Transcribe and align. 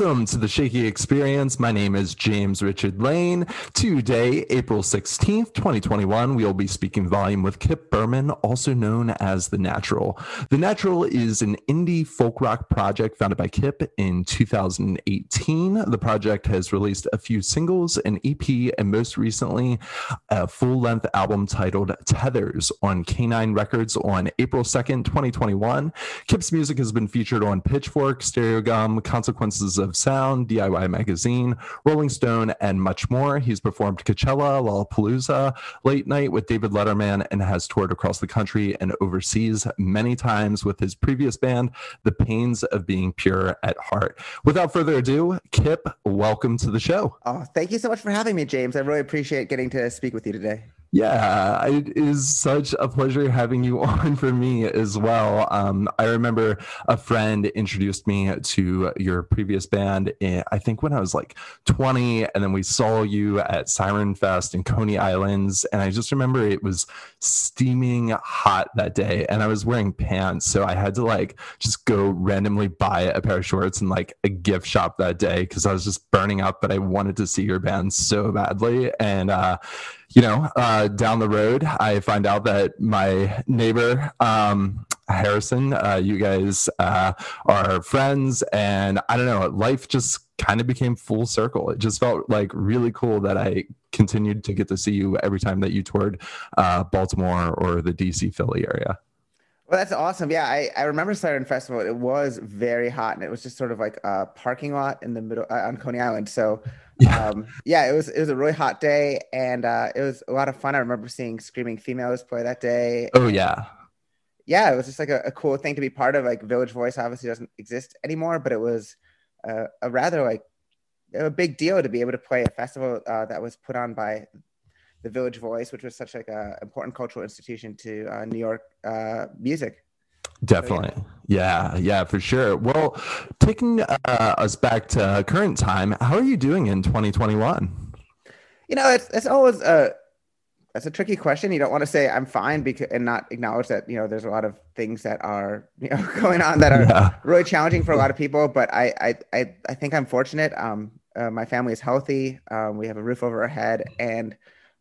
Welcome 0.00 0.24
to 0.26 0.38
the 0.38 0.48
Shaky 0.48 0.86
Experience. 0.86 1.60
My 1.60 1.72
name 1.72 1.94
is 1.94 2.14
James 2.14 2.62
Richard 2.62 3.02
Lane. 3.02 3.46
Today, 3.74 4.46
April 4.48 4.80
16th, 4.82 5.52
2021, 5.52 6.36
we 6.36 6.42
will 6.42 6.54
be 6.54 6.66
speaking 6.66 7.06
volume 7.06 7.42
with 7.42 7.58
Kip 7.58 7.90
Berman, 7.90 8.30
also 8.30 8.72
known 8.72 9.10
as 9.10 9.48
The 9.48 9.58
Natvral. 9.58 10.16
The 10.48 10.56
Natvral 10.56 11.06
is 11.06 11.42
an 11.42 11.56
indie 11.68 12.06
folk 12.06 12.40
rock 12.40 12.70
project 12.70 13.18
founded 13.18 13.36
by 13.36 13.48
Kip 13.48 13.92
in 13.98 14.24
2018. 14.24 15.90
The 15.90 15.98
project 15.98 16.46
has 16.46 16.72
released 16.72 17.06
a 17.12 17.18
few 17.18 17.42
singles, 17.42 17.98
an 17.98 18.20
EP, 18.24 18.72
and 18.78 18.90
most 18.90 19.18
recently, 19.18 19.78
a 20.30 20.48
full 20.48 20.80
length 20.80 21.04
album 21.12 21.46
titled 21.46 21.94
Tethers 22.06 22.72
on 22.80 23.04
Kanine 23.04 23.54
Records 23.54 23.98
on 23.98 24.30
April 24.38 24.62
2nd, 24.62 25.04
2021. 25.04 25.92
Kip's 26.26 26.52
music 26.52 26.78
has 26.78 26.90
been 26.90 27.06
featured 27.06 27.44
on 27.44 27.60
Pitchfork, 27.60 28.22
Stereogum, 28.22 29.04
Consequences 29.04 29.76
of 29.76 29.89
Sound, 29.96 30.48
DIY 30.48 30.90
Magazine, 30.90 31.56
Rolling 31.84 32.08
Stone, 32.08 32.54
and 32.60 32.82
much 32.82 33.10
more. 33.10 33.38
He's 33.38 33.60
performed 33.60 34.04
Coachella, 34.04 34.62
Lollapalooza, 34.62 35.56
Late 35.84 36.06
Night 36.06 36.32
with 36.32 36.46
David 36.46 36.72
Letterman, 36.72 37.26
and 37.30 37.42
has 37.42 37.68
toured 37.68 37.92
across 37.92 38.18
the 38.18 38.26
country 38.26 38.78
and 38.80 38.94
overseas 39.00 39.66
many 39.78 40.16
times 40.16 40.64
with 40.64 40.80
his 40.80 40.94
previous 40.94 41.36
band, 41.36 41.70
The 42.04 42.12
Pains 42.12 42.62
of 42.64 42.86
Being 42.86 43.12
Pure 43.12 43.56
at 43.62 43.76
Heart. 43.78 44.18
Without 44.44 44.72
further 44.72 44.94
ado, 44.94 45.38
Kip, 45.50 45.88
welcome 46.04 46.56
to 46.58 46.70
the 46.70 46.80
show. 46.80 47.16
Oh, 47.26 47.44
thank 47.54 47.70
you 47.70 47.78
so 47.78 47.88
much 47.88 48.00
for 48.00 48.10
having 48.10 48.36
me, 48.36 48.44
James. 48.44 48.76
I 48.76 48.80
really 48.80 49.00
appreciate 49.00 49.48
getting 49.48 49.70
to 49.70 49.90
speak 49.90 50.14
with 50.14 50.26
you 50.26 50.32
today. 50.32 50.64
Yeah, 50.92 51.64
it 51.66 51.96
is 51.96 52.36
such 52.36 52.74
a 52.80 52.88
pleasure 52.88 53.30
having 53.30 53.62
you 53.62 53.80
on 53.84 54.16
for 54.16 54.32
me 54.32 54.64
as 54.64 54.98
well. 54.98 55.46
Um, 55.52 55.88
I 56.00 56.06
remember 56.06 56.58
a 56.88 56.96
friend 56.96 57.46
introduced 57.46 58.08
me 58.08 58.34
to 58.34 58.92
your 58.96 59.22
previous 59.22 59.66
band, 59.66 60.12
in, 60.18 60.42
I 60.50 60.58
think 60.58 60.82
when 60.82 60.92
I 60.92 60.98
was 60.98 61.14
like 61.14 61.36
20, 61.66 62.24
and 62.34 62.42
then 62.42 62.52
we 62.52 62.64
saw 62.64 63.02
you 63.02 63.38
at 63.38 63.68
Siren 63.68 64.16
Fest 64.16 64.52
in 64.52 64.64
Coney 64.64 64.98
Islands. 64.98 65.64
And 65.66 65.80
I 65.80 65.90
just 65.90 66.10
remember 66.10 66.44
it 66.44 66.62
was 66.64 66.88
steaming 67.20 68.08
hot 68.24 68.70
that 68.74 68.96
day, 68.96 69.26
and 69.26 69.44
I 69.44 69.46
was 69.46 69.64
wearing 69.64 69.92
pants. 69.92 70.46
So 70.46 70.64
I 70.64 70.74
had 70.74 70.96
to 70.96 71.04
like 71.04 71.38
just 71.60 71.84
go 71.84 72.08
randomly 72.08 72.66
buy 72.66 73.02
a 73.02 73.20
pair 73.20 73.38
of 73.38 73.46
shorts 73.46 73.80
in 73.80 73.88
like 73.88 74.14
a 74.24 74.28
gift 74.28 74.66
shop 74.66 74.98
that 74.98 75.20
day 75.20 75.42
because 75.42 75.66
I 75.66 75.72
was 75.72 75.84
just 75.84 76.10
burning 76.10 76.40
up, 76.40 76.60
but 76.60 76.72
I 76.72 76.78
wanted 76.78 77.16
to 77.18 77.28
see 77.28 77.44
your 77.44 77.60
band 77.60 77.92
so 77.92 78.32
badly. 78.32 78.90
And, 78.98 79.30
uh, 79.30 79.58
you 80.14 80.22
know, 80.22 80.48
uh, 80.56 80.88
down 80.88 81.18
the 81.18 81.28
road, 81.28 81.64
I 81.64 82.00
find 82.00 82.26
out 82.26 82.44
that 82.44 82.80
my 82.80 83.42
neighbor, 83.46 84.12
um, 84.20 84.86
Harrison, 85.08 85.72
uh, 85.72 86.00
you 86.02 86.18
guys 86.18 86.68
uh, 86.78 87.12
are 87.46 87.82
friends. 87.82 88.42
And 88.52 89.00
I 89.08 89.16
don't 89.16 89.26
know, 89.26 89.46
life 89.48 89.88
just 89.88 90.20
kind 90.38 90.60
of 90.60 90.66
became 90.66 90.96
full 90.96 91.26
circle. 91.26 91.70
It 91.70 91.78
just 91.78 92.00
felt 92.00 92.28
like 92.28 92.50
really 92.54 92.90
cool 92.92 93.20
that 93.20 93.36
I 93.36 93.64
continued 93.92 94.44
to 94.44 94.54
get 94.54 94.68
to 94.68 94.76
see 94.76 94.92
you 94.92 95.16
every 95.18 95.40
time 95.40 95.60
that 95.60 95.72
you 95.72 95.82
toured 95.82 96.20
uh, 96.56 96.84
Baltimore 96.84 97.54
or 97.54 97.82
the 97.82 97.92
DC 97.92 98.34
Philly 98.34 98.64
area. 98.66 98.98
Well, 99.70 99.78
that's 99.78 99.92
awesome. 99.92 100.32
Yeah, 100.32 100.46
I, 100.46 100.68
I 100.76 100.82
remember 100.82 101.14
Siren 101.14 101.44
Festival. 101.44 101.80
It 101.80 101.94
was 101.94 102.40
very 102.42 102.90
hot, 102.90 103.14
and 103.14 103.22
it 103.22 103.30
was 103.30 103.40
just 103.40 103.56
sort 103.56 103.70
of 103.70 103.78
like 103.78 104.00
a 104.02 104.26
parking 104.26 104.74
lot 104.74 105.00
in 105.00 105.14
the 105.14 105.22
middle 105.22 105.46
uh, 105.48 105.60
on 105.68 105.76
Coney 105.76 106.00
Island. 106.00 106.28
So 106.28 106.60
yeah. 106.98 107.28
Um, 107.28 107.46
yeah, 107.64 107.88
it 107.88 107.94
was 107.94 108.08
it 108.08 108.18
was 108.18 108.30
a 108.30 108.34
really 108.34 108.52
hot 108.52 108.80
day, 108.80 109.20
and 109.32 109.64
uh, 109.64 109.92
it 109.94 110.00
was 110.00 110.24
a 110.26 110.32
lot 110.32 110.48
of 110.48 110.56
fun. 110.56 110.74
I 110.74 110.78
remember 110.78 111.06
seeing 111.06 111.38
Screaming 111.38 111.78
Females 111.78 112.24
play 112.24 112.42
that 112.42 112.60
day. 112.60 113.10
Oh 113.14 113.28
yeah, 113.28 113.66
yeah, 114.44 114.72
it 114.72 114.76
was 114.76 114.86
just 114.86 114.98
like 114.98 115.08
a, 115.08 115.20
a 115.24 115.30
cool 115.30 115.56
thing 115.56 115.76
to 115.76 115.80
be 115.80 115.88
part 115.88 116.16
of. 116.16 116.24
Like 116.24 116.42
Village 116.42 116.72
Voice 116.72 116.98
obviously 116.98 117.28
doesn't 117.28 117.50
exist 117.56 117.96
anymore, 118.02 118.40
but 118.40 118.50
it 118.50 118.60
was 118.60 118.96
uh, 119.48 119.66
a 119.80 119.88
rather 119.88 120.24
like 120.24 120.42
a 121.14 121.30
big 121.30 121.56
deal 121.56 121.80
to 121.80 121.88
be 121.88 122.00
able 122.00 122.12
to 122.12 122.18
play 122.18 122.42
a 122.42 122.50
festival 122.50 123.00
uh, 123.06 123.26
that 123.26 123.40
was 123.40 123.54
put 123.54 123.76
on 123.76 123.94
by 123.94 124.26
the 125.02 125.10
Village 125.10 125.38
Voice, 125.38 125.72
which 125.72 125.82
was 125.82 125.96
such 125.96 126.14
like 126.14 126.28
a 126.28 126.56
important 126.62 126.94
cultural 126.94 127.22
institution 127.22 127.74
to 127.76 128.06
uh, 128.06 128.24
New 128.24 128.38
York 128.38 128.62
uh, 128.84 129.26
music. 129.38 129.84
Definitely. 130.44 130.92
yeah. 131.26 131.76
yeah, 131.76 132.04
for 132.04 132.18
sure. 132.18 132.56
Well, 132.56 133.00
taking 133.40 133.80
uh, 133.82 133.96
us 134.06 134.56
back 134.56 134.88
to 134.88 135.24
current 135.26 135.58
time, 135.58 135.96
how 136.00 136.16
are 136.16 136.22
you 136.22 136.36
doing 136.36 136.66
in 136.66 136.82
2021? 136.82 137.92
You 138.68 138.76
know, 138.76 138.88
it's, 138.90 139.08
it's 139.10 139.26
always 139.26 139.60
a, 139.60 139.94
that's 140.72 140.86
a 140.86 140.90
tricky 140.90 141.16
question. 141.16 141.52
You 141.52 141.58
don't 141.58 141.70
want 141.70 141.82
to 141.82 141.86
say 141.86 142.08
I'm 142.08 142.26
fine 142.26 142.62
because 142.62 142.86
and 142.90 143.04
not 143.04 143.26
acknowledge 143.30 143.68
that 143.68 143.88
you 143.88 143.96
know 143.96 144.06
there's 144.06 144.24
a 144.24 144.30
lot 144.30 144.44
of 144.44 144.58
things 144.76 145.02
that 145.02 145.22
are 145.24 145.68
you 145.80 145.88
know 145.88 146.08
going 146.20 146.40
on 146.40 146.60
that 146.60 146.72
are 146.72 146.82
yeah. 146.82 147.14
really 147.24 147.44
challenging 147.44 147.82
for 147.82 147.92
a 147.92 147.96
lot 147.96 148.10
of 148.10 148.16
people. 148.16 148.46
But 148.46 148.72
I 148.72 148.94
I 149.00 149.14
I, 149.32 149.54
I 149.68 149.74
think 149.74 149.94
I'm 149.94 150.06
fortunate. 150.06 150.52
Um, 150.56 150.92
uh, 151.16 151.30
my 151.30 151.44
family 151.44 151.72
is 151.72 151.80
healthy. 151.80 152.38
Um, 152.50 152.76
we 152.76 152.86
have 152.86 152.96
a 152.96 153.02
roof 153.02 153.24
over 153.24 153.42
our 153.42 153.48
head, 153.48 153.82
and 153.98 154.36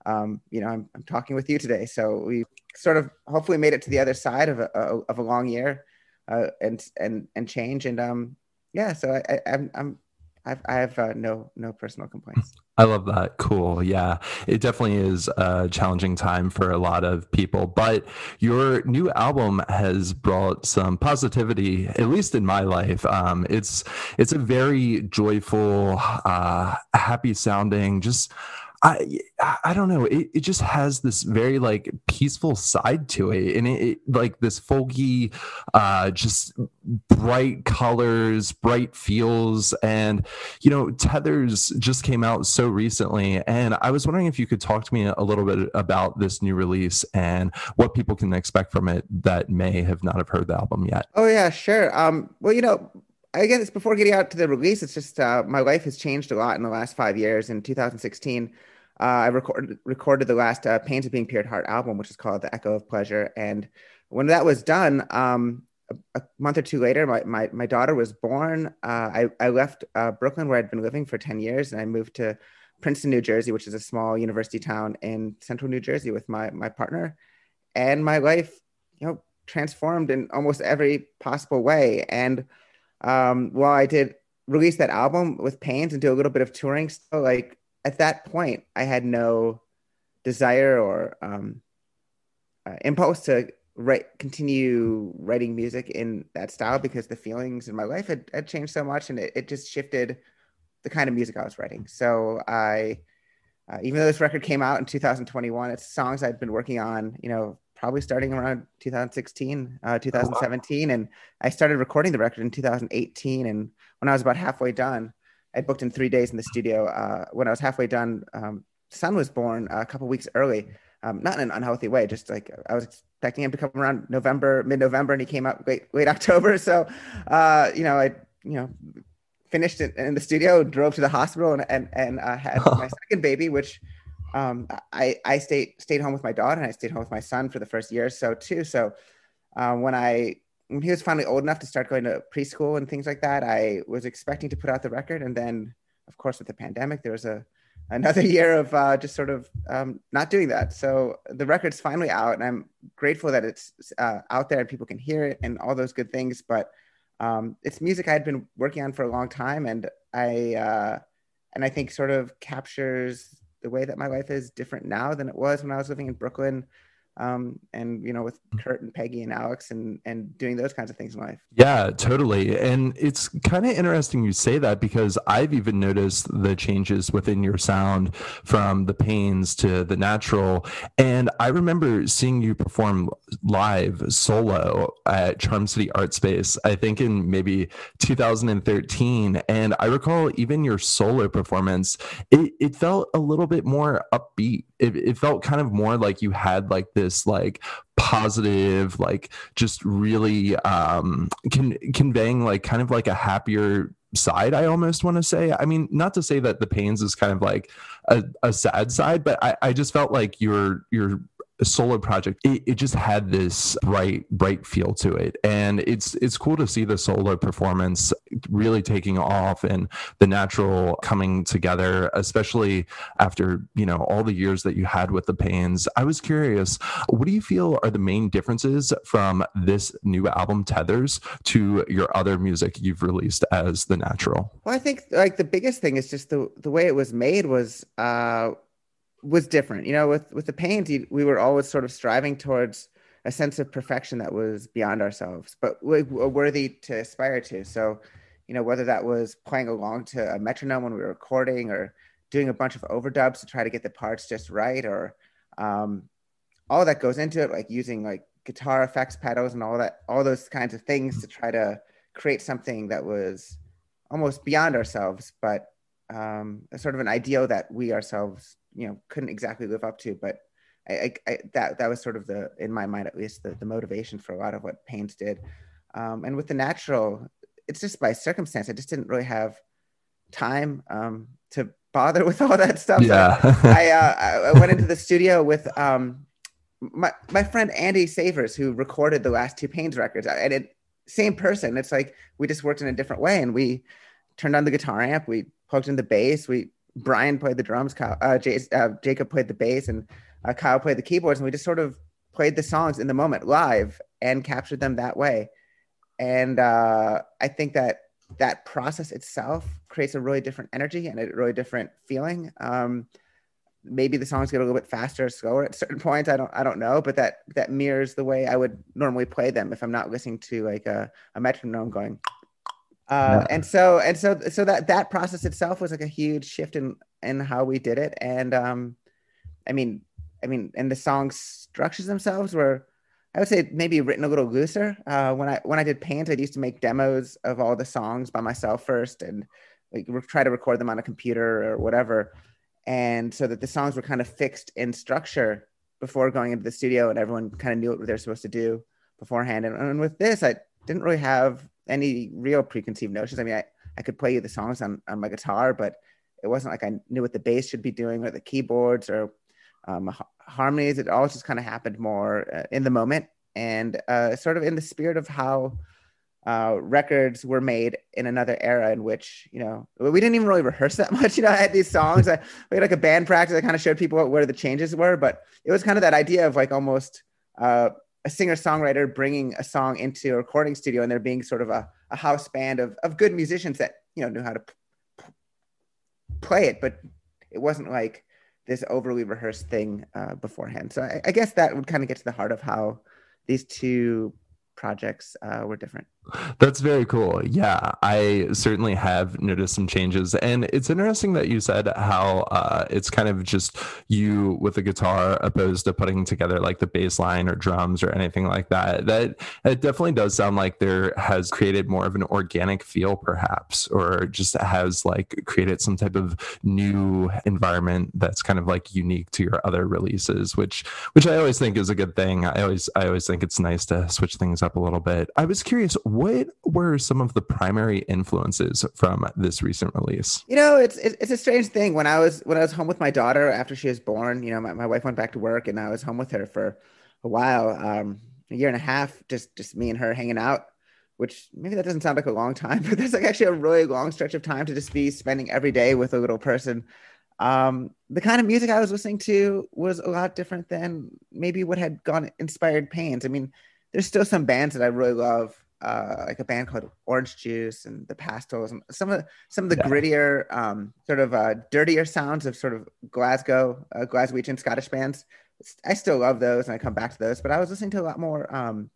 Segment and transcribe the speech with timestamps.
[0.06, 1.86] um, you know I'm I'm talking with you today.
[1.86, 2.46] So we
[2.76, 4.70] sort of hopefully made it to the other side of a,
[5.10, 5.86] of a long year
[6.30, 8.36] uh, and and and change and um
[8.74, 10.00] yeah so I, I am I'm
[10.46, 12.54] I've, I have uh, no no personal complaints.
[12.78, 13.38] I love that.
[13.38, 13.84] Cool.
[13.84, 17.68] Yeah, it definitely is a challenging time for a lot of people.
[17.68, 18.06] But
[18.40, 23.06] your new album has brought some positivity, at least in my life.
[23.06, 23.84] Um, it's
[24.18, 28.32] it's a very joyful, uh, happy sounding, just
[28.82, 29.20] I
[29.64, 30.06] I don't know.
[30.06, 34.40] It, it just has this very like peaceful side to it, and it, it like
[34.40, 35.34] this folky,
[35.74, 36.54] uh, just
[37.10, 40.26] bright colors, bright feels, and
[40.62, 44.62] you know, Tethers just came out so recently, and I was wondering if you could
[44.62, 48.72] talk to me a little bit about this new release and what people can expect
[48.72, 51.08] from it that may have not have heard the album yet.
[51.16, 51.98] Oh yeah, sure.
[51.98, 52.92] Um, well, you know,
[53.34, 56.32] I it's before getting out to the release, it's just uh, my life has changed
[56.32, 57.50] a lot in the last five years.
[57.50, 58.54] In 2016,
[59.00, 62.16] uh, I recorded recorded the last uh, Pains of Being at Heart album, which is
[62.16, 63.32] called The Echo of Pleasure.
[63.38, 63.70] And
[64.10, 67.94] when that was done, um, a, a, month or two later, my, my, my daughter
[67.94, 68.74] was born.
[68.84, 71.86] Uh, I, I left uh, Brooklyn, where I'd been living for 10 years, and I
[71.86, 72.38] moved to
[72.82, 76.50] Princeton, New Jersey, which is a small university town in central New Jersey with my,
[76.50, 77.16] my partner.
[77.76, 78.60] And my life,
[78.98, 82.06] you know, transformed in almost every possible way.
[82.10, 82.46] And
[83.02, 84.16] um, while I did
[84.48, 88.00] release that album with Pains and do a little bit of touring still, like at
[88.00, 89.62] that point, I had no
[90.24, 91.62] desire or um,
[92.66, 97.86] uh, impulse to write, continue writing music in that style because the feelings in my
[97.86, 100.18] life had, had changed so much and it, it just shifted
[100.84, 101.88] the kind of music I was writing.
[101.88, 103.00] So I,
[103.72, 107.18] uh, even though this record came out in 2021, it's songs I'd been working on,
[107.22, 110.84] you know, probably starting around 2016, uh, 2017.
[110.84, 110.94] Oh, wow.
[110.94, 111.08] And
[111.42, 113.46] I started recording the record in 2018.
[113.46, 115.14] And when I was about halfway done,
[115.56, 116.86] I booked in three days in the studio.
[116.86, 120.68] Uh, when I was halfway done, um, son was born a couple weeks early.
[121.02, 124.08] Um, not in an unhealthy way, just like I was expecting him to come around
[124.10, 126.58] November, mid-November, and he came out late, late October.
[126.58, 126.86] So,
[127.28, 128.12] uh, you know, I,
[128.44, 128.70] you know,
[129.50, 132.90] finished it in the studio, drove to the hospital, and and, and uh, had my
[133.04, 133.80] second baby, which
[134.34, 137.20] um, I I stayed stayed home with my daughter, and I stayed home with my
[137.20, 138.64] son for the first year or so too.
[138.64, 138.94] So,
[139.56, 140.36] uh, when I
[140.68, 143.44] when he was finally old enough to start going to preschool and things like that,
[143.44, 145.74] I was expecting to put out the record, and then,
[146.08, 147.46] of course, with the pandemic, there was a
[147.92, 150.74] another year of uh, just sort of um, not doing that.
[150.74, 154.86] So the record's finally out, and I'm grateful that it's uh, out there and people
[154.86, 156.44] can hear it and all those good things.
[156.48, 156.70] But
[157.20, 161.00] um, it's music I had been working on for a long time, and I uh,
[161.54, 165.30] and I think sort of captures the way that my life is different now than
[165.30, 166.66] it was when I was living in Brooklyn
[167.20, 168.64] um, and you know with mm.
[168.64, 171.40] Kurt and Peggy and Alex and and doing those kinds of things in life.
[171.54, 172.58] Yeah, totally.
[172.58, 177.44] And it's kind of interesting you say that because I've even noticed the changes within
[177.44, 180.68] your sound from the pains to the Natvral.
[180.98, 183.10] And I remember seeing you perform
[183.44, 186.58] live solo at Charm City Art Space.
[186.64, 187.70] I think in maybe
[188.00, 191.98] 2013, and I recall even your solo performance.
[192.32, 194.66] It, it felt a little bit more upbeat.
[194.80, 197.64] It, it felt kind of more like you had like this this like
[197.98, 204.66] positive like just really um con- conveying like kind of like a happier side i
[204.66, 205.52] almost want to say.
[205.52, 207.72] I mean not to say that the pains is kind of like
[208.08, 211.20] a, a sad side but I, I just felt like your your
[211.66, 215.36] solo project it, it, just had this bright bright feel to it.
[215.44, 218.14] And it's it's cool to see the solo performance
[218.50, 219.90] really taking off and
[220.20, 222.86] the Natvral coming together especially
[223.20, 225.88] after you know all the years that you had with the pains.
[225.98, 226.78] I was curious
[227.10, 232.16] what do you feel are the main differences from this new album tethers to your
[232.16, 234.50] other music you've released as the Natvral?
[234.64, 237.46] Well i think like the biggest thing is just the the way it was made
[237.46, 238.52] was uh
[239.24, 239.86] was different.
[239.88, 242.90] You know, with with the pains, we were always sort of striving towards
[243.26, 247.66] a sense of perfection that was beyond ourselves, but worthy to aspire to.
[247.66, 248.00] So,
[248.48, 251.94] you know, whether that was playing along to a metronome when we were recording, or
[252.32, 255.16] doing a bunch of overdubs to try to get the parts just right, or
[255.58, 256.04] um,
[256.70, 260.24] all that goes into it, like using like guitar effects pedals and all that, all
[260.24, 261.80] those kinds of things to try to
[262.14, 263.58] create something that was
[264.12, 265.68] almost beyond ourselves, but
[266.14, 270.18] um, sort of an ideal that we ourselves you know couldn't exactly live up to
[270.22, 270.40] but
[270.88, 273.56] I, I, I, that that was sort of the in my mind at least the,
[273.56, 275.40] the motivation for a lot of what pains did.
[275.94, 277.28] Um, and with the Natvral
[277.68, 279.60] it's just by circumstance i just didn't really have
[280.32, 283.02] time um, to bother with all that stuff.
[283.02, 283.40] Yeah.
[283.64, 286.26] I, uh, I went into the studio with um,
[286.82, 290.28] my, my friend Andy Savours who recorded the last two pains records.
[290.28, 290.76] And it
[291.08, 291.76] same person.
[291.78, 293.84] It's like we just worked in a different way and we
[294.38, 297.94] turned on the guitar amp we plugged in the bass we Brian played the drums,
[297.94, 300.08] Kyle, uh, J- uh, Jacob played the bass, and
[300.46, 301.98] uh, Kyle played the keyboards, and we just sort of
[302.34, 305.50] played the songs in the moment live and captured them that way.
[306.18, 308.02] And uh, I think that
[308.38, 312.52] that process itself creates a really different energy and a really different feeling.
[312.60, 313.08] Um,
[313.84, 316.30] maybe the songs get a little bit faster or slower at certain points.
[316.30, 319.52] I don't I don't know, but that that mirrors the way I would normally play
[319.52, 322.20] them if I'm not listening to like a, a metronome going
[323.10, 326.76] uh, and so and so so that that process itself was like a huge shift
[326.76, 328.14] in in how we did it.
[328.22, 328.96] And um
[329.68, 330.02] i mean
[330.44, 332.88] i mean and the song structures themselves were
[333.36, 334.96] i would say maybe written a little looser.
[335.08, 337.86] Uh, when i when i did paint i used to make demos of all the
[337.86, 339.46] songs by myself first and
[339.92, 342.32] like try to record them on a computer or whatever.
[342.86, 345.68] And so that the songs were kind of fixed in structure
[346.00, 348.84] before going into the studio and everyone kind of knew what they're supposed to do
[349.18, 349.66] beforehand.
[349.66, 350.56] And, and with this i
[350.86, 353.40] didn't really have any real preconceived notions.
[353.40, 353.64] I mean, I,
[353.98, 355.96] I could play you the songs on, on my guitar, but
[356.44, 359.34] it wasn't like I knew what the bass should be doing or the keyboards or
[359.88, 361.00] um, harmonies.
[361.00, 364.64] It all just kind of happened more uh, in the moment and uh, sort of
[364.64, 365.78] in the spirit of how
[366.48, 370.62] uh, records were made in another era in which, you know, we didn't even really
[370.62, 371.38] rehearse that much.
[371.38, 372.42] You know, I had these songs, I,
[372.72, 373.56] we had like a band practice.
[373.58, 376.14] I kind of showed people where the changes were, but it was kind of that
[376.14, 377.24] idea of like almost
[377.60, 377.90] uh,
[378.26, 381.70] a singer songwriter bringing a song into a recording studio and there being sort of
[381.70, 385.26] a, a house band of, of good musicians that you know knew how to p-
[386.42, 387.00] play it but
[387.52, 388.24] it wasn't like
[388.68, 392.18] this overly rehearsed thing uh, beforehand so I, I guess that would kind of get
[392.18, 393.00] to the heart of how
[393.48, 394.32] these two
[394.80, 396.08] projects uh, were different.
[396.60, 397.46] That's very cool.
[397.46, 400.36] Yeah, I certainly have noticed some changes.
[400.36, 404.82] And it's interesting that you said how uh, it's kind of just you with a
[404.82, 409.06] guitar opposed to putting together like the bass line or drums or anything like that.
[409.06, 413.88] That it definitely does sound like there has created more of an organic feel, perhaps,
[413.88, 419.30] or just has like created some type of new environment that's kind of like unique
[419.32, 420.84] to your other releases, which
[421.14, 422.46] which I always think is a good thing.
[422.46, 425.30] I always I always think it's nice to switch things up a little bit.
[425.36, 430.44] I was curious, what were some of the primary influences from this recent release?
[430.48, 431.94] You know, it's it's a strange thing.
[431.94, 434.52] When I was when I was home with my daughter after she was born, you
[434.52, 436.78] know, my, my wife went back to work and I was home with her for
[437.24, 437.70] a while.
[437.70, 438.20] Um,
[438.52, 440.66] a year and a half, just just me and her hanging out.
[441.16, 443.86] Which maybe that doesn't sound like a long time, but that's like actually a really
[443.86, 446.84] long stretch of time to just be spending every day with a little person.
[447.40, 451.64] Um, the kind of music I was listening to was a lot different than maybe
[451.64, 453.24] what had gone inspired Pains.
[453.24, 453.54] I mean,
[453.94, 457.86] there's still some bands that I really love, uh, like a band called Orange Juice
[457.86, 459.88] and the Pastels, and some of some of the yeah.
[459.88, 465.26] grittier, um, sort of uh, dirtier sounds of sort of Glasgow, uh, Glaswegian Scottish bands.
[465.86, 467.42] I still love those, and I come back to those.
[467.42, 468.90] But I was listening to a lot more, um,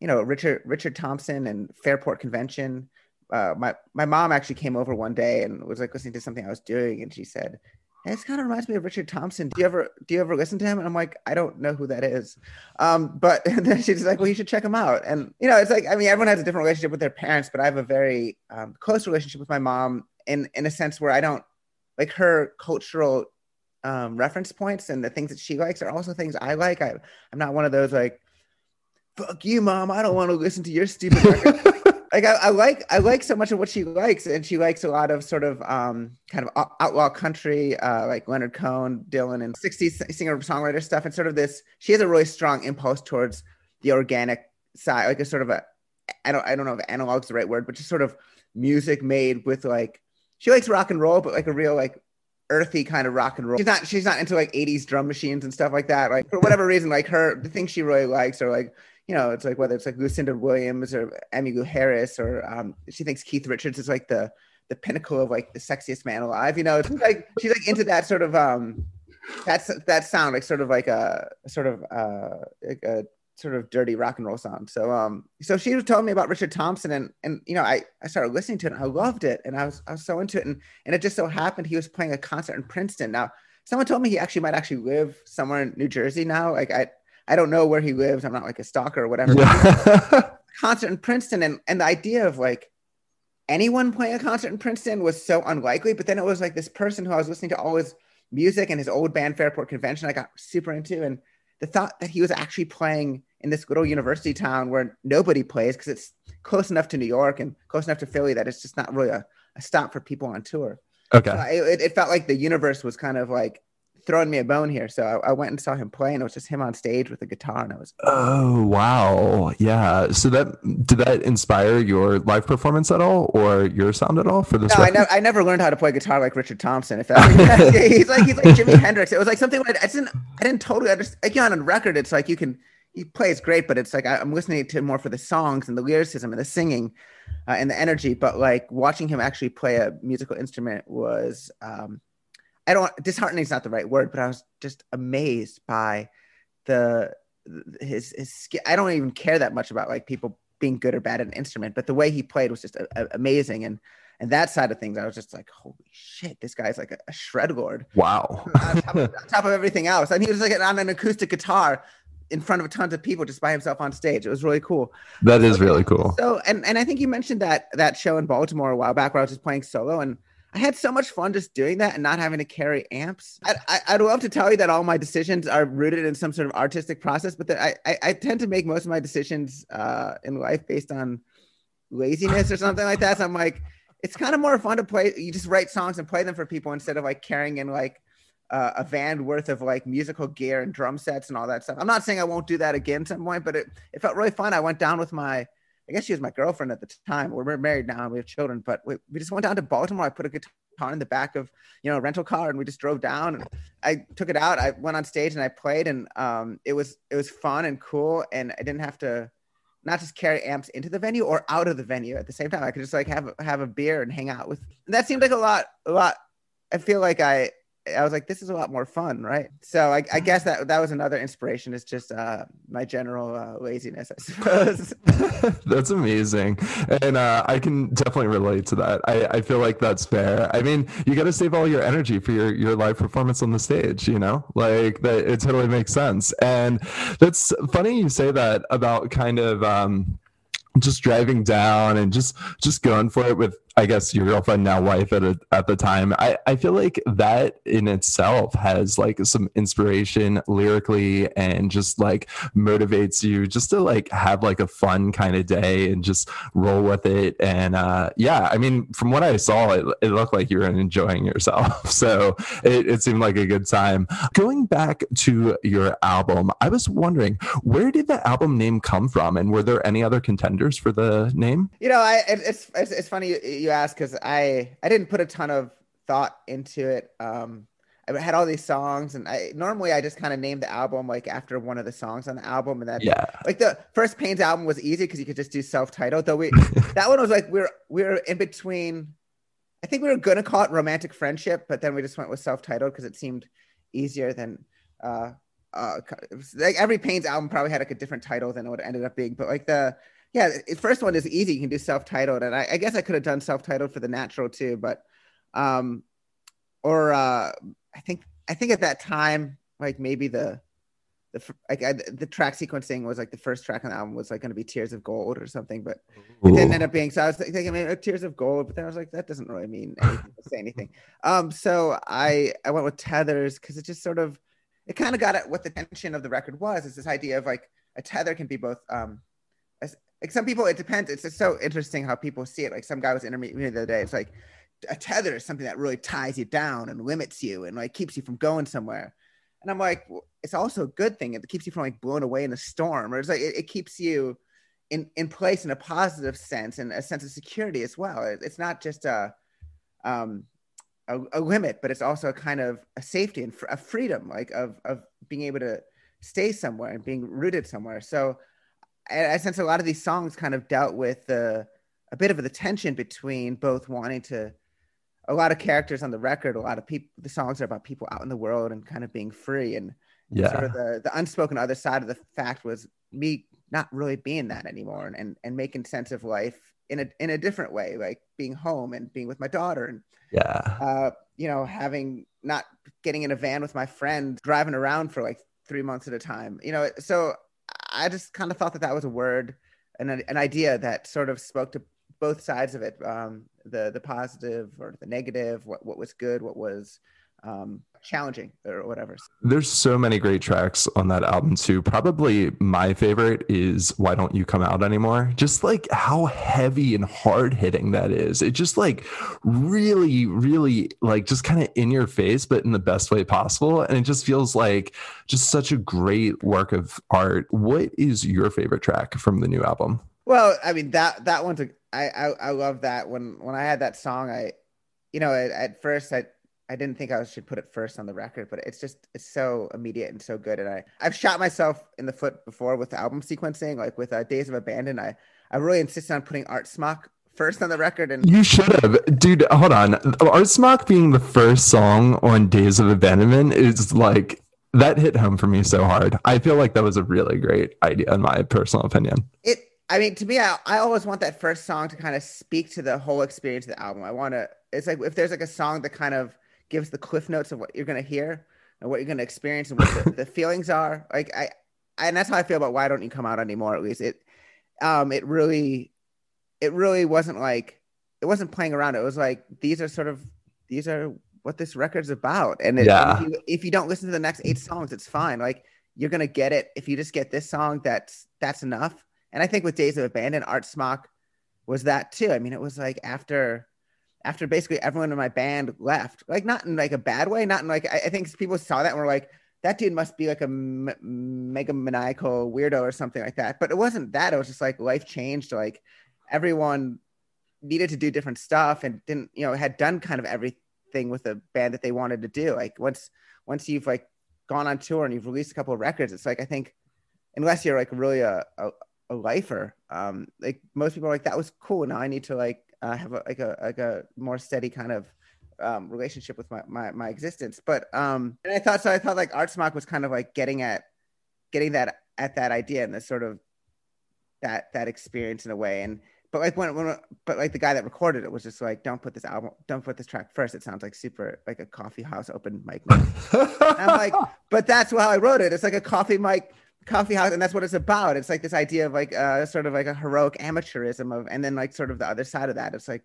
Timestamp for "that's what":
537.42-537.64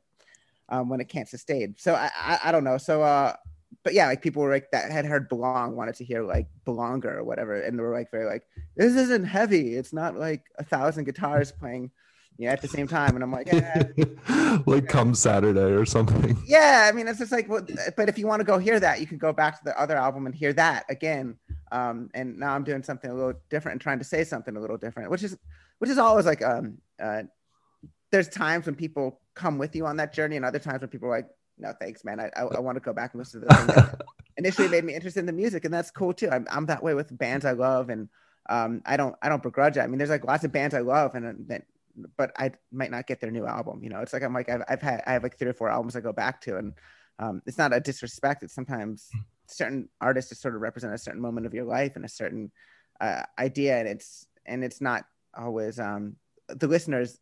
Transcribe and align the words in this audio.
um, 0.71 0.89
when 0.89 1.01
it 1.01 1.09
can't 1.09 1.27
sustain. 1.29 1.75
So 1.77 1.93
I, 1.93 2.09
I, 2.15 2.39
I 2.45 2.51
don't 2.51 2.63
know. 2.63 2.77
So 2.77 3.03
uh, 3.03 3.35
but 3.83 3.93
yeah, 3.93 4.07
like 4.07 4.21
people 4.21 4.41
were 4.41 4.51
like 4.51 4.71
that 4.71 4.91
had 4.91 5.05
heard 5.05 5.29
belong 5.29 5.75
wanted 5.75 5.95
to 5.95 6.05
hear 6.05 6.23
like 6.23 6.47
belonger 6.65 7.17
or 7.17 7.23
whatever, 7.23 7.61
and 7.61 7.77
they 7.77 7.83
were 7.83 7.93
like 7.93 8.09
very 8.09 8.25
like 8.25 8.43
this 8.75 8.95
isn't 8.95 9.25
heavy. 9.25 9.75
It's 9.75 9.93
not 9.93 10.15
like 10.15 10.43
a 10.57 10.63
thousand 10.63 11.03
guitars 11.03 11.51
playing 11.51 11.91
you 12.37 12.47
know, 12.47 12.53
at 12.53 12.61
the 12.61 12.67
same 12.67 12.87
time. 12.87 13.15
And 13.15 13.23
I'm 13.23 13.31
like, 13.31 13.53
eh, 13.53 13.83
like 14.65 14.87
come 14.87 15.13
Saturday 15.13 15.59
or 15.73 15.85
something. 15.85 16.37
Yeah, 16.45 16.89
I 16.89 16.95
mean, 16.95 17.07
it's 17.07 17.19
just 17.19 17.31
like, 17.31 17.49
well, 17.49 17.65
but 17.97 18.09
if 18.09 18.17
you 18.17 18.27
want 18.27 18.39
to 18.39 18.45
go 18.45 18.57
hear 18.57 18.79
that, 18.79 18.99
you 18.99 19.07
can 19.07 19.17
go 19.17 19.33
back 19.33 19.57
to 19.57 19.63
the 19.63 19.79
other 19.79 19.97
album 19.97 20.25
and 20.25 20.33
hear 20.33 20.53
that 20.53 20.85
again. 20.89 21.37
Um, 21.71 22.09
and 22.13 22.37
now 22.37 22.53
I'm 22.53 22.63
doing 22.63 22.83
something 22.83 23.09
a 23.09 23.13
little 23.13 23.33
different 23.49 23.75
and 23.75 23.81
trying 23.81 23.99
to 23.99 24.05
say 24.05 24.23
something 24.23 24.55
a 24.55 24.59
little 24.59 24.77
different, 24.77 25.09
which 25.09 25.23
is, 25.23 25.37
which 25.79 25.89
is 25.89 25.97
always 25.97 26.25
like, 26.25 26.43
um, 26.43 26.77
uh, 27.01 27.23
there's 28.11 28.27
times 28.27 28.65
when 28.65 28.75
people 28.75 29.21
come 29.35 29.57
with 29.57 29.75
you 29.75 29.85
on 29.85 29.97
that 29.97 30.13
journey, 30.13 30.35
and 30.35 30.45
other 30.45 30.59
times 30.59 30.81
when 30.81 30.89
people 30.89 31.07
are 31.07 31.11
like, 31.11 31.29
no, 31.57 31.73
thanks, 31.79 32.03
man. 32.03 32.19
I, 32.19 32.29
I, 32.35 32.43
I 32.43 32.59
want 32.59 32.75
to 32.75 32.81
go 32.81 32.93
back 32.93 33.13
and 33.13 33.19
listen 33.19 33.41
to 33.41 33.47
the 33.47 33.55
thing 33.55 33.67
that 33.67 34.01
initially 34.37 34.67
made 34.67 34.83
me 34.83 34.93
interested 34.93 35.21
in 35.21 35.25
the 35.25 35.31
music, 35.31 35.65
and 35.65 35.73
that's 35.73 35.91
cool 35.91 36.13
too. 36.13 36.29
I'm, 36.29 36.45
I'm 36.51 36.65
that 36.65 36.83
way 36.83 36.93
with 36.93 37.15
bands 37.17 37.45
I 37.45 37.51
love, 37.51 37.89
and 37.89 38.09
um, 38.49 38.81
I 38.85 38.97
don't 38.97 39.15
I 39.21 39.29
don't 39.29 39.43
begrudge 39.43 39.77
it. 39.77 39.81
I 39.81 39.87
mean, 39.87 39.97
there's 39.97 40.09
like 40.09 40.25
lots 40.25 40.43
of 40.43 40.51
bands 40.51 40.75
I 40.75 40.79
love, 40.79 41.15
and 41.15 41.47
that 41.47 41.63
but 42.17 42.31
I 42.37 42.51
might 42.71 42.91
not 42.91 43.07
get 43.07 43.21
their 43.21 43.31
new 43.31 43.45
album. 43.45 43.83
You 43.83 43.89
know, 43.89 44.01
it's 44.01 44.13
like 44.13 44.23
I'm 44.23 44.33
like 44.33 44.49
I've, 44.49 44.63
I've 44.67 44.81
had 44.81 45.03
I 45.05 45.13
have 45.13 45.23
like 45.23 45.37
three 45.37 45.49
or 45.49 45.53
four 45.53 45.69
albums 45.69 45.95
I 45.95 46.01
go 46.01 46.13
back 46.13 46.41
to, 46.41 46.57
and 46.57 46.73
um, 47.19 47.41
it's 47.45 47.57
not 47.57 47.73
a 47.73 47.79
disrespect. 47.79 48.43
It's 48.43 48.53
sometimes 48.53 49.09
certain 49.51 49.89
artists 49.99 50.29
just 50.29 50.41
sort 50.41 50.55
of 50.55 50.61
represent 50.61 50.93
a 50.93 50.97
certain 50.97 51.21
moment 51.21 51.45
of 51.45 51.53
your 51.53 51.65
life 51.65 51.95
and 51.95 52.05
a 52.05 52.09
certain 52.09 52.51
uh, 52.99 53.23
idea, 53.37 53.77
and 53.77 53.87
it's 53.87 54.25
and 54.45 54.63
it's 54.63 54.81
not 54.81 55.05
always 55.37 55.79
um, 55.79 56.15
the 56.47 56.67
listener's 56.67 57.17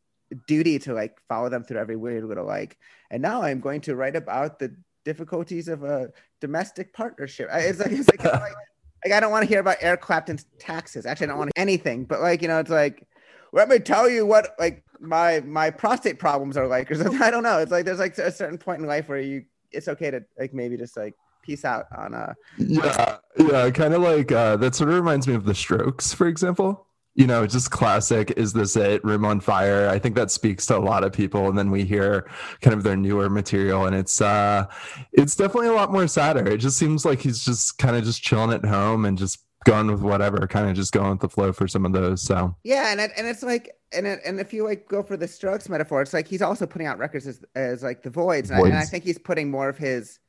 duty 0.47 0.79
to 0.79 0.93
like 0.93 1.17
follow 1.27 1.49
them 1.49 1.63
through 1.63 1.79
every 1.79 1.95
weird 1.95 2.23
little 2.23 2.45
like. 2.45 2.77
And 3.09 3.21
now 3.21 3.41
I'm 3.41 3.59
going 3.59 3.81
to 3.81 3.95
write 3.95 4.15
about 4.15 4.59
the 4.59 4.75
difficulties 5.05 5.67
of 5.67 5.83
a 5.83 6.09
domestic 6.41 6.93
partnership. 6.93 7.49
It's 7.51 7.79
like 7.79 7.91
it's 7.91 8.09
like, 8.09 8.23
like, 8.23 8.53
like 9.05 9.13
I 9.13 9.19
don't 9.19 9.31
want 9.31 9.43
to 9.43 9.49
hear 9.49 9.59
about 9.59 9.77
Eric 9.81 10.01
Clapton's 10.01 10.45
taxes. 10.59 11.05
Actually, 11.05 11.25
I 11.25 11.29
don't 11.29 11.39
want 11.39 11.51
anything. 11.55 12.05
But 12.05 12.21
like 12.21 12.41
you 12.41 12.47
know, 12.47 12.59
it's 12.59 12.69
like 12.69 13.07
let 13.51 13.69
me 13.69 13.79
tell 13.79 14.09
you 14.09 14.25
what 14.25 14.55
like 14.59 14.83
my 14.99 15.39
my 15.41 15.69
prostate 15.69 16.19
problems 16.19 16.57
are 16.57 16.67
like 16.67 16.91
or 16.91 16.95
something. 16.95 17.21
I 17.21 17.31
don't 17.31 17.43
know. 17.43 17.59
It's 17.59 17.71
like 17.71 17.85
there's 17.85 17.99
like 17.99 18.17
a 18.17 18.31
certain 18.31 18.57
point 18.57 18.81
in 18.81 18.87
life 18.87 19.09
where 19.09 19.19
you 19.19 19.45
it's 19.71 19.87
okay 19.87 20.11
to 20.11 20.23
like 20.37 20.53
maybe 20.53 20.77
just 20.77 20.97
like 20.97 21.15
peace 21.41 21.65
out 21.65 21.85
on 21.97 22.13
a 22.13 22.35
yeah 22.57 23.17
yeah 23.37 23.69
kind 23.71 23.93
of 23.93 24.01
like 24.01 24.31
uh 24.31 24.55
that 24.57 24.75
sort 24.75 24.89
of 24.89 24.95
reminds 24.95 25.27
me 25.27 25.33
of 25.33 25.45
the 25.45 25.55
strokes 25.55 26.13
for 26.13 26.27
example. 26.27 26.85
You 27.15 27.27
know 27.27 27.45
just 27.45 27.71
classic 27.71 28.31
is 28.37 28.53
this 28.53 28.75
it 28.75 29.03
room 29.03 29.25
on 29.25 29.39
fire. 29.39 29.89
I 29.89 29.99
think 29.99 30.15
that 30.15 30.31
speaks 30.31 30.65
to 30.67 30.77
a 30.77 30.79
lot 30.79 31.03
of 31.03 31.11
people 31.11 31.49
and 31.49 31.57
then 31.57 31.71
we 31.71 31.83
hear 31.83 32.29
kind 32.61 32.73
of 32.73 32.83
their 32.83 32.95
newer 32.95 33.29
material 33.29 33.85
and 33.85 33.95
it's 33.95 34.21
uh 34.21 34.65
it's 35.13 35.35
definitely 35.35 35.69
a 35.69 35.73
lot 35.73 35.91
more 35.91 36.07
sadder. 36.07 36.47
It 36.47 36.57
just 36.57 36.77
seems 36.77 37.05
like 37.05 37.21
he's 37.21 37.43
just 37.43 37.77
kind 37.77 37.95
of 37.95 38.03
just 38.03 38.21
chilling 38.21 38.53
at 38.53 38.63
home 38.63 39.05
and 39.05 39.17
just 39.17 39.43
going 39.65 39.87
with 39.87 40.01
whatever, 40.01 40.47
kind 40.47 40.69
of 40.69 40.75
just 40.75 40.93
going 40.93 41.11
with 41.11 41.19
the 41.19 41.29
flow 41.29 41.51
for 41.51 41.67
some 41.67 41.85
of 41.85 41.91
those. 41.91 42.21
So. 42.21 42.55
Yeah, 42.63 42.91
and 42.91 43.01
it, 43.01 43.11
and 43.17 43.27
it's 43.27 43.43
like 43.43 43.71
and 43.93 44.05
it, 44.07 44.19
and 44.25 44.39
if 44.39 44.53
you 44.53 44.63
like 44.63 44.87
go 44.87 45.03
for 45.03 45.17
the 45.17 45.27
Strokes 45.27 45.69
metaphor, 45.69 46.01
it's 46.01 46.13
like 46.13 46.27
he's 46.27 46.41
also 46.41 46.65
putting 46.65 46.87
out 46.87 46.97
records 46.97 47.27
as, 47.27 47.41
as 47.55 47.83
like 47.83 48.03
the 48.03 48.09
Voidz, 48.09 48.51
and, 48.51 48.59
I, 48.59 48.67
and 48.67 48.77
I 48.77 48.85
think 48.85 49.03
he's 49.03 49.17
putting 49.17 49.49
more 49.49 49.69
of 49.69 49.77
his 49.77 50.19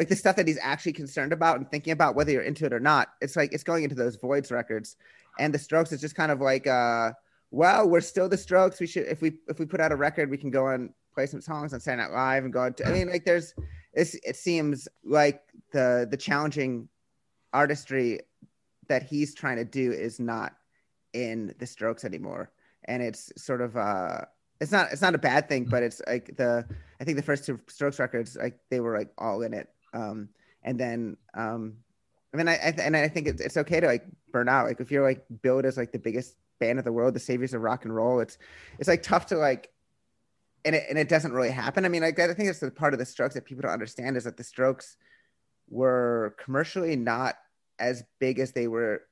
like 0.00 0.08
the 0.08 0.16
stuff 0.16 0.34
that 0.36 0.48
he's 0.48 0.58
actually 0.62 0.94
concerned 0.94 1.30
about 1.30 1.58
and 1.58 1.70
thinking 1.70 1.92
about 1.92 2.14
whether 2.14 2.32
you're 2.32 2.40
into 2.40 2.64
it 2.64 2.72
or 2.72 2.80
not. 2.80 3.10
It's 3.20 3.36
like 3.36 3.52
it's 3.52 3.62
going 3.62 3.84
into 3.84 3.94
those 3.94 4.16
Voidz 4.16 4.50
records, 4.50 4.96
and 5.38 5.52
the 5.52 5.58
Strokes 5.58 5.92
is 5.92 6.00
just 6.00 6.14
kind 6.14 6.32
of 6.32 6.40
like 6.40 6.66
uh 6.66 7.10
well, 7.50 7.86
we're 7.86 8.00
still 8.00 8.26
the 8.26 8.38
Strokes. 8.38 8.80
We 8.80 8.86
should 8.86 9.06
if 9.08 9.20
we 9.20 9.34
if 9.46 9.58
we 9.58 9.66
put 9.66 9.78
out 9.78 9.92
a 9.92 9.96
record, 9.96 10.30
we 10.30 10.38
can 10.38 10.50
go 10.50 10.68
and 10.68 10.88
play 11.14 11.26
some 11.26 11.42
songs 11.42 11.74
on 11.74 11.80
Saturday 11.80 12.02
Night 12.02 12.14
Live 12.14 12.44
and 12.44 12.52
go. 12.52 12.70
To, 12.70 12.88
I 12.88 12.92
mean, 12.92 13.10
like 13.10 13.26
there's 13.26 13.52
it's, 13.92 14.14
it 14.14 14.36
seems 14.36 14.88
like 15.04 15.42
the 15.70 16.08
the 16.10 16.16
challenging 16.16 16.88
artistry 17.52 18.20
that 18.88 19.02
he's 19.02 19.34
trying 19.34 19.58
to 19.58 19.66
do 19.66 19.92
is 19.92 20.18
not 20.18 20.54
in 21.12 21.54
the 21.58 21.66
strokes 21.66 22.06
anymore 22.06 22.50
and 22.84 23.02
it's 23.02 23.32
sort 23.36 23.60
of 23.60 23.76
uh 23.76 24.20
it's 24.60 24.70
not 24.72 24.90
it's 24.92 25.02
not 25.02 25.14
a 25.14 25.18
bad 25.18 25.48
thing 25.48 25.64
but 25.64 25.82
it's 25.82 26.00
like 26.06 26.36
the 26.36 26.64
i 27.00 27.04
think 27.04 27.16
the 27.16 27.22
first 27.22 27.44
two 27.44 27.58
strokes 27.66 27.98
records 27.98 28.36
like 28.36 28.58
they 28.70 28.78
were 28.78 28.96
like 28.96 29.10
all 29.18 29.42
in 29.42 29.52
it 29.52 29.68
um 29.92 30.28
and 30.62 30.78
then 30.78 31.16
um 31.34 31.76
I 32.32 32.36
mean, 32.36 32.48
I, 32.48 32.54
I 32.54 32.74
and 32.80 32.96
I 32.96 33.08
think 33.08 33.26
it's, 33.26 33.40
it's 33.40 33.56
okay 33.56 33.80
to 33.80 33.86
like 33.86 34.04
burn 34.32 34.48
out. 34.48 34.66
Like 34.66 34.80
if 34.80 34.90
you're 34.90 35.02
like 35.02 35.24
billed 35.42 35.64
as 35.64 35.76
like 35.76 35.92
the 35.92 35.98
biggest 35.98 36.36
band 36.60 36.78
of 36.78 36.84
the 36.84 36.92
world, 36.92 37.14
the 37.14 37.20
saviors 37.20 37.54
of 37.54 37.62
rock 37.62 37.84
and 37.84 37.94
roll, 37.94 38.20
it's 38.20 38.38
it's 38.78 38.88
like 38.88 39.02
tough 39.02 39.26
to 39.26 39.36
like, 39.36 39.70
and 40.64 40.76
it 40.76 40.84
and 40.88 40.98
it 40.98 41.08
doesn't 41.08 41.32
really 41.32 41.50
happen. 41.50 41.84
I 41.84 41.88
mean, 41.88 42.02
like 42.02 42.18
I 42.18 42.32
think 42.34 42.48
that's 42.48 42.60
the 42.60 42.70
part 42.70 42.92
of 42.92 42.98
the 43.00 43.04
Strokes 43.06 43.34
that 43.34 43.44
people 43.44 43.62
don't 43.62 43.72
understand 43.72 44.16
is 44.16 44.24
that 44.24 44.36
the 44.36 44.44
Strokes 44.44 44.96
were 45.68 46.36
commercially 46.38 46.94
not 46.94 47.36
as 47.78 48.04
big 48.20 48.38
as 48.38 48.52
they 48.52 48.68
were 48.68 49.02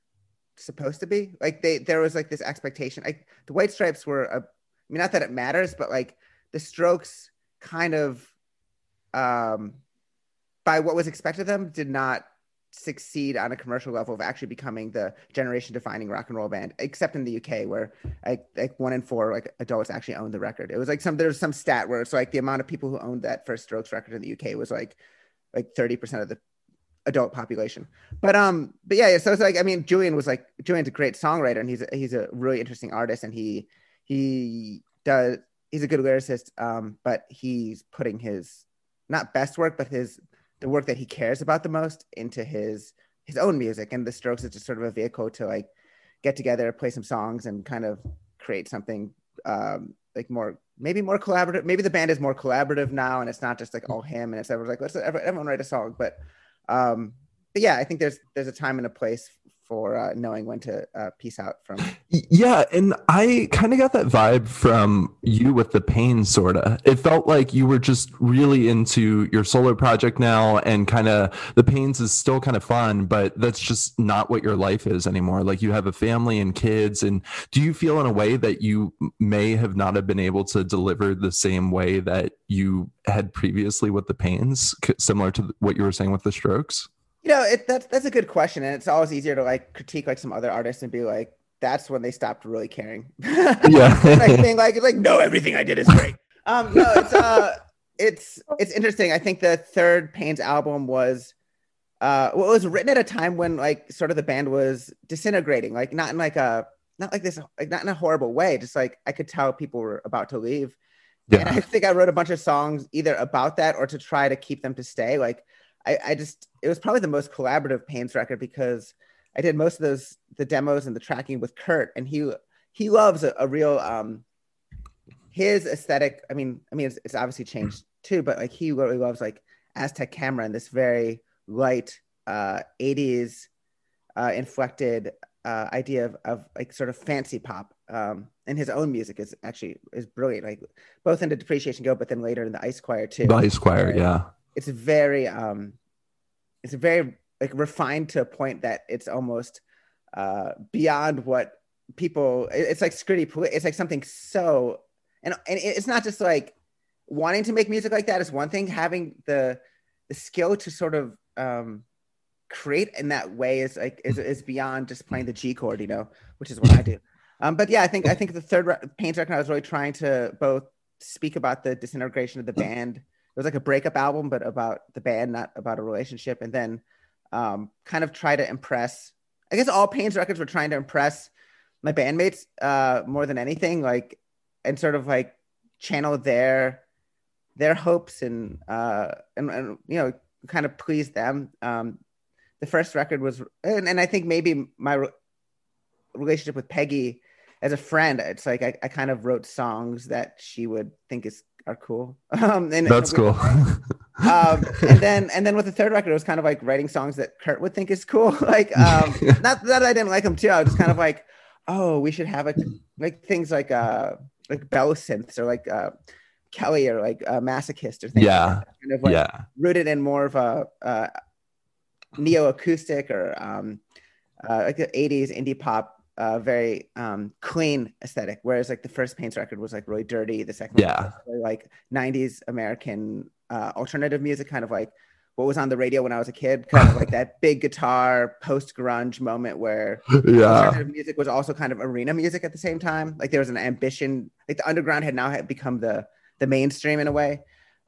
supposed 0.57 1.01
to 1.01 1.07
be. 1.07 1.35
Like 1.41 1.61
they 1.61 1.79
there 1.79 2.01
was 2.01 2.15
like 2.15 2.31
this 2.31 2.43
expectation. 2.43 3.03
Like 3.05 3.27
the 3.47 3.53
White 3.53 3.73
Stripes 3.73 4.07
were 4.07 4.27
a, 4.27 4.37
I 4.37 4.43
mean 4.89 5.01
not 5.01 5.11
that 5.13 5.23
it 5.23 5.33
matters, 5.33 5.75
but 5.77 5.91
like 5.91 6.17
the 6.53 6.61
Strokes 6.61 7.33
kind 7.59 7.95
of 7.95 8.25
um 9.13 9.73
by 10.69 10.81
what 10.81 10.95
was 10.95 11.07
expected 11.07 11.41
of 11.41 11.47
them 11.47 11.71
did 11.71 11.89
not 11.89 12.27
succeed 12.73 13.39
on 13.39 13.53
a 13.53 13.57
commercial 13.57 13.91
level 13.91 14.13
of 14.15 14.21
actually 14.21 14.49
becoming 14.49 14.91
the 14.91 15.15
generation 15.33 15.73
defining 15.73 16.11
rock 16.11 16.29
and 16.29 16.37
roll 16.37 16.51
band 16.51 16.75
except 16.79 17.17
in 17.17 17.25
the 17.25 17.39
UK 17.39 17.67
where 17.67 17.95
like 18.27 18.45
like 18.55 18.79
one 18.79 18.93
in 18.93 19.01
four 19.01 19.33
like 19.33 19.55
adults 19.61 19.89
actually 19.89 20.15
owned 20.15 20.35
the 20.35 20.39
record 20.39 20.71
it 20.71 20.77
was 20.77 20.87
like 20.87 21.01
some 21.01 21.17
there's 21.17 21.41
some 21.41 21.55
stat 21.55 21.89
where 21.89 22.03
it's 22.03 22.13
like 22.13 22.31
the 22.33 22.37
amount 22.37 22.61
of 22.61 22.67
people 22.67 22.91
who 22.91 22.99
owned 22.99 23.23
that 23.23 23.47
first 23.47 23.65
strokes 23.65 23.93
record 23.93 24.13
in 24.13 24.21
the 24.21 24.35
UK 24.35 24.59
was 24.59 24.71
like 24.71 24.95
like 25.55 25.75
30% 25.75 26.21
of 26.21 26.29
the 26.29 26.37
adult 27.07 27.33
population. 27.33 27.89
But 28.21 28.37
um, 28.37 28.75
but 28.87 28.99
yeah, 28.99 29.17
so 29.17 29.33
it's 29.33 29.41
like 29.41 29.57
I 29.57 29.63
mean, 29.63 29.87
Julian 29.87 30.15
was 30.15 30.27
like 30.27 30.45
Julian's 30.63 30.89
a 30.89 30.91
great 30.91 31.15
songwriter 31.15 31.61
and 31.61 31.71
he's 31.71 31.81
a, 31.81 31.89
he's 31.91 32.13
a 32.13 32.29
really 32.33 32.61
interesting 32.61 32.93
artist 32.93 33.25
and 33.25 33.33
he 33.33 33.67
he 34.05 34.83
does 35.07 35.39
he's 35.71 35.83
a 35.83 35.89
good 35.89 36.01
lyricist. 36.01 36.51
Um, 36.59 36.99
but 37.03 37.25
he's 37.31 37.83
putting 37.91 38.19
his 38.19 38.67
not 39.09 39.33
best 39.33 39.57
work, 39.57 39.79
but 39.79 39.89
his 39.89 40.21
the 40.61 40.69
work 40.69 40.87
that 40.87 40.97
he 40.97 41.05
cares 41.05 41.43
about 41.43 41.63
the 41.63 41.69
most 41.69 42.07
into 42.17 42.45
his 42.45 42.93
his 43.25 43.37
own 43.37 43.59
music. 43.59 43.93
And 43.93 44.07
the 44.07 44.13
Strokes 44.13 44.45
is 44.45 44.51
just 44.51 44.67
sort 44.67 44.79
of 44.79 44.85
a 44.85 44.91
vehicle 44.91 45.31
to 45.31 45.47
like 45.47 45.69
get 46.23 46.37
together, 46.37 46.73
play 46.73 46.91
some 46.91 47.05
songs, 47.05 47.47
and 47.47 47.65
kind 47.65 47.85
of 47.85 48.01
create 48.39 48.69
something 48.69 49.13
um 49.45 49.95
like 50.17 50.31
more 50.31 50.59
maybe 50.79 51.03
more 51.03 51.19
collaborative. 51.19 51.65
Maybe 51.65 51.83
the 51.83 51.91
band 51.91 52.11
is 52.11 52.21
more 52.21 52.35
collaborative 52.35 52.91
now, 52.91 53.21
and 53.21 53.29
it's 53.29 53.43
not 53.43 53.59
just 53.59 53.75
like 53.75 53.89
all 53.89 54.03
him 54.03 54.33
and 54.33 54.41
it's 54.41 54.51
like 54.51 54.81
let's 54.81 54.97
everyone 54.97 55.47
write 55.47 55.61
a 55.61 55.65
song, 55.65 55.95
but 55.99 56.19
um, 56.69 57.15
but 57.53 57.63
yeah, 57.63 57.77
I 57.77 57.85
think 57.85 58.01
there's 58.01 58.19
there's 58.35 58.49
a 58.49 58.53
time 58.53 58.79
and 58.79 58.87
a 58.87 58.91
place 58.91 59.31
for 59.69 59.97
uh, 59.97 60.15
knowing 60.17 60.47
when 60.47 60.59
to 60.61 60.87
uh, 60.95 61.11
peace 61.19 61.39
out 61.39 61.57
from. 61.65 61.79
Yeah, 62.31 62.65
and 62.73 62.95
I 63.09 63.49
kind 63.53 63.75
of 63.75 63.79
got 63.79 63.93
that 63.93 64.07
vibe 64.07 64.49
from 64.49 65.15
you 65.23 65.53
with 65.53 65.73
the 65.73 65.81
pain, 65.81 66.25
sorta. 66.25 66.79
It 66.85 66.97
felt 66.97 67.27
like 67.27 67.53
you 67.53 67.67
were 67.67 67.79
just 67.79 68.11
really 68.19 68.69
into 68.69 69.29
your 69.31 69.45
solo 69.45 69.75
project 69.75 70.19
now, 70.19 70.59
and 70.59 70.89
kind 70.89 71.07
of 71.07 71.53
the 71.55 71.65
pains 71.65 72.01
is 72.01 72.13
still 72.13 72.41
kind 72.41 72.57
of 72.57 72.65
fun, 72.65 73.05
but 73.05 73.39
that's 73.39 73.61
just 73.61 73.99
not 73.99 74.31
what 74.31 74.43
your 74.43 74.57
life 74.57 74.87
is 74.87 75.07
anymore. 75.07 75.45
Like 75.45 75.61
you 75.61 75.73
have 75.73 75.87
a 75.87 75.93
family 75.93 76.39
and 76.39 76.55
kids, 76.55 77.03
and 77.03 77.21
do 77.51 77.61
you 77.61 77.75
feel 77.75 78.01
in 78.01 78.07
a 78.07 78.13
way 78.13 78.37
that 78.37 78.63
you 78.63 78.95
may 79.21 79.57
have 79.57 79.77
not 79.77 79.95
have 79.95 80.07
been 80.07 80.21
able 80.21 80.45
to 80.47 80.65
deliver 80.65 81.15
the 81.15 81.33
same 81.33 81.71
way 81.71 82.01
that 82.01 82.33
you 82.47 82.91
had 83.07 83.35
previously 83.35 83.91
with 83.91 84.07
the 84.07 84.15
pains, 84.15 84.75
similar 84.99 85.31
to 85.33 85.55
what 85.59 85.77
you 85.77 85.83
were 85.83 85.93
saying 85.93 86.11
with 86.11 86.23
the 86.23 86.33
strokes? 86.33 86.89
You 87.23 87.31
know, 87.31 87.43
it, 87.43 87.67
that's 87.67 87.87
that's 87.87 88.05
a 88.05 88.11
good 88.11 88.29
question, 88.29 88.63
and 88.63 88.75
it's 88.75 88.89
always 88.89 89.13
easier 89.13 89.35
to 89.35 89.43
like 89.43 89.75
critique 89.75 90.07
like 90.07 90.19
some 90.19 90.33
other 90.33 90.51
artists 90.51 90.83
and 90.83 90.93
be 90.93 91.03
like, 91.03 91.33
that's 91.61 91.91
when 91.91 92.03
they 92.03 92.11
stopped 92.11 92.45
really 92.45 92.69
caring. 92.69 93.07
Yeah, 93.23 94.01
like 94.05 94.41
being 94.41 94.57
like, 94.57 94.81
like, 94.83 94.97
no, 94.97 95.19
everything 95.19 95.57
I 95.57 95.65
did 95.65 95.79
is 95.79 95.89
great. 95.89 96.15
um, 96.47 96.73
no, 96.75 96.85
it's 96.97 97.13
uh, 97.13 97.57
it's 97.99 98.41
it's 98.59 98.73
interesting. 98.73 99.13
I 99.13 99.19
think 99.19 99.41
the 99.41 99.57
third 99.57 100.13
Pains 100.15 100.41
album 100.41 100.87
was 100.87 101.35
uh, 102.01 102.31
well, 102.35 102.49
it 102.49 102.53
was 102.53 102.67
written 102.67 102.89
at 102.89 102.99
a 102.99 103.05
time 103.05 103.37
when 103.37 103.57
like 103.57 103.91
sort 103.91 104.11
of 104.11 104.17
the 104.17 104.23
band 104.23 104.51
was 104.51 104.93
disintegrating, 105.07 105.75
like 105.75 105.93
not 105.93 106.11
in 106.11 106.19
like 106.19 106.37
a 106.37 106.67
not 106.99 107.13
like 107.13 107.23
this, 107.23 107.39
like 107.59 107.69
not 107.69 107.83
in 107.83 107.89
a 107.89 107.95
horrible 107.95 108.33
way. 108.33 108.59
Just 108.59 108.77
like 108.77 108.99
I 109.07 109.13
could 109.13 109.29
tell 109.29 109.53
people 109.53 109.81
were 109.81 110.03
about 110.05 110.29
to 110.31 110.39
leave. 110.39 110.77
Yeah. 111.29 111.41
And 111.41 111.49
I 111.49 111.61
think 111.61 111.85
I 111.85 111.91
wrote 111.91 112.09
a 112.09 112.13
bunch 112.13 112.31
of 112.31 112.41
songs 112.41 112.87
either 112.93 113.15
about 113.17 113.57
that 113.57 113.77
or 113.77 113.87
to 113.87 113.99
try 113.99 114.29
to 114.29 114.37
keep 114.37 114.63
them 114.63 114.75
to 114.75 114.85
stay. 114.85 115.19
Like 115.19 115.43
I, 115.87 115.99
I 116.09 116.15
just 116.15 116.49
it 116.63 116.69
was 116.69 116.79
probably 116.79 117.01
the 117.01 117.09
most 117.09 117.33
collaborative 117.33 117.87
Pains 117.87 118.15
record 118.15 118.41
because 118.41 118.95
I 119.37 119.41
did 119.41 119.57
most 119.57 119.75
of 119.75 119.83
those 119.83 120.17
the 120.37 120.45
demos 120.45 120.87
and 120.87 120.95
the 120.95 121.01
tracking 121.01 121.41
with 121.41 121.55
Kurt, 121.55 121.93
and 121.97 122.07
he 122.07 122.31
he 122.73 122.91
loves 122.91 123.25
a, 123.25 123.35
a 123.39 123.47
real 123.47 123.79
um 123.79 124.25
his 125.31 125.67
aesthetic. 125.67 126.23
I 126.31 126.35
mean, 126.35 126.61
I 126.73 126.75
mean 126.75 126.87
it's, 126.87 126.99
it's 127.05 127.15
obviously 127.15 127.45
changed 127.45 127.85
too, 128.03 128.23
but 128.23 128.39
like 128.39 128.53
he 128.53 128.73
really 128.73 128.99
loves 128.99 129.21
like 129.21 129.43
Aztec 129.77 130.13
camera 130.13 130.45
and 130.45 130.55
this 130.55 130.69
very 130.69 131.21
light 131.47 131.99
uh 132.27 132.61
80s 132.79 133.47
uh 134.15 134.33
inflected 134.35 135.13
uh 135.47 135.67
idea 135.73 136.05
of, 136.05 136.17
of 136.27 136.45
like 136.57 136.75
sort 136.75 136.91
of 136.91 136.97
fancy 136.97 137.39
pop 137.39 137.73
um, 137.91 138.29
and 138.47 138.59
his 138.59 138.69
own 138.69 138.93
music 138.93 139.19
is 139.21 139.35
actually 139.43 139.77
is 139.93 140.07
brilliant. 140.07 140.45
Like 140.45 140.61
both 141.05 141.23
in 141.23 141.29
the 141.29 141.37
Depreciation 141.37 141.85
Go, 141.85 141.95
but 141.95 142.09
then 142.09 142.23
later 142.23 142.45
in 142.45 142.53
the 142.53 142.63
Ice 142.63 142.81
Choir 142.81 143.07
too. 143.07 143.27
The 143.27 143.35
Ice 143.35 143.59
Choir, 143.59 143.95
yeah. 143.95 144.25
It's 144.55 144.69
very 144.69 145.27
um, 145.27 145.75
it's 146.63 146.75
very 146.75 147.17
like 147.41 147.53
refined 147.55 148.11
to 148.11 148.21
a 148.21 148.25
point 148.25 148.63
that 148.63 148.83
it's 148.89 149.09
almost 149.09 149.61
uh 150.15 150.53
beyond 150.73 151.25
what 151.25 151.53
people. 151.97 152.49
It's 152.53 152.81
like 152.81 152.93
scritty. 152.93 153.31
It's 153.53 153.65
like 153.65 153.75
something 153.75 154.03
so, 154.03 154.81
and 155.23 155.35
and 155.47 155.59
it's 155.63 155.87
not 155.87 156.05
just 156.05 156.21
like 156.21 156.55
wanting 157.07 157.45
to 157.45 157.53
make 157.53 157.69
music 157.69 157.93
like 157.93 158.07
that 158.07 158.21
is 158.21 158.33
one 158.33 158.49
thing. 158.49 158.67
Having 158.67 159.17
the 159.27 159.61
the 160.09 160.15
skill 160.15 160.57
to 160.57 160.71
sort 160.71 160.95
of 160.95 161.17
um 161.37 161.85
create 162.51 162.91
in 162.99 163.09
that 163.09 163.31
way 163.31 163.61
is 163.61 163.77
like 163.77 164.01
is, 164.05 164.19
is 164.19 164.43
beyond 164.43 164.89
just 164.89 165.07
playing 165.07 165.27
the 165.27 165.33
G 165.33 165.55
chord, 165.55 165.81
you 165.81 165.87
know, 165.87 166.09
which 166.39 166.51
is 166.51 166.61
what 166.61 166.73
I 166.73 166.83
do. 166.83 166.99
Um, 167.41 167.55
but 167.55 167.69
yeah, 167.69 167.83
I 167.83 167.87
think 167.87 168.07
I 168.07 168.15
think 168.15 168.33
the 168.33 168.41
third 168.41 168.67
re- 168.67 168.77
Pains 168.97 169.17
record, 169.17 169.35
I 169.35 169.39
was 169.39 169.49
really 169.49 169.61
trying 169.61 169.93
to 169.95 170.37
both 170.41 170.65
speak 171.01 171.37
about 171.37 171.63
the 171.63 171.75
disintegration 171.75 172.41
of 172.41 172.47
the 172.47 172.53
band. 172.53 173.01
It 173.39 173.43
was 173.43 173.45
like 173.45 173.55
a 173.55 173.61
breakup 173.61 173.97
album, 173.97 174.29
but 174.29 174.45
about 174.45 174.93
the 174.95 175.01
band, 175.01 175.31
not 175.31 175.53
about 175.55 175.79
a 175.79 175.83
relationship. 175.83 176.43
And 176.43 176.53
then 176.53 176.81
um, 177.31 177.71
kind 177.85 178.03
of 178.03 178.13
try 178.13 178.35
to 178.35 178.49
impress. 178.49 179.13
I 179.53 179.55
guess 179.55 179.69
all 179.69 179.87
Pains 179.87 180.17
records 180.17 180.41
were 180.41 180.45
trying 180.45 180.71
to 180.71 180.77
impress 180.77 181.31
my 181.81 181.93
bandmates 181.93 182.47
uh, 182.61 183.03
more 183.07 183.27
than 183.27 183.39
anything, 183.39 183.81
like 183.81 184.19
and 184.65 184.77
sort 184.77 184.97
of 184.97 185.07
like 185.07 185.37
channel 185.79 186.19
their 186.19 186.81
their 187.55 187.75
hopes 187.75 188.23
and 188.23 188.59
uh, 188.67 189.13
and, 189.37 189.51
and 189.51 189.79
you 189.87 189.99
know 189.99 190.13
kind 190.49 190.67
of 190.67 190.77
please 190.77 191.11
them. 191.11 191.51
Um, 191.63 191.99
the 192.59 192.67
first 192.67 192.97
record 192.97 193.21
was, 193.21 193.41
and, 193.63 193.89
and 193.89 194.01
I 194.01 194.07
think 194.07 194.27
maybe 194.27 194.67
my 194.79 194.95
re- 194.95 195.09
relationship 196.13 196.57
with 196.57 196.69
Peggy 196.69 197.21
as 197.63 197.71
a 197.71 197.77
friend, 197.77 198.19
it's 198.19 198.47
like 198.47 198.63
I, 198.65 198.75
I 198.83 198.89
kind 198.89 199.13
of 199.13 199.25
wrote 199.25 199.47
songs 199.47 200.07
that 200.07 200.39
she 200.39 200.67
would 200.67 200.91
think 201.09 201.25
is 201.25 201.45
are 201.69 201.77
cool. 201.77 202.17
Um, 202.43 202.73
and 202.73 202.87
that's 202.87 203.13
cool. 203.13 203.31
um, 204.19 204.65
and 204.89 205.01
then 205.01 205.31
and 205.35 205.47
then 205.47 205.55
with 205.57 205.67
the 205.67 205.73
third 205.73 205.93
record, 205.93 206.11
it 206.11 206.15
was 206.15 206.25
kind 206.25 206.39
of 206.39 206.45
like 206.45 206.63
writing 206.63 206.89
songs 206.89 207.17
that 207.17 207.39
Kurt 207.41 207.61
would 207.61 207.75
think 207.75 207.91
is 207.91 208.05
cool. 208.05 208.37
like 208.41 208.77
um, 208.77 209.15
not 209.43 209.63
that 209.65 209.83
I 209.83 209.93
didn't 209.93 210.11
like 210.11 210.25
them 210.25 210.37
too. 210.37 210.49
I 210.49 210.63
was 210.63 210.69
just 210.69 210.79
kind 210.79 210.91
of 210.91 210.99
like, 210.99 211.25
oh, 211.67 212.01
we 212.01 212.11
should 212.11 212.27
have 212.27 212.47
a 212.47 212.55
like 212.99 213.25
things 213.25 213.51
like 213.51 213.71
uh 213.71 214.13
like 214.49 214.69
bell 214.71 214.95
synths 214.95 215.39
or 215.39 215.45
like 215.45 215.69
uh 215.69 215.91
Kelly 216.53 216.89
or 216.89 217.01
like 217.01 217.23
a 217.27 217.41
masochist 217.41 218.05
or 218.05 218.09
things. 218.09 218.25
Yeah, 218.25 218.47
like 218.47 218.67
kind 218.67 218.93
of 218.93 219.03
like 219.03 219.13
yeah. 219.13 219.43
rooted 219.59 219.87
in 219.87 220.01
more 220.01 220.25
of 220.25 220.35
a 220.35 220.67
uh, 220.83 221.09
neo 222.17 222.49
acoustic 222.49 223.11
or 223.11 223.35
um, 223.43 223.81
uh, 224.49 224.63
like 224.67 224.77
the 224.77 224.87
80s 224.89 225.37
indie 225.37 225.59
pop 225.59 225.98
uh, 226.19 226.41
very 226.41 226.91
um, 226.97 227.33
clean 227.41 227.93
aesthetic. 228.03 228.41
Whereas 228.43 228.69
like 228.69 228.83
the 228.83 228.89
first 228.89 229.17
Pains 229.17 229.37
record 229.37 229.59
was 229.59 229.73
like 229.73 229.87
really 229.87 230.05
dirty. 230.05 230.43
The 230.43 230.53
second 230.53 230.79
yeah. 230.79 230.97
one 230.97 231.05
was 231.05 231.13
really, 231.27 231.41
like 231.41 231.71
90s 231.95 232.43
American 232.49 233.31
uh, 233.49 233.73
alternative 233.77 234.21
music, 234.21 234.49
kind 234.49 234.65
of 234.65 234.71
like 234.71 234.91
what 235.37 235.47
was 235.47 235.57
on 235.57 235.69
the 235.69 235.77
radio 235.77 236.03
when 236.03 236.11
I 236.11 236.19
was 236.19 236.27
a 236.27 236.33
kid, 236.33 236.69
kind 236.69 236.89
of 236.89 236.97
like 236.97 237.11
that 237.13 237.41
big 237.41 237.61
guitar 237.61 238.35
post 238.43 238.75
grunge 238.77 239.21
moment 239.21 239.59
where 239.59 240.03
yeah. 240.27 240.67
alternative 240.67 240.93
music 240.93 241.17
was 241.17 241.29
also 241.29 241.55
kind 241.55 241.71
of 241.71 241.79
arena 241.81 242.13
music 242.13 242.43
at 242.43 242.51
the 242.51 242.59
same 242.59 242.81
time. 242.81 243.15
Like 243.17 243.31
there 243.31 243.41
was 243.41 243.49
an 243.49 243.57
ambition, 243.57 244.31
like 244.49 244.57
the 244.57 244.69
underground 244.69 245.05
had 245.05 245.15
now 245.15 245.31
had 245.31 245.47
become 245.47 245.79
the 245.79 246.07
the 246.41 246.49
mainstream 246.49 246.99
in 247.01 247.07
a 247.07 247.13
way. 247.13 247.41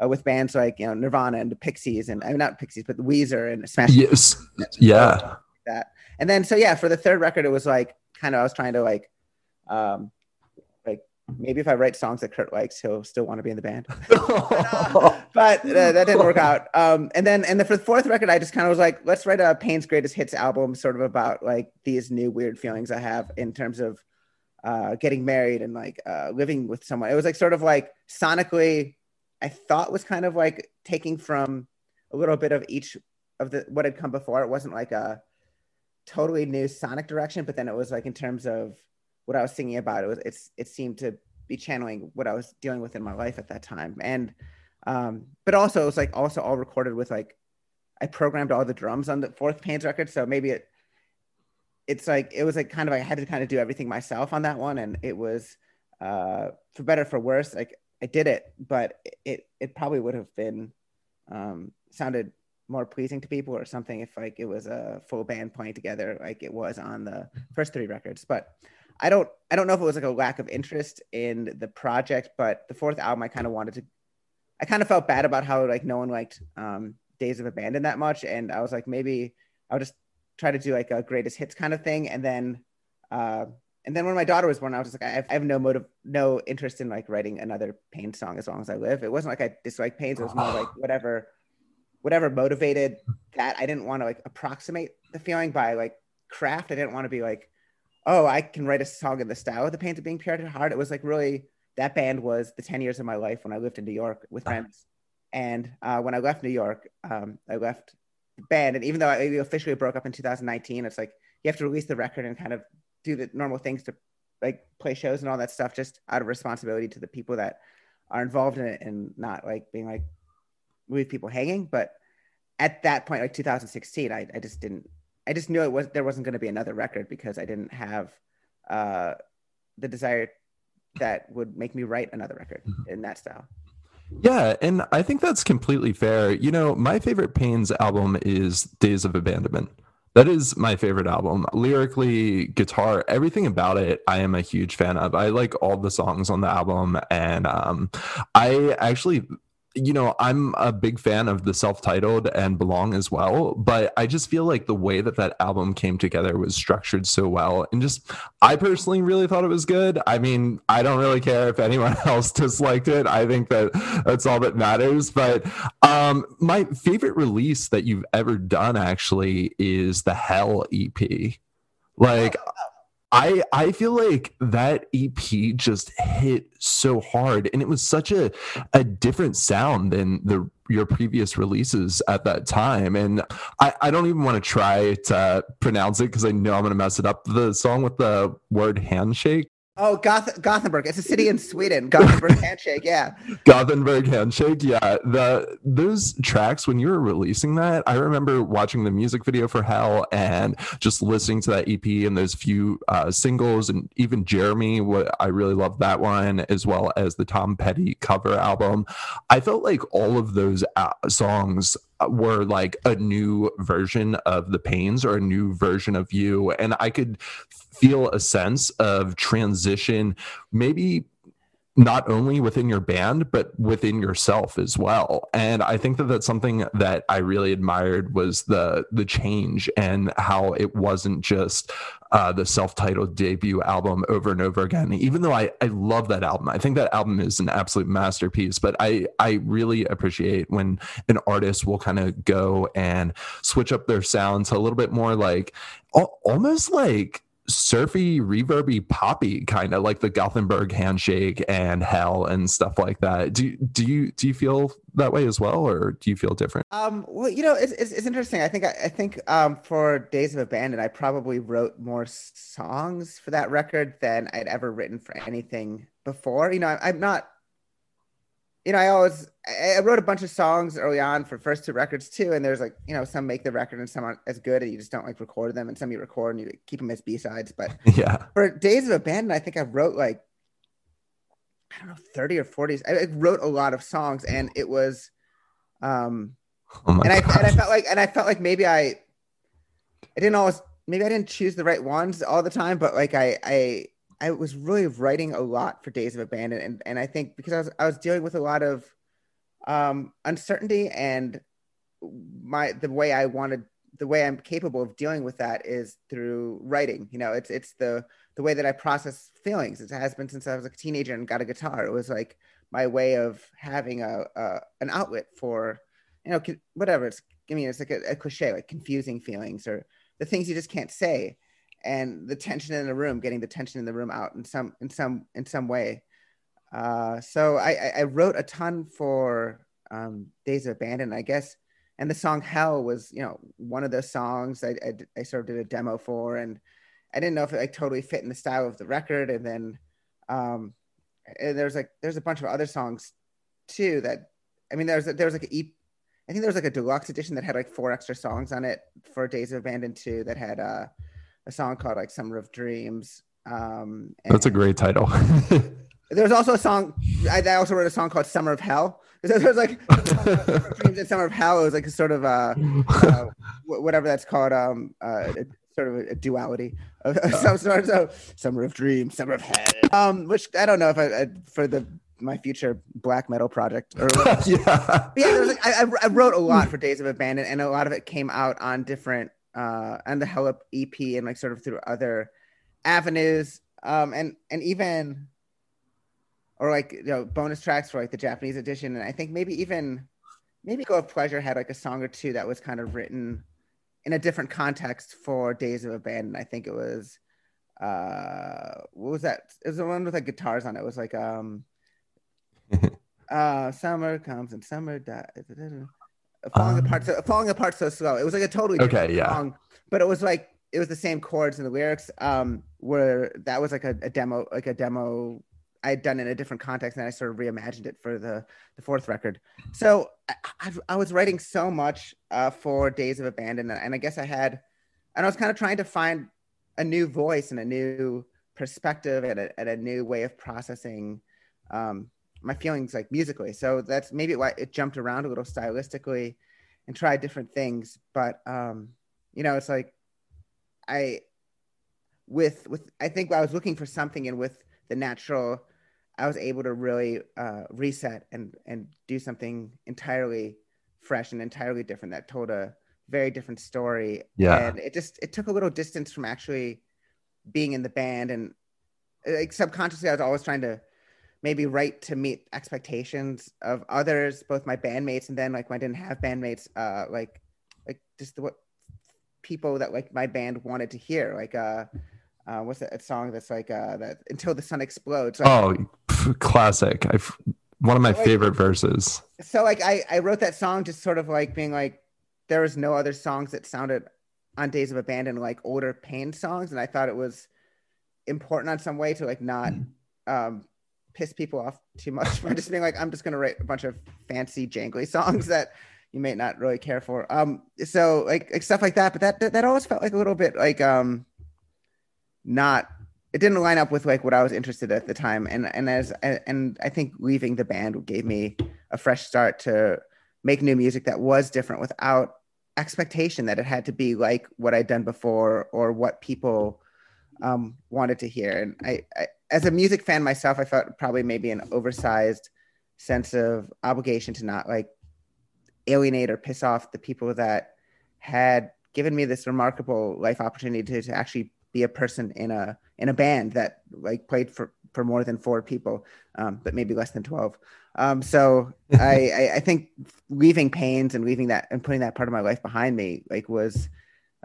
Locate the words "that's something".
226.04-226.66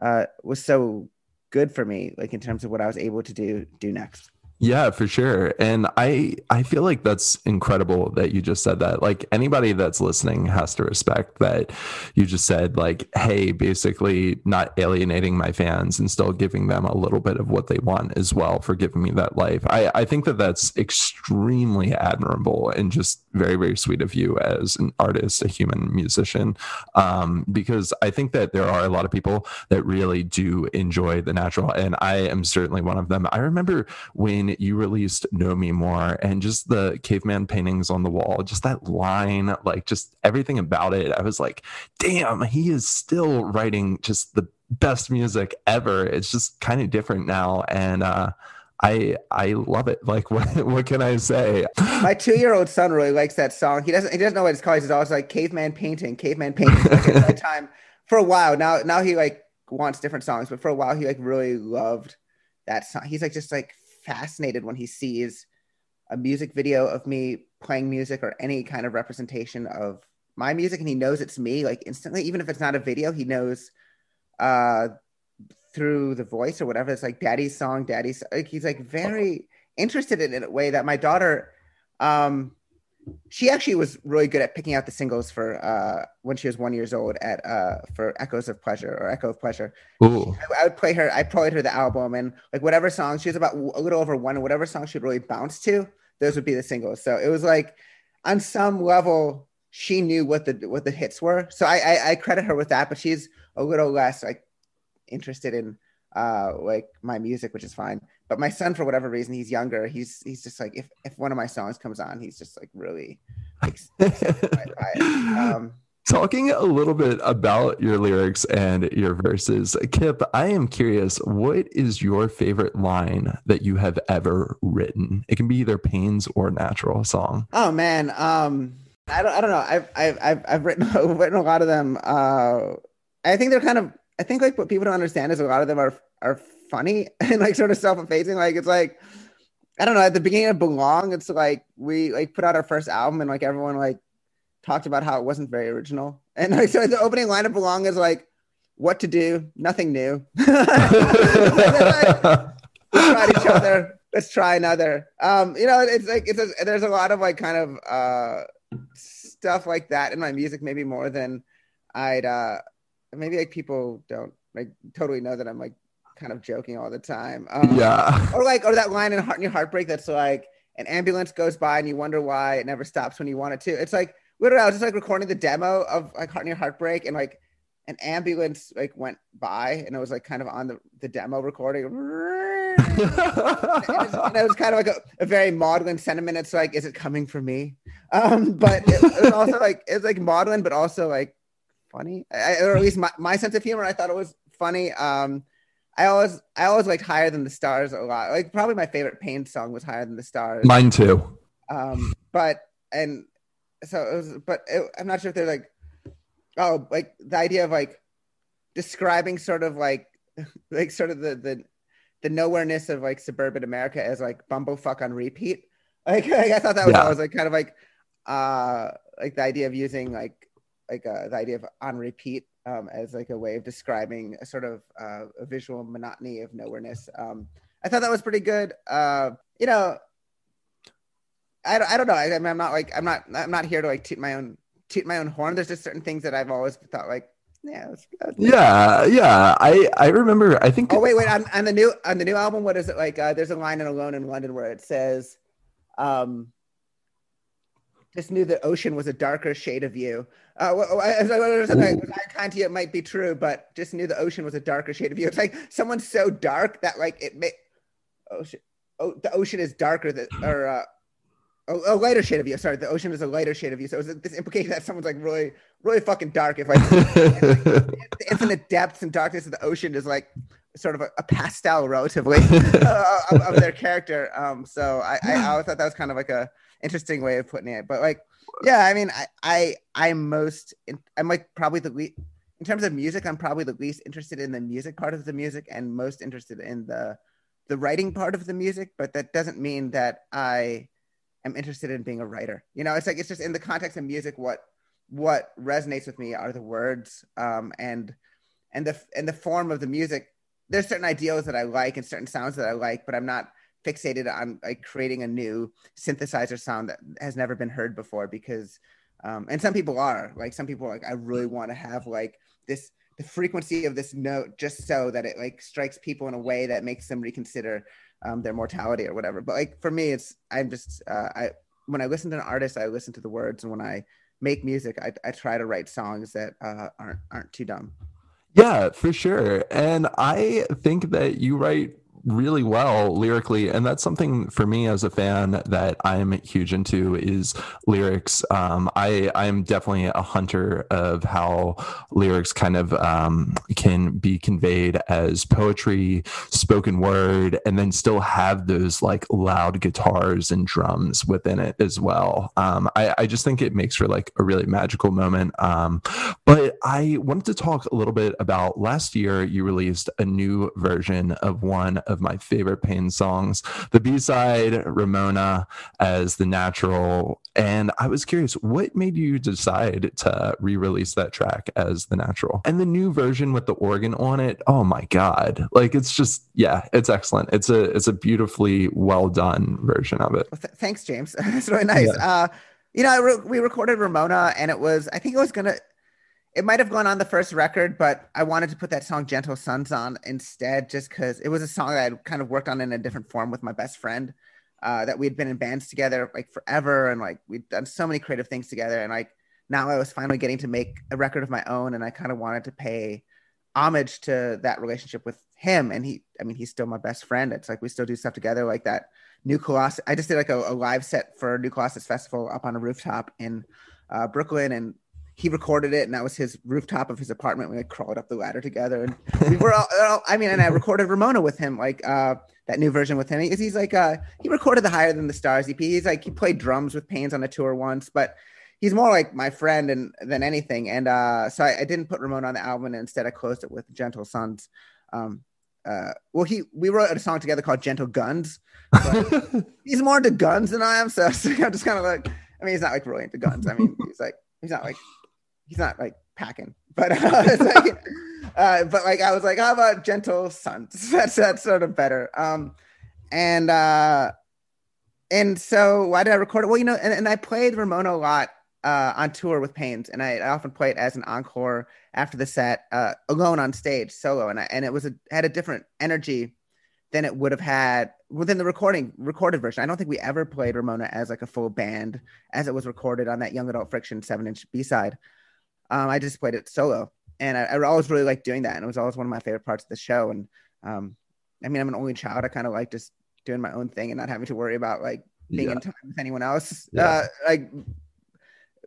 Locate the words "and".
5.60-5.86, 16.00-16.10, 22.70-22.94, 31.76-31.96, 36.22-36.42, 47.68-48.04, 70.80-70.88, 92.16-92.34, 118.46-118.84, 137.20-137.40, 143.22-143.30, 146.38-146.52, 171.80-171.88, 177.06-177.16, 179.86-179.96, 182.78-183.00, 184.14-184.36, 202.92-203.26, 269.02-269.12, 285.70-285.94, 297.78-298.14, 298.74-298.86, 299.16-299.28, 301.98-302.06, 309.50-309.62, 323.64-323.72, 329.70-330.08, 333.70-333.86, 347.66-347.78, 350.52-350.66, 367.56-367.92, 372.66-372.80, 384.58-384.72, 397.10-397.20, 399.02-399.10, 401.96-402.04, 405.92-406.06, 414.72-414.94, 416.04-416.14, 419.04-419.16, 420.50-420.62, 429.90-430.14, 430.90-431.08, 432.88-432.96, 453.32-453.70, 455.32-455.60, 456.96-457.14, 457.14-457.28, 460.10-460.22, 464.50-464.60, 464.70-464.86, 477.40-477.58, 478.76-478.84, 480.32-480.48, 484.12-484.20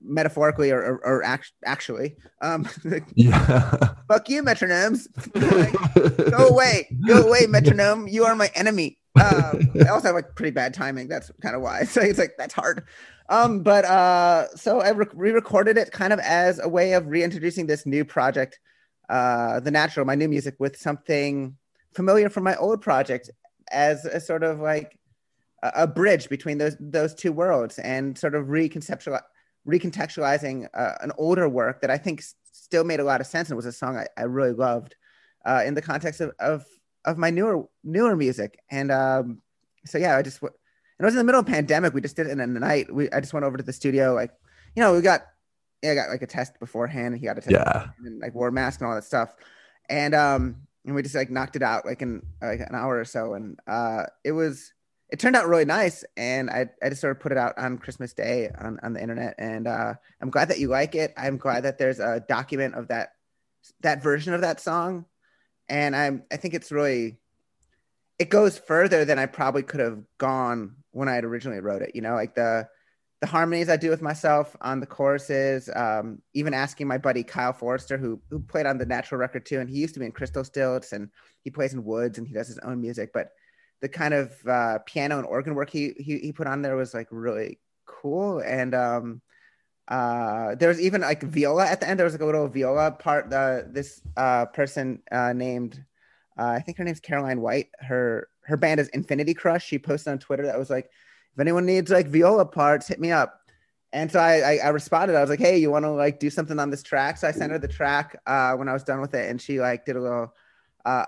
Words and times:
metaphorically 0.01 0.71
or, 0.71 0.81
or, 0.81 1.07
or 1.07 1.25
act- 1.25 1.53
actually. 1.65 2.17
Um, 2.43 2.69
yeah. 3.15 3.95
Fuck 4.09 4.29
you, 4.29 4.43
metronomes. 4.43 5.09
like, 5.35 6.31
go 6.31 6.49
away, 6.49 6.89
go 7.07 7.27
away, 7.27 7.47
metronome. 7.47 8.09
You 8.09 8.25
are 8.25 8.35
my 8.35 8.51
enemy. 8.55 8.98
Um, 9.21 9.71
I 9.85 9.89
also 9.89 10.09
have 10.09 10.15
like 10.15 10.35
pretty 10.35 10.51
bad 10.51 10.75
timing. 10.75 11.09
That's 11.09 11.31
kind 11.43 11.55
of 11.55 11.63
why. 11.63 11.85
So 11.89 12.01
it's 12.01 12.19
like 12.19 12.35
that's 12.39 12.55
hard. 12.55 12.85
Um, 13.29 13.63
but 13.63 13.85
uh, 13.85 14.49
so 14.57 14.81
I 14.81 14.91
re-recorded 14.91 15.77
it 15.77 15.93
kind 15.93 16.13
of 16.13 16.19
as 16.21 16.59
a 16.59 16.69
way 16.69 16.95
of 16.95 17.07
reintroducing 17.07 17.67
this 17.67 17.85
new 17.85 18.05
project, 18.05 18.59
uh, 19.09 19.61
the 19.61 19.71
Natvral, 19.71 20.07
my 20.07 20.15
new 20.15 20.29
music, 20.29 20.55
with 20.59 20.77
something 20.77 21.57
familiar 21.95 22.31
from 22.31 22.45
my 22.45 22.57
old 22.57 22.81
project, 22.81 23.31
as 23.71 24.05
a 24.07 24.21
sort 24.21 24.43
of 24.43 24.61
like 24.61 24.99
a, 25.63 25.73
a 25.77 25.87
bridge 25.87 26.29
between 26.29 26.59
those 26.59 26.77
those 26.81 27.15
two 27.15 27.33
worlds, 27.33 27.79
and 27.79 28.17
sort 28.17 28.35
of 28.35 28.47
reconceptual 28.47 29.21
recontextualizing 29.67 30.67
uh, 30.75 30.95
an 31.01 31.13
older 31.19 31.49
work 31.49 31.83
that 31.83 31.91
I 31.91 31.99
think 31.99 32.23
still 32.53 32.85
made 32.85 33.01
a 33.01 33.05
lot 33.05 33.21
of 33.21 33.27
sense 33.27 33.49
and 33.49 33.57
was 33.57 33.67
a 33.67 33.73
song 33.73 33.97
I, 33.97 34.07
I 34.17 34.23
really 34.23 34.53
loved 34.53 34.97
uh, 35.45 35.63
in 35.65 35.75
the 35.75 35.83
context 35.83 36.21
of, 36.21 36.33
of 36.39 36.65
of 37.05 37.19
my 37.19 37.31
newer 37.31 37.65
newer 37.85 38.17
music. 38.17 38.59
And 38.71 38.91
um, 38.91 39.43
so 39.87 39.99
yeah, 39.99 40.17
I 40.17 40.23
just 40.23 40.43
and 40.43 40.51
it 41.01 41.05
was 41.05 41.15
in 41.15 41.19
the 41.19 41.25
middle 41.25 41.41
of 41.41 41.47
pandemic. 41.47 41.95
We 41.95 42.01
just 42.01 42.17
did 42.17 42.27
it 42.27 42.31
in 42.31 42.39
the 42.39 42.61
night. 42.61 42.93
We 42.93 43.11
I 43.11 43.21
just 43.21 43.33
went 43.33 43.45
over 43.45 43.57
to 43.57 43.63
the 43.63 43.73
studio, 43.73 44.15
like, 44.15 44.33
you 44.75 44.83
know, 44.83 44.95
we 44.95 45.01
got 45.01 45.23
yeah, 45.83 45.93
I 45.93 45.95
got 45.95 46.11
like 46.11 46.23
a 46.23 46.27
test 46.27 46.59
beforehand. 46.59 47.15
And 47.15 47.19
he 47.19 47.27
got 47.27 47.39
a 47.39 47.41
test, 47.41 47.53
Yeah. 47.53 47.89
and 48.05 48.21
like 48.21 48.35
wore 48.35 48.49
a 48.49 48.53
mask 48.53 48.81
and 48.81 48.89
all 48.89 48.95
that 48.95 49.05
stuff, 49.05 49.35
and 49.89 50.15
um, 50.15 50.57
and 50.85 50.95
we 50.95 51.03
just 51.03 51.15
like 51.15 51.31
knocked 51.31 51.57
it 51.57 51.63
out 51.63 51.87
like 51.87 52.03
in 52.03 52.23
like 52.43 52.61
an 52.61 52.75
hour 52.75 52.99
or 52.99 53.05
so, 53.05 53.35
and 53.35 53.59
uh, 53.67 54.05
it 54.25 54.33
was 54.33 54.73
it 55.11 55.19
turned 55.21 55.37
out 55.37 55.47
really 55.49 55.65
nice, 55.65 56.05
and 56.17 56.51
I 56.51 56.69
I 56.83 56.89
just 56.89 57.01
sort 57.01 57.17
of 57.17 57.21
put 57.21 57.31
it 57.33 57.39
out 57.39 57.57
on 57.59 57.79
Christmas 57.79 58.13
Day 58.13 58.51
on 58.59 58.81
on 58.83 58.93
the 58.93 59.01
internet, 59.01 59.37
and 59.39 59.69
uh, 59.69 59.95
I'm 60.21 60.31
glad 60.31 60.49
that 60.49 60.59
you 60.59 60.69
like 60.69 60.95
it. 60.97 61.15
I'm 61.17 61.37
glad 61.37 61.63
that 61.63 61.79
there's 61.79 62.01
a 62.01 62.25
document 62.29 62.75
of 62.75 62.89
that 62.89 63.11
that 63.83 64.03
version 64.03 64.35
of 64.35 64.41
that 64.41 64.61
song, 64.61 65.05
and 65.69 65.95
I'm 65.95 66.23
I 66.33 66.37
think 66.37 66.55
it's 66.55 66.73
really 66.73 67.19
it 68.19 68.31
goes 68.31 68.59
further 68.59 69.05
than 69.05 69.19
I 69.19 69.27
probably 69.27 69.63
could 69.63 69.81
have 69.81 70.03
gone 70.19 70.77
when 70.91 71.09
I 71.09 71.15
had 71.15 71.25
originally 71.25 71.61
wrote 71.61 71.83
it. 71.83 71.93
You 71.95 72.03
know, 72.03 72.15
like 72.15 72.35
the 72.35 72.69
the 73.21 73.27
harmonies 73.27 73.69
I 73.69 73.77
do 73.77 73.91
with 73.91 74.01
myself 74.01 74.57
on 74.61 74.79
the 74.79 74.87
choruses, 74.87 75.69
um, 75.75 76.23
even 76.35 76.55
asking 76.55 76.87
my 76.87 76.99
buddy 76.99 77.25
Kyle 77.25 77.53
Forester, 77.53 77.99
who 77.99 78.21
who 78.31 78.41
played 78.41 78.67
on 78.67 78.79
the 78.79 78.87
Natvral 78.87 79.19
record 79.19 79.47
too, 79.47 79.61
and 79.61 79.69
he 79.69 79.79
used 79.79 79.95
to 79.95 80.01
be 80.01 80.07
in 80.07 80.13
Crystal 80.13 80.45
Stilts, 80.45 80.93
and 80.93 81.11
he 81.43 81.51
plays 81.51 81.75
in 81.75 81.85
Woods, 81.85 82.19
and 82.19 82.27
he 82.27 82.35
does 82.35 82.49
his 82.49 82.59
own 82.59 82.81
music. 82.81 83.11
But 83.13 83.31
the 83.81 83.89
kind 83.89 84.15
of 84.15 84.33
uh, 84.47 84.79
piano 84.87 85.19
and 85.19 85.27
organ 85.27 85.55
work 85.55 85.71
he, 85.71 85.95
he 85.99 86.19
he 86.19 86.33
put 86.33 86.47
on 86.47 86.63
there 86.63 86.77
was 86.77 86.95
like 86.95 87.09
really 87.11 87.59
cool, 87.87 88.41
and 88.41 88.75
um, 88.75 89.21
uh, 89.89 90.55
there 90.55 90.69
was 90.69 90.81
even 90.81 91.01
like 91.01 91.23
viola 91.23 91.67
at 91.67 91.81
the 91.81 91.89
end. 91.89 91.99
There 91.99 92.05
was 92.05 92.15
like 92.15 92.21
a 92.21 92.27
little 92.27 92.47
viola 92.49 92.93
part. 92.93 93.31
This 93.31 94.01
uh, 94.17 94.47
person 94.47 95.03
uh, 95.11 95.33
named, 95.33 95.83
uh, 96.39 96.45
I 96.45 96.61
think 96.61 96.79
her 96.79 96.85
name's 96.85 97.01
Caroline 97.01 97.41
White. 97.41 97.69
Her 97.81 98.29
her 98.43 98.57
band 98.57 98.81
is 98.81 98.89
Infinity 98.89 99.35
Crush. 99.35 99.67
She 99.67 99.79
posted 99.79 100.13
on 100.13 100.19
Twitter 100.19 100.45
that 100.47 100.59
was 100.59 100.71
like, 100.71 100.91
if 101.33 101.41
anyone 101.41 101.67
needs 101.67 101.91
like 101.91 102.07
viola 102.07 102.45
parts, 102.45 102.89
hit 102.89 103.01
me 103.01 103.13
up. 103.13 103.41
And 103.93 104.13
so 104.13 104.21
I, 104.21 104.41
I, 104.41 104.59
I 104.65 104.69
responded. 104.69 105.17
I 105.17 105.23
was 105.23 105.31
like, 105.31 105.39
hey, 105.39 105.57
you 105.57 105.71
want 105.71 105.87
to 105.87 105.91
like 105.91 106.21
do 106.21 106.29
something 106.29 106.59
on 106.59 106.69
this 106.69 106.83
track? 106.83 107.17
So 107.17 107.27
I 107.27 107.31
sent 107.31 107.53
her 107.53 107.59
the 107.59 107.69
track 107.69 108.21
uh, 108.27 108.53
when 108.55 108.69
I 108.69 108.75
was 108.75 108.85
done 108.85 109.01
with 109.01 109.15
it, 109.15 109.31
and 109.31 109.41
she 109.41 109.61
like 109.61 109.87
did 109.87 109.97
a 109.97 110.01
little 110.01 110.35
uh, 110.85 111.07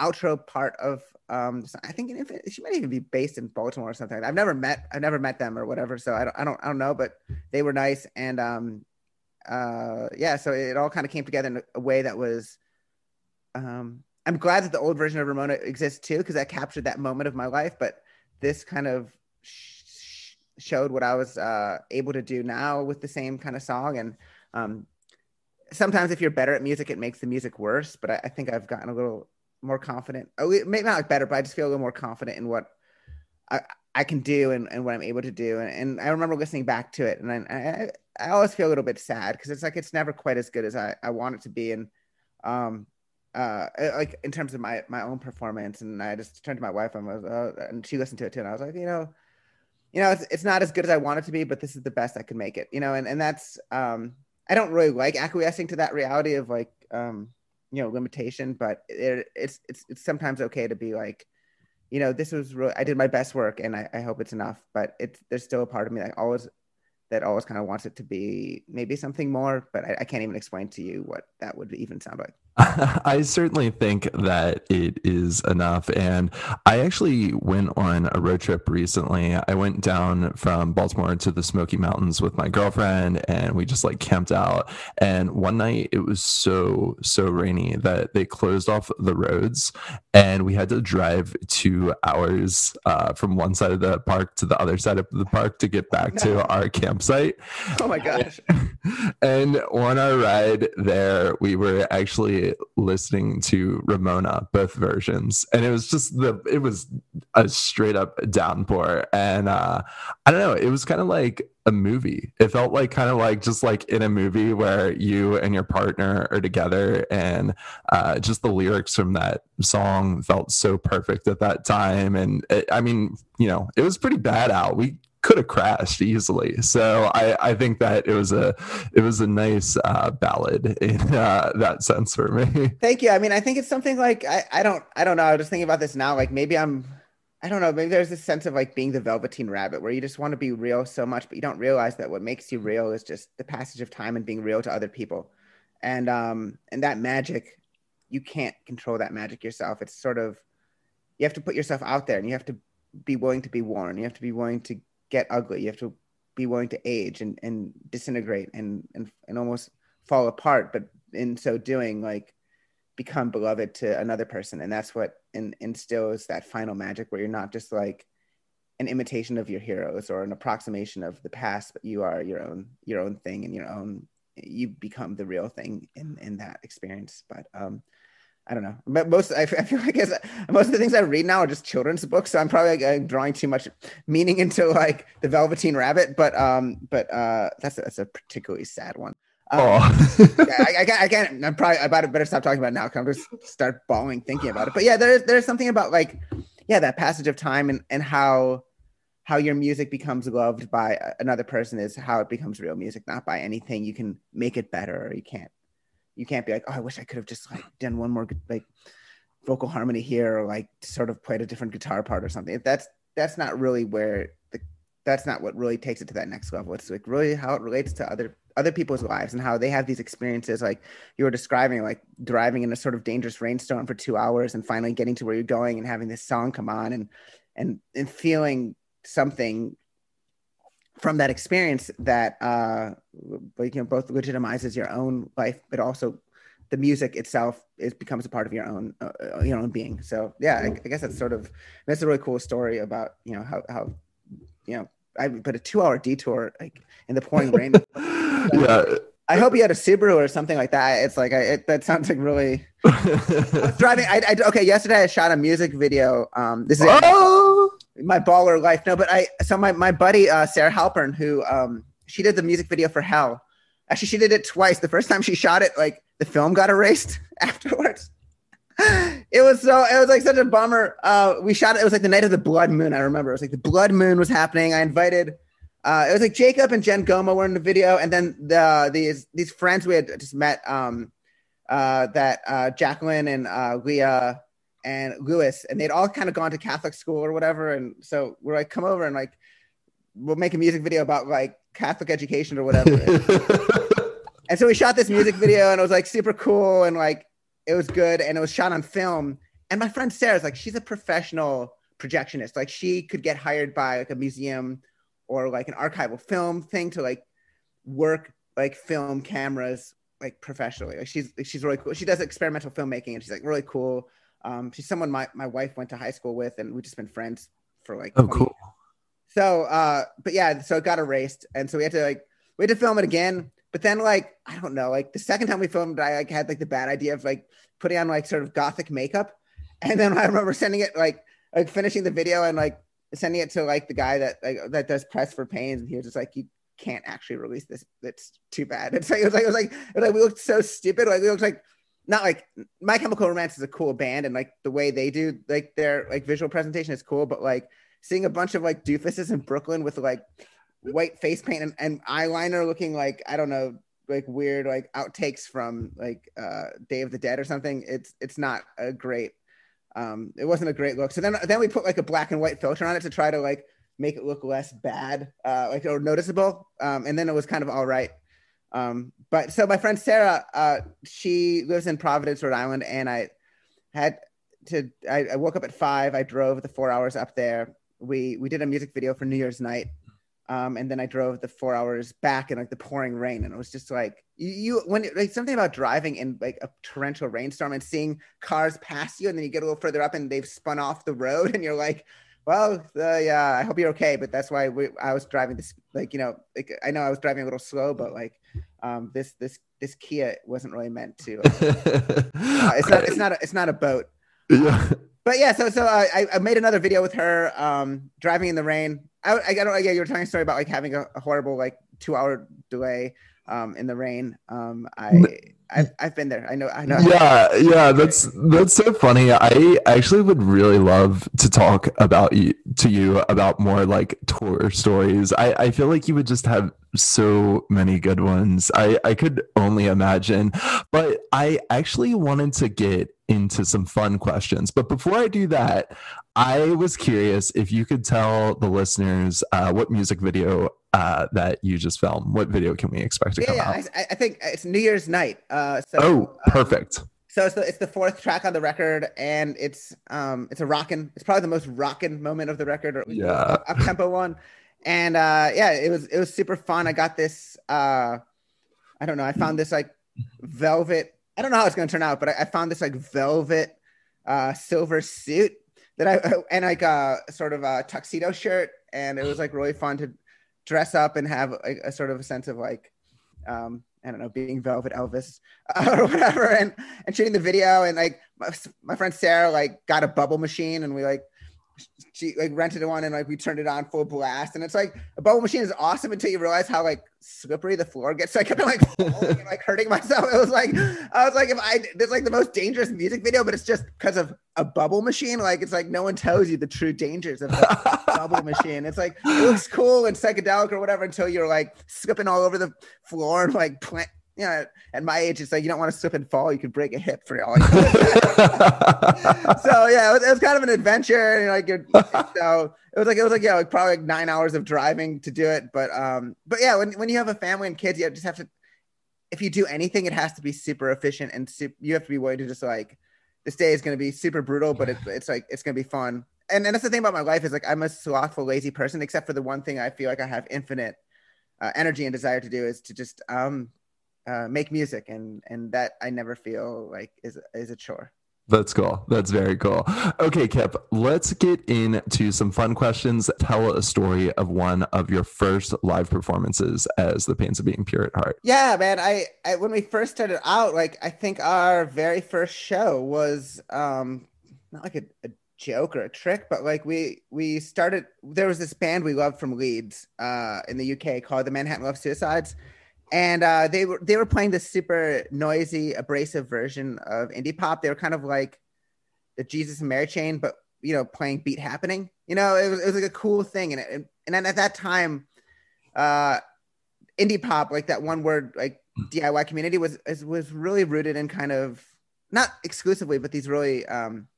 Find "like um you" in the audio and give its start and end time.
56.50-57.82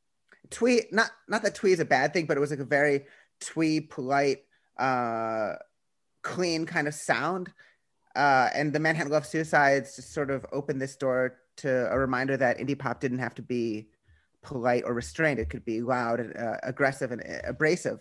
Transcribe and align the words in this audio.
twee. 0.51 0.83
Not 0.93 1.11
not 1.29 1.43
that 1.43 1.55
twee 1.55 1.73
is 1.73 1.81
a 1.81 1.85
bad 1.85 2.13
thing, 2.13 2.27
but 2.27 2.37
it 2.37 2.41
was 2.41 2.51
like 2.51 2.61
a 2.61 2.65
very 2.65 3.07
twee, 3.41 3.81
polite, 3.81 4.45
uh, 4.79 5.55
clean 6.23 6.67
kind 6.67 6.87
of 6.87 6.95
sound 6.95 7.53
uh, 8.17 8.49
and 8.55 8.73
the 8.73 8.81
Manhattan 8.81 9.13
Love 9.13 9.27
Suicides 9.27 9.97
just 9.97 10.13
sort 10.13 10.31
of 10.31 10.45
opened 10.53 10.81
this 10.81 10.97
door 10.97 11.39
to 11.59 11.91
a 11.91 11.99
reminder 11.99 12.37
that 12.37 12.59
indie 12.59 12.79
pop 12.79 13.01
didn't 13.01 13.19
have 13.19 13.35
to 13.37 13.43
be 13.43 13.89
polite 14.43 14.83
or 14.85 14.95
restrained. 14.95 15.39
It 15.39 15.51
could 15.51 15.65
be 15.65 15.81
loud 15.81 16.21
and 16.21 16.37
uh, 16.37 16.57
aggressive 16.63 17.13
and 17.13 17.23
uh, 17.23 17.49
abrasive. 17.49 18.01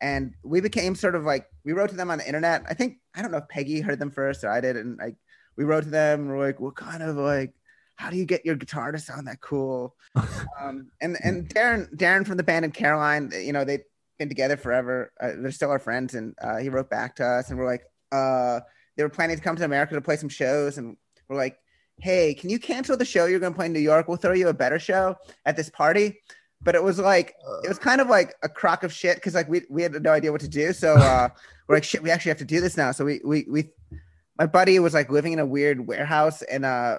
And 0.00 0.34
we 0.42 0.60
became 0.60 0.94
sort 0.94 1.14
of 1.14 1.24
like 1.24 1.46
we 1.64 1.72
wrote 1.72 1.90
to 1.90 1.96
them 1.96 2.10
on 2.10 2.18
the 2.18 2.26
internet. 2.26 2.64
I 2.68 2.74
think 2.74 2.98
I 3.14 3.20
don't 3.20 3.32
know 3.32 3.38
if 3.38 3.48
Peggy 3.48 3.80
heard 3.80 3.98
them 3.98 4.10
first 4.10 4.44
or 4.44 4.48
I 4.48 4.60
did, 4.60 4.76
and 4.76 4.96
like 4.98 5.16
we 5.56 5.64
wrote 5.64 5.84
to 5.84 5.90
them. 5.90 6.20
And 6.20 6.30
we're 6.30 6.46
like, 6.46 6.60
what 6.60 6.74
kind 6.76 7.02
of 7.02 7.16
like, 7.16 7.52
how 7.96 8.08
do 8.08 8.16
you 8.16 8.24
get 8.24 8.46
your 8.46 8.56
guitar 8.56 8.92
to 8.92 8.98
sound 8.98 9.26
that 9.26 9.42
cool? 9.42 9.94
um, 10.60 10.90
and 11.02 11.18
and 11.22 11.48
Darren 11.48 11.94
Darren 11.94 12.26
from 12.26 12.38
the 12.38 12.42
band 12.42 12.64
and 12.64 12.72
Caroline, 12.72 13.30
you 13.34 13.52
know, 13.52 13.64
they've 13.64 13.84
been 14.18 14.30
together 14.30 14.56
forever. 14.56 15.12
Uh, 15.20 15.32
they're 15.36 15.50
still 15.50 15.70
our 15.70 15.78
friends, 15.78 16.14
and 16.14 16.34
uh, 16.40 16.56
he 16.56 16.70
wrote 16.70 16.88
back 16.88 17.16
to 17.16 17.24
us, 17.26 17.50
and 17.50 17.58
we're 17.58 17.66
like, 17.66 17.84
uh 18.10 18.60
they 19.00 19.04
were 19.04 19.08
planning 19.08 19.34
to 19.34 19.42
come 19.42 19.56
to 19.56 19.64
America 19.64 19.94
to 19.94 20.02
play 20.02 20.18
some 20.18 20.28
shows, 20.28 20.76
and 20.76 20.94
we're 21.26 21.36
like, 21.36 21.58
"Hey, 22.00 22.34
can 22.34 22.50
you 22.50 22.58
cancel 22.58 22.98
the 22.98 23.04
show 23.06 23.24
you're 23.24 23.40
going 23.40 23.54
to 23.54 23.56
play 23.56 23.64
in 23.64 23.72
New 23.72 23.80
York? 23.80 24.08
We'll 24.08 24.18
throw 24.18 24.34
you 24.34 24.48
a 24.48 24.52
better 24.52 24.78
show 24.78 25.16
at 25.46 25.56
this 25.56 25.70
party." 25.70 26.20
But 26.60 26.74
it 26.74 26.82
was 26.82 26.98
like 26.98 27.34
it 27.64 27.68
was 27.68 27.78
kind 27.78 28.02
of 28.02 28.08
like 28.08 28.34
a 28.42 28.48
crock 28.50 28.82
of 28.82 28.92
shit 28.92 29.14
because 29.16 29.34
like 29.34 29.48
we 29.48 29.62
we 29.70 29.82
had 29.82 30.02
no 30.02 30.12
idea 30.12 30.32
what 30.32 30.42
to 30.42 30.48
do. 30.48 30.74
So 30.74 30.92
uh, 30.96 31.30
we're 31.66 31.76
like, 31.76 31.84
"Shit, 31.84 32.02
we 32.02 32.10
actually 32.10 32.28
have 32.28 32.38
to 32.40 32.44
do 32.44 32.60
this 32.60 32.76
now." 32.76 32.92
So 32.92 33.06
we 33.06 33.22
we 33.24 33.46
we 33.48 33.70
my 34.38 34.44
buddy 34.44 34.78
was 34.80 34.92
like 34.92 35.10
living 35.10 35.32
in 35.32 35.38
a 35.38 35.46
weird 35.46 35.86
warehouse, 35.86 36.42
and 36.42 36.66
uh, 36.66 36.98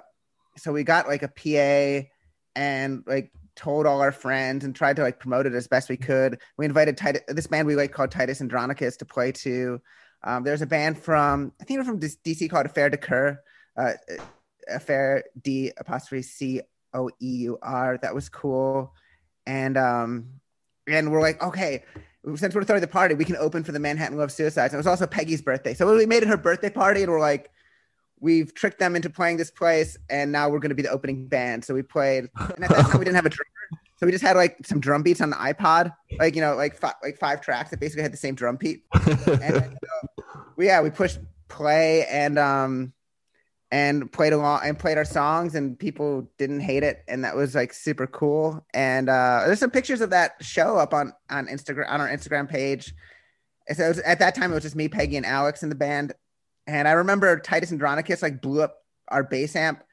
so 0.58 0.72
we 0.72 0.84
got 0.84 1.08
like 1.08 1.22
a 1.22 1.28
PA 1.28 2.08
and 2.56 3.04
like 3.06 3.32
told 3.56 3.86
all 3.86 4.02
our 4.02 4.12
friends 4.12 4.66
and 4.66 4.76
tried 4.76 4.95
to 4.95 5.04
like 5.04 5.20
promote 5.20 5.45
it 5.45 5.54
as 5.54 5.68
best 5.68 5.88
we 5.88 5.97
could. 5.97 6.39
We 6.58 6.66
invited 6.66 6.97
Titus, 6.97 7.22
this 7.28 7.45
band 7.45 7.68
we 7.68 7.76
like 7.76 7.91
called 7.91 8.10
Titus 8.10 8.41
Andronicus 8.41 8.97
to 8.97 9.06
play 9.06 9.32
to 9.34 9.80
um, 10.24 10.43
there's 10.43 10.61
a 10.61 10.67
band 10.67 10.97
from 10.97 11.51
I 11.59 11.63
think 11.63 11.78
they're 11.78 11.86
from 11.86 11.99
DC 11.99 12.49
called 12.49 12.65
Affaire 12.65 12.89
de 12.89 12.97
Coeur, 12.97 13.39
uh, 13.78 13.93
Affaire 14.69 15.24
D 15.41 15.72
apostrophe 15.78 16.22
C 16.22 16.61
O 16.93 17.09
E 17.19 17.36
U 17.38 17.57
R. 17.61 17.97
That 17.97 18.13
was 18.13 18.30
cool, 18.30 18.93
and 19.45 19.78
um, 19.78 20.28
and 20.88 21.11
we're 21.11 21.22
like, 21.22 21.41
okay, 21.41 21.84
since 22.36 22.53
we're 22.53 22.63
throwing 22.63 22.82
the 22.82 22.88
party, 22.88 23.15
we 23.15 23.26
can 23.26 23.38
open 23.38 23.63
for 23.63 23.72
the 23.72 23.80
Manhattan 23.80 24.17
Love 24.17 24.32
Suicides. 24.32 24.74
And 24.74 24.78
it 24.78 24.78
was 24.78 24.88
also 24.88 25.07
Peggy's 25.07 25.41
birthday, 25.41 25.74
so 25.74 25.93
we 25.95 26.05
made 26.05 26.24
it 26.24 26.30
her 26.30 26.38
birthday 26.38 26.69
party, 26.69 27.01
and 27.01 27.11
we're 27.11 27.19
like, 27.19 27.49
we've 28.19 28.53
tricked 28.53 28.78
them 28.78 28.95
into 28.95 29.09
playing 29.09 29.38
this 29.38 29.49
place, 29.51 29.97
and 30.09 30.32
now 30.32 30.49
we're 30.49 30.59
going 30.59 30.69
to 30.69 30.76
be 30.76 30.84
the 30.84 30.91
opening 30.91 31.28
band. 31.28 31.65
So 31.65 31.74
we 31.74 31.82
played, 31.82 32.30
and 32.39 32.63
at 32.63 32.69
that 32.69 32.86
time 32.88 32.99
we 32.99 33.05
didn't 33.05 33.15
have 33.15 33.26
a 33.26 33.30
drummer. 33.30 33.82
So 34.01 34.07
we 34.07 34.11
just 34.11 34.24
had 34.24 34.36
like 34.36 34.57
some 34.65 34.80
drum 34.80 35.03
beats 35.03 35.22
on 35.22 35.30
the 35.30 35.36
iPod, 35.36 35.93
like 36.17 36.34
you 36.34 36.41
know, 36.41 36.55
like 36.55 36.76
five, 36.76 36.95
like 37.03 37.19
five 37.19 37.39
tracks 37.39 37.69
that 37.69 37.80
basically 37.80 38.01
had 38.01 38.11
the 38.11 38.17
same 38.17 38.34
drum 38.34 38.55
beat. 38.55 38.84
and 39.28 39.55
uh, 39.55 39.67
we 40.62 40.68
yeah, 40.68 40.80
we 40.82 40.91
pushed 40.91 41.18
play 41.47 42.05
and 42.05 42.38
um 42.38 42.93
and 43.72 44.12
played 44.12 44.32
along 44.32 44.62
and 44.64 44.78
played 44.78 44.95
our 44.95 45.05
songs 45.05 45.55
and 45.55 45.80
people 45.80 46.30
didn't 46.38 46.59
hate 46.59 46.84
it 46.84 47.03
and 47.07 47.24
that 47.24 47.36
was 47.36 47.55
like 47.55 47.74
super 47.74 48.05
cool. 48.05 48.64
And 48.72 49.09
uh 49.09 49.41
there's 49.47 49.59
some 49.59 49.72
pictures 49.72 50.01
of 50.01 50.12
that 50.12 50.34
show 50.39 50.78
up 50.78 50.93
on 50.93 51.14
on 51.32 51.47
Instagram 51.47 51.89
on 51.89 51.99
our 51.99 52.07
Instagram 52.07 52.47
page. 52.47 52.93
So 53.74 53.88
was, 53.88 53.97
at 54.01 54.20
that 54.20 54.36
time 54.36 54.51
it 54.51 54.53
was 54.53 54.64
just 54.64 54.76
me, 54.76 54.88
Peggy, 54.88 55.18
and 55.18 55.26
Alex 55.26 55.64
in 55.64 55.70
the 55.70 55.76
band. 55.76 56.14
And 56.68 56.88
I 56.88 56.91
remember 56.91 57.39
Titus 57.39 57.72
Andronicus 57.72 58.22
like 58.22 58.39
blew 58.39 58.62
up 58.62 58.76
our 59.07 59.24
bass 59.24 59.55
amp 59.55 59.84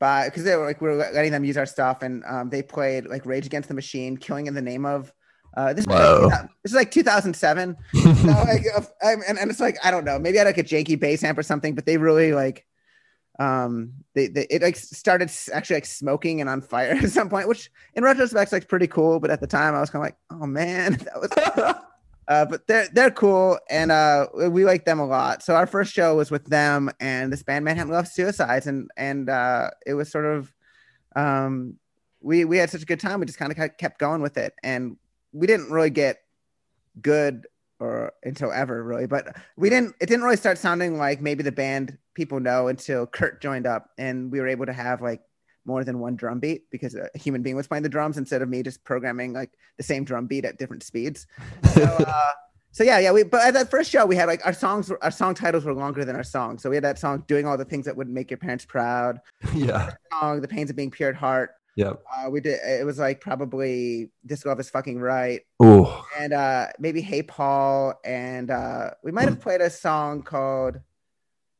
but 0.00 0.24
because 0.24 0.42
they 0.42 0.56
were 0.56 0.66
like 0.66 0.80
we 0.80 0.88
were 0.88 0.96
letting 0.96 1.32
them 1.32 1.44
use 1.44 1.56
our 1.56 1.66
stuff, 1.66 2.02
and 2.02 2.24
um, 2.24 2.50
they 2.50 2.62
played 2.62 3.06
like 3.06 3.26
Rage 3.26 3.46
Against 3.46 3.68
the 3.68 3.74
Machine, 3.74 4.16
"Killing 4.16 4.46
in 4.46 4.54
the 4.54 4.62
Name 4.62 4.84
of." 4.84 5.12
Uh, 5.58 5.72
this, 5.72 5.86
was 5.86 6.30
like, 6.30 6.42
this 6.62 6.72
is 6.72 6.76
like 6.76 6.90
2007, 6.92 7.76
so 7.94 8.26
like, 8.26 8.64
and, 9.02 9.38
and 9.38 9.50
it's 9.50 9.58
like 9.58 9.76
I 9.84 9.90
don't 9.90 10.04
know, 10.04 10.18
maybe 10.18 10.38
I 10.38 10.44
had 10.44 10.46
like 10.46 10.58
a 10.58 10.62
janky 10.62 10.98
bass 10.98 11.24
amp 11.24 11.36
or 11.36 11.42
something, 11.42 11.74
but 11.74 11.84
they 11.84 11.96
really 11.96 12.32
like 12.32 12.64
um 13.40 13.92
they, 14.14 14.26
they 14.26 14.46
it 14.50 14.62
like 14.62 14.74
started 14.74 15.30
actually 15.52 15.76
like 15.76 15.86
smoking 15.86 16.40
and 16.40 16.50
on 16.50 16.60
fire 16.60 16.90
at 17.02 17.08
some 17.08 17.28
point 17.28 17.46
which 17.46 17.70
in 17.94 18.02
retrospect 18.02 18.48
is 18.48 18.52
like 18.52 18.66
pretty 18.66 18.88
cool 18.88 19.20
but 19.20 19.30
at 19.30 19.40
the 19.40 19.46
time 19.46 19.76
i 19.76 19.80
was 19.80 19.90
kind 19.90 20.02
of 20.02 20.06
like 20.06 20.16
oh 20.32 20.44
man 20.44 20.92
that 21.04 21.20
was 21.20 21.30
Uh, 22.28 22.44
but 22.44 22.66
they're 22.66 22.86
they're 22.92 23.10
cool 23.10 23.58
and 23.70 23.90
uh, 23.90 24.26
we 24.50 24.62
like 24.62 24.84
them 24.84 25.00
a 25.00 25.06
lot. 25.06 25.42
So 25.42 25.54
our 25.56 25.66
first 25.66 25.94
show 25.94 26.14
was 26.14 26.30
with 26.30 26.44
them 26.44 26.90
and 27.00 27.32
this 27.32 27.42
band 27.42 27.64
Manhattan 27.64 27.90
Love 27.90 28.06
Suicides 28.06 28.66
and 28.66 28.90
and 28.98 29.30
uh, 29.30 29.70
it 29.86 29.94
was 29.94 30.10
sort 30.10 30.26
of 30.26 30.52
um, 31.16 31.78
we 32.20 32.44
we 32.44 32.58
had 32.58 32.68
such 32.68 32.82
a 32.82 32.84
good 32.84 33.00
time. 33.00 33.20
We 33.20 33.24
just 33.26 33.38
kind 33.38 33.50
of 33.50 33.76
kept 33.78 33.98
going 33.98 34.20
with 34.20 34.36
it 34.36 34.52
and 34.62 34.98
we 35.32 35.46
didn't 35.46 35.70
really 35.70 35.90
get 35.90 36.18
good 37.00 37.46
or 37.80 38.12
until 38.24 38.50
ever 38.52 38.82
really, 38.82 39.06
but 39.06 39.36
we 39.56 39.70
didn't. 39.70 39.94
It 40.00 40.06
didn't 40.06 40.24
really 40.24 40.36
start 40.36 40.58
sounding 40.58 40.98
like 40.98 41.20
maybe 41.20 41.42
the 41.42 41.52
band 41.52 41.96
people 42.14 42.40
know 42.40 42.68
until 42.68 43.06
Kurt 43.06 43.40
joined 43.40 43.66
up 43.66 43.90
and 43.98 44.32
we 44.32 44.40
were 44.40 44.48
able 44.48 44.66
to 44.66 44.72
have 44.72 45.00
like 45.00 45.20
more 45.64 45.84
than 45.84 46.00
one 46.00 46.16
drum 46.16 46.40
beat 46.40 46.68
because 46.70 46.94
a 46.96 47.08
human 47.16 47.42
being 47.42 47.54
was 47.54 47.68
playing 47.68 47.82
the 47.82 47.88
drums 47.88 48.18
instead 48.18 48.42
of 48.42 48.48
me 48.48 48.62
just 48.62 48.82
programming 48.82 49.32
like 49.34 49.50
the 49.76 49.82
same 49.82 50.02
drum 50.02 50.26
beat 50.26 50.44
at 50.44 50.58
different 50.58 50.82
speeds. 50.82 51.26
So, 51.74 51.82
uh, 52.06 52.32
so 52.72 52.82
yeah, 52.82 52.98
yeah. 52.98 53.12
We 53.12 53.22
but 53.22 53.42
at 53.42 53.54
that 53.54 53.70
first 53.70 53.90
show 53.90 54.04
we 54.04 54.16
had 54.16 54.26
like 54.26 54.44
our 54.44 54.52
songs, 54.52 54.90
our 54.90 55.10
song 55.10 55.34
titles 55.34 55.64
were 55.64 55.74
longer 55.74 56.04
than 56.04 56.16
our 56.16 56.24
songs. 56.24 56.62
So 56.62 56.70
we 56.70 56.76
had 56.76 56.84
that 56.84 56.98
song 56.98 57.22
doing 57.28 57.46
all 57.46 57.56
the 57.56 57.64
things 57.64 57.84
that 57.84 57.96
would 57.96 58.08
make 58.08 58.30
your 58.30 58.38
parents 58.38 58.64
proud. 58.64 59.20
Yeah. 59.54 59.90
Song, 60.12 60.40
the 60.40 60.48
pains 60.48 60.70
of 60.70 60.76
being 60.76 60.90
pure 60.90 61.10
at 61.10 61.14
heart. 61.14 61.50
Yep. 61.78 62.02
Uh, 62.12 62.28
we 62.28 62.40
did. 62.40 62.58
It 62.66 62.84
was 62.84 62.98
like 62.98 63.20
probably 63.20 64.10
"This 64.24 64.44
Love 64.44 64.58
Is 64.58 64.68
Fucking 64.68 64.98
Right." 64.98 65.42
Oh. 65.60 66.04
And 66.18 66.32
uh, 66.32 66.66
maybe 66.80 67.00
"Hey 67.00 67.22
Paul," 67.22 67.94
and 68.04 68.50
uh, 68.50 68.90
we 69.04 69.12
might 69.12 69.28
have 69.28 69.40
played 69.40 69.60
a 69.60 69.70
song 69.70 70.22
called 70.22 70.80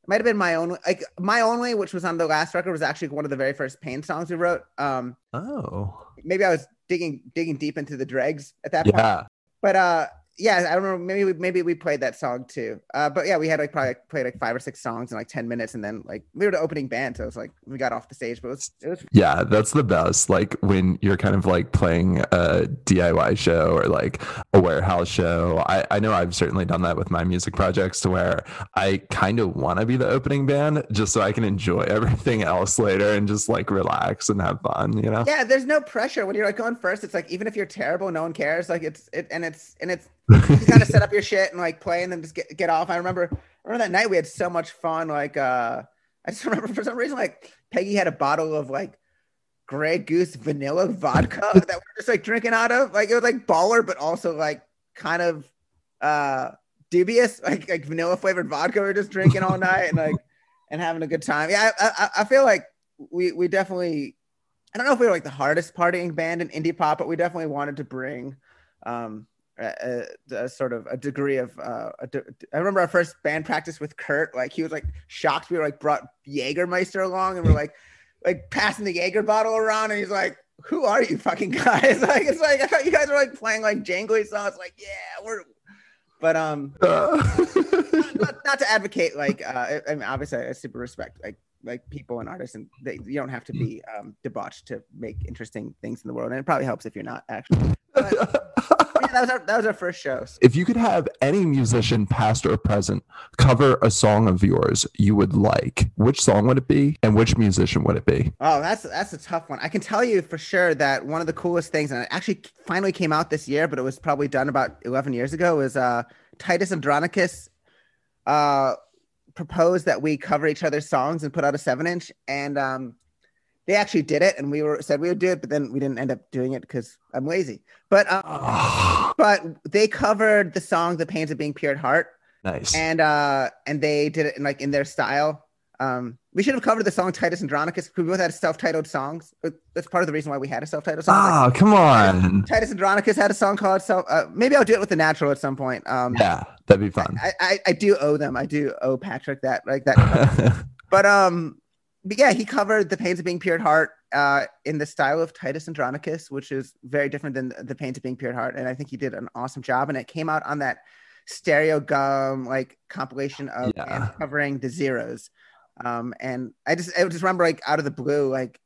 might 0.08 0.16
have 0.16 0.24
been 0.24 0.36
my 0.36 0.56
own 0.56 0.76
like 0.86 1.04
my 1.20 1.42
only 1.42 1.74
which 1.74 1.92
was 1.92 2.04
on 2.04 2.16
the 2.16 2.26
last 2.26 2.54
record 2.54 2.72
was 2.72 2.82
actually 2.82 3.08
one 3.08 3.24
of 3.24 3.30
the 3.30 3.36
very 3.36 3.52
first 3.52 3.78
pain 3.82 4.02
songs 4.02 4.30
we 4.30 4.36
wrote 4.36 4.62
um 4.78 5.14
oh 5.34 5.94
maybe 6.24 6.42
i 6.44 6.48
was 6.48 6.66
digging 6.88 7.20
digging 7.34 7.58
deep 7.58 7.76
into 7.76 7.94
the 7.94 8.06
dregs 8.06 8.54
at 8.64 8.72
that 8.72 8.86
point 8.86 8.96
yeah 8.96 9.24
but 9.60 9.76
uh 9.76 10.06
yeah, 10.38 10.66
I 10.70 10.74
remember 10.74 10.98
maybe 10.98 11.24
we, 11.24 11.32
maybe 11.34 11.62
we 11.62 11.74
played 11.74 12.00
that 12.00 12.16
song 12.16 12.44
too. 12.46 12.80
Uh, 12.94 13.10
but 13.10 13.26
yeah, 13.26 13.36
we 13.36 13.48
had 13.48 13.58
like 13.58 13.72
probably 13.72 13.88
like, 13.88 14.08
played 14.08 14.24
like 14.24 14.38
five 14.38 14.54
or 14.54 14.60
six 14.60 14.80
songs 14.80 15.10
in 15.10 15.18
like 15.18 15.28
ten 15.28 15.48
minutes, 15.48 15.74
and 15.74 15.82
then 15.82 16.02
like 16.04 16.22
we 16.34 16.46
were 16.46 16.52
the 16.52 16.60
opening 16.60 16.88
band, 16.88 17.16
so 17.16 17.24
it 17.24 17.26
was 17.26 17.36
like 17.36 17.50
we 17.66 17.76
got 17.76 17.92
off 17.92 18.08
the 18.08 18.14
stage. 18.14 18.40
But 18.40 18.48
it 18.48 18.50
was, 18.50 18.70
it 18.82 18.88
was 18.88 19.04
yeah, 19.12 19.42
that's 19.44 19.72
the 19.72 19.82
best. 19.82 20.30
Like 20.30 20.54
when 20.60 20.98
you're 21.02 21.16
kind 21.16 21.34
of 21.34 21.44
like 21.44 21.72
playing 21.72 22.20
a 22.32 22.68
DIY 22.84 23.36
show 23.36 23.72
or 23.76 23.84
like 23.86 24.22
a 24.52 24.60
warehouse 24.60 25.08
show. 25.08 25.64
I 25.66 25.84
I 25.90 25.98
know 26.00 26.12
I've 26.12 26.34
certainly 26.34 26.64
done 26.64 26.82
that 26.82 26.96
with 26.96 27.10
my 27.10 27.24
music 27.24 27.54
projects 27.54 28.00
to 28.02 28.10
where 28.10 28.44
I 28.74 28.98
kind 29.10 29.40
of 29.40 29.56
want 29.56 29.80
to 29.80 29.86
be 29.86 29.96
the 29.96 30.08
opening 30.08 30.46
band 30.46 30.84
just 30.92 31.12
so 31.12 31.20
I 31.20 31.32
can 31.32 31.44
enjoy 31.44 31.80
everything 31.88 32.42
else 32.42 32.78
later 32.78 33.12
and 33.12 33.26
just 33.26 33.48
like 33.48 33.70
relax 33.70 34.28
and 34.28 34.40
have 34.40 34.60
fun. 34.60 34.96
You 35.02 35.10
know? 35.10 35.24
Yeah, 35.26 35.44
there's 35.44 35.64
no 35.64 35.80
pressure 35.80 36.26
when 36.26 36.36
you're 36.36 36.46
like 36.46 36.56
going 36.56 36.76
first. 36.76 37.04
It's 37.04 37.14
like 37.14 37.30
even 37.30 37.46
if 37.46 37.56
you're 37.56 37.66
terrible, 37.66 38.10
no 38.10 38.22
one 38.22 38.32
cares. 38.32 38.68
Like 38.68 38.82
it's 38.82 39.08
it 39.12 39.26
and 39.30 39.44
it's 39.44 39.74
and 39.80 39.90
it's 39.90 40.08
you 40.28 40.66
kind 40.66 40.82
of 40.82 40.88
set 40.88 41.02
up 41.02 41.12
your 41.12 41.22
shit 41.22 41.50
and 41.50 41.60
like 41.60 41.80
play 41.80 42.02
and 42.02 42.12
then 42.12 42.22
just 42.22 42.34
get, 42.34 42.56
get 42.56 42.70
off. 42.70 42.90
I 42.90 42.96
remember 42.96 43.30
I 43.32 43.68
remember 43.68 43.84
that 43.84 43.90
night 43.90 44.10
we 44.10 44.16
had 44.16 44.26
so 44.26 44.50
much 44.50 44.70
fun. 44.70 45.08
Like 45.08 45.36
uh 45.36 45.82
I 46.26 46.30
just 46.30 46.44
remember 46.44 46.68
for 46.68 46.84
some 46.84 46.96
reason 46.96 47.16
like 47.16 47.52
Peggy 47.70 47.94
had 47.94 48.06
a 48.06 48.12
bottle 48.12 48.54
of 48.54 48.70
like 48.70 48.98
Grey 49.66 49.98
Goose 49.98 50.34
vanilla 50.34 50.88
vodka 50.88 51.40
that 51.54 51.68
we're 51.68 51.96
just 51.96 52.08
like 52.08 52.24
drinking 52.24 52.52
out 52.52 52.72
of. 52.72 52.92
Like 52.92 53.10
it 53.10 53.14
was 53.14 53.22
like 53.22 53.46
baller, 53.46 53.86
but 53.86 53.96
also 53.98 54.36
like 54.36 54.62
kind 54.94 55.22
of 55.22 55.48
uh 56.00 56.50
dubious, 56.90 57.40
like 57.42 57.68
like 57.68 57.84
vanilla 57.84 58.16
flavored 58.16 58.48
vodka. 58.48 58.80
We 58.80 58.88
are 58.88 58.94
just 58.94 59.10
drinking 59.10 59.42
all 59.42 59.58
night 59.58 59.88
and 59.88 59.96
like 59.96 60.16
and 60.70 60.80
having 60.80 61.02
a 61.02 61.06
good 61.06 61.22
time. 61.22 61.50
Yeah, 61.50 61.70
I, 61.78 61.86
I, 61.86 62.08
I 62.18 62.24
feel 62.24 62.44
like 62.44 62.64
we 63.10 63.32
we 63.32 63.48
definitely. 63.48 64.16
I 64.74 64.76
don't 64.76 64.86
know 64.86 64.92
if 64.92 65.00
we 65.00 65.06
were 65.06 65.12
like 65.12 65.24
the 65.24 65.30
hardest 65.30 65.74
partying 65.74 66.14
band 66.14 66.42
in 66.42 66.50
indie 66.50 66.76
pop, 66.76 66.98
but 66.98 67.08
we 67.08 67.16
definitely 67.16 67.46
wanted 67.46 67.78
to 67.78 67.84
bring 67.84 68.36
um 68.84 69.26
a, 69.58 70.04
a, 70.30 70.48
sort 70.48 70.72
of 70.72 70.86
a 70.86 70.96
degree 70.96 71.36
of 71.36 71.58
uh, 71.58 71.90
I 72.02 72.58
remember 72.58 72.80
our 72.80 72.88
first 72.88 73.16
band 73.22 73.44
practice 73.44 73.80
with 73.80 73.96
Kurt. 73.96 74.34
Like 74.34 74.52
he 74.52 74.62
was 74.62 74.72
like 74.72 74.84
shocked. 75.08 75.50
We 75.50 75.58
were 75.58 75.64
like 75.64 75.80
brought 75.80 76.08
Jägermeister 76.26 77.04
along, 77.04 77.38
and 77.38 77.46
we're 77.46 77.54
like 77.54 77.74
like 78.24 78.50
passing 78.50 78.84
the 78.84 78.94
Jaeger 78.94 79.22
bottle 79.22 79.56
around, 79.56 79.90
and 79.90 79.98
he's 79.98 80.10
like, 80.10 80.36
"Who 80.64 80.84
are 80.84 81.02
you, 81.02 81.18
fucking 81.18 81.50
guys?" 81.50 82.00
like 82.02 82.22
it's 82.22 82.40
like 82.40 82.60
I 82.60 82.66
thought 82.66 82.84
you 82.84 82.92
guys 82.92 83.08
were 83.08 83.14
like 83.14 83.34
playing 83.34 83.62
like 83.62 83.82
jangly 83.82 84.26
songs. 84.26 84.56
Like 84.58 84.74
yeah, 84.78 85.24
we're. 85.24 85.42
But 86.20 86.34
um, 86.34 86.74
not, 86.82 87.38
not, 88.16 88.34
not, 88.44 88.58
to 88.58 88.68
advocate 88.68 89.16
like 89.16 89.40
uh, 89.46 89.80
I 89.88 89.94
mean 89.94 90.02
obviously 90.02 90.38
I 90.38 90.50
super 90.50 90.80
respect 90.80 91.18
like 91.22 91.36
like 91.64 91.88
people 91.90 92.20
and 92.20 92.28
artists, 92.28 92.54
and 92.54 92.66
they, 92.82 92.98
you 93.04 93.14
don't 93.14 93.28
have 93.28 93.44
to 93.44 93.52
be 93.52 93.82
um, 93.96 94.14
debauched 94.22 94.66
to 94.66 94.82
make 94.96 95.24
interesting 95.26 95.74
things 95.80 96.02
in 96.02 96.08
the 96.08 96.14
world, 96.14 96.30
and 96.30 96.40
it 96.40 96.46
probably 96.46 96.64
helps 96.64 96.86
if 96.86 96.94
you're 96.94 97.04
not 97.04 97.24
actually. 97.28 97.74
But, 97.94 98.54
that 99.12 99.20
was 99.20 99.30
our 99.30 99.38
that 99.40 99.56
was 99.56 99.66
our 99.66 99.72
first 99.72 100.00
show. 100.00 100.24
If 100.40 100.56
you 100.56 100.64
could 100.64 100.76
have 100.76 101.08
any 101.20 101.44
musician, 101.44 102.06
past 102.06 102.46
or 102.46 102.56
present, 102.56 103.04
cover 103.36 103.78
a 103.82 103.90
song 103.90 104.28
of 104.28 104.42
yours 104.42 104.86
you 104.98 105.14
would 105.14 105.34
like, 105.34 105.90
which 105.96 106.20
song 106.20 106.46
would 106.46 106.58
it 106.58 106.68
be, 106.68 106.98
and 107.02 107.14
which 107.14 107.36
musician 107.36 107.84
would 107.84 107.96
it 107.96 108.04
be? 108.04 108.32
Oh, 108.40 108.60
that's 108.60 108.82
that's 108.82 109.12
a 109.12 109.18
tough 109.18 109.48
one. 109.48 109.58
I 109.62 109.68
can 109.68 109.80
tell 109.80 110.04
you 110.04 110.22
for 110.22 110.38
sure 110.38 110.74
that 110.74 111.06
one 111.06 111.20
of 111.20 111.26
the 111.26 111.32
coolest 111.32 111.72
things, 111.72 111.90
and 111.90 112.02
it 112.02 112.08
actually 112.10 112.42
finally 112.66 112.92
came 112.92 113.12
out 113.12 113.30
this 113.30 113.48
year, 113.48 113.68
but 113.68 113.78
it 113.78 113.82
was 113.82 113.98
probably 113.98 114.28
done 114.28 114.48
about 114.48 114.76
eleven 114.82 115.12
years 115.12 115.32
ago, 115.32 115.56
was 115.56 115.76
uh, 115.76 116.02
Titus 116.38 116.72
Andronicus. 116.72 117.48
Uh, 118.26 118.74
proposed 119.34 119.86
that 119.86 120.02
we 120.02 120.16
cover 120.16 120.48
each 120.48 120.64
other's 120.64 120.88
songs 120.88 121.22
and 121.22 121.32
put 121.32 121.44
out 121.44 121.54
a 121.54 121.58
seven 121.58 121.86
inch 121.86 122.10
and 122.26 122.58
um 122.58 122.94
they 123.68 123.74
actually 123.74 124.02
did 124.02 124.22
it 124.22 124.36
and 124.38 124.50
we 124.50 124.62
were 124.62 124.80
said 124.80 124.98
we 124.98 125.08
would 125.08 125.18
do 125.18 125.28
it 125.28 125.42
but 125.42 125.50
then 125.50 125.70
we 125.70 125.78
didn't 125.78 125.98
end 125.98 126.10
up 126.10 126.18
doing 126.32 126.54
it 126.54 126.62
because 126.62 126.96
i'm 127.14 127.26
lazy. 127.26 127.62
But 127.90 128.10
um, 128.10 129.12
but 129.18 129.42
they 129.70 129.86
covered 129.86 130.54
the 130.54 130.60
song 130.60 130.96
the 130.96 131.06
pains 131.06 131.30
of 131.30 131.38
being 131.38 131.54
pure 131.54 131.72
at 131.72 131.78
heart. 131.78 132.08
Nice. 132.42 132.74
And 132.74 133.00
uh 133.00 133.50
and 133.66 133.80
they 133.80 134.08
did 134.08 134.26
it 134.26 134.36
in 134.36 134.42
like 134.42 134.60
in 134.60 134.70
their 134.70 134.84
style. 134.84 135.44
Um 135.80 136.18
we 136.32 136.42
should 136.42 136.54
have 136.54 136.62
covered 136.62 136.84
the 136.84 136.90
song 136.90 137.12
titus 137.12 137.42
andronicus 137.42 137.88
because 137.88 138.04
we 138.04 138.10
both 138.10 138.20
had 138.20 138.32
self-titled 138.32 138.86
songs. 138.86 139.34
That's 139.74 139.86
part 139.86 140.02
of 140.02 140.06
the 140.06 140.12
reason 140.12 140.30
why 140.30 140.38
we 140.38 140.48
had 140.48 140.62
a 140.62 140.66
self-titled 140.66 141.04
song. 141.04 141.14
Ah 141.16 141.44
like, 141.46 141.54
come 141.54 141.74
on. 141.74 142.44
Titus 142.44 142.70
andronicus 142.70 143.16
had 143.16 143.30
a 143.30 143.34
song 143.34 143.56
called 143.56 143.82
self 143.82 144.06
uh, 144.08 144.24
maybe 144.32 144.56
i'll 144.56 144.64
do 144.64 144.72
it 144.72 144.80
with 144.80 144.88
the 144.88 144.96
Natvral 144.96 145.30
at 145.30 145.38
some 145.38 145.56
point. 145.56 145.86
Um 145.86 146.14
yeah 146.18 146.42
that'd 146.66 146.80
be 146.80 146.90
fun. 146.90 147.18
I 147.22 147.32
i, 147.40 147.58
I 147.66 147.72
do 147.72 147.96
owe 147.98 148.16
them. 148.16 148.34
I 148.34 148.46
do 148.46 148.74
owe 148.80 148.96
patrick 148.96 149.42
that 149.42 149.66
like 149.66 149.84
that. 149.84 150.64
But 150.90 151.04
um 151.04 151.58
but 152.04 152.18
yeah, 152.18 152.32
he 152.32 152.44
covered 152.44 152.90
the 152.90 152.96
pains 152.96 153.18
of 153.18 153.24
being 153.24 153.38
pure 153.38 153.56
at 153.56 153.60
heart 153.60 153.90
uh, 154.12 154.44
in 154.64 154.78
the 154.78 154.86
style 154.86 155.20
of 155.20 155.32
Titus 155.32 155.68
Andronicus, 155.68 156.30
which 156.30 156.52
is 156.52 156.72
very 156.84 157.08
different 157.08 157.34
than 157.34 157.52
the 157.62 157.74
pains 157.74 157.96
of 157.96 158.02
being 158.02 158.16
pure 158.16 158.30
at 158.30 158.36
heart. 158.36 158.56
And 158.56 158.68
I 158.68 158.74
think 158.74 158.90
he 158.90 158.96
did 158.96 159.14
an 159.14 159.28
awesome 159.34 159.62
job. 159.62 159.88
And 159.88 159.98
it 159.98 160.06
came 160.06 160.28
out 160.28 160.44
on 160.46 160.60
that 160.60 160.78
Stereogum 161.28 162.46
like 162.46 162.78
compilation 162.88 163.48
of 163.48 163.72
yeah. 163.76 164.10
covering 164.18 164.58
the 164.58 164.70
zeros. 164.70 165.30
Um, 165.84 166.14
and 166.20 166.52
I 166.66 166.74
just 166.74 166.90
I 166.98 167.04
just 167.04 167.22
remember 167.22 167.44
like 167.44 167.60
out 167.66 167.78
of 167.78 167.84
the 167.84 167.90
blue, 167.90 168.28
like 168.28 168.58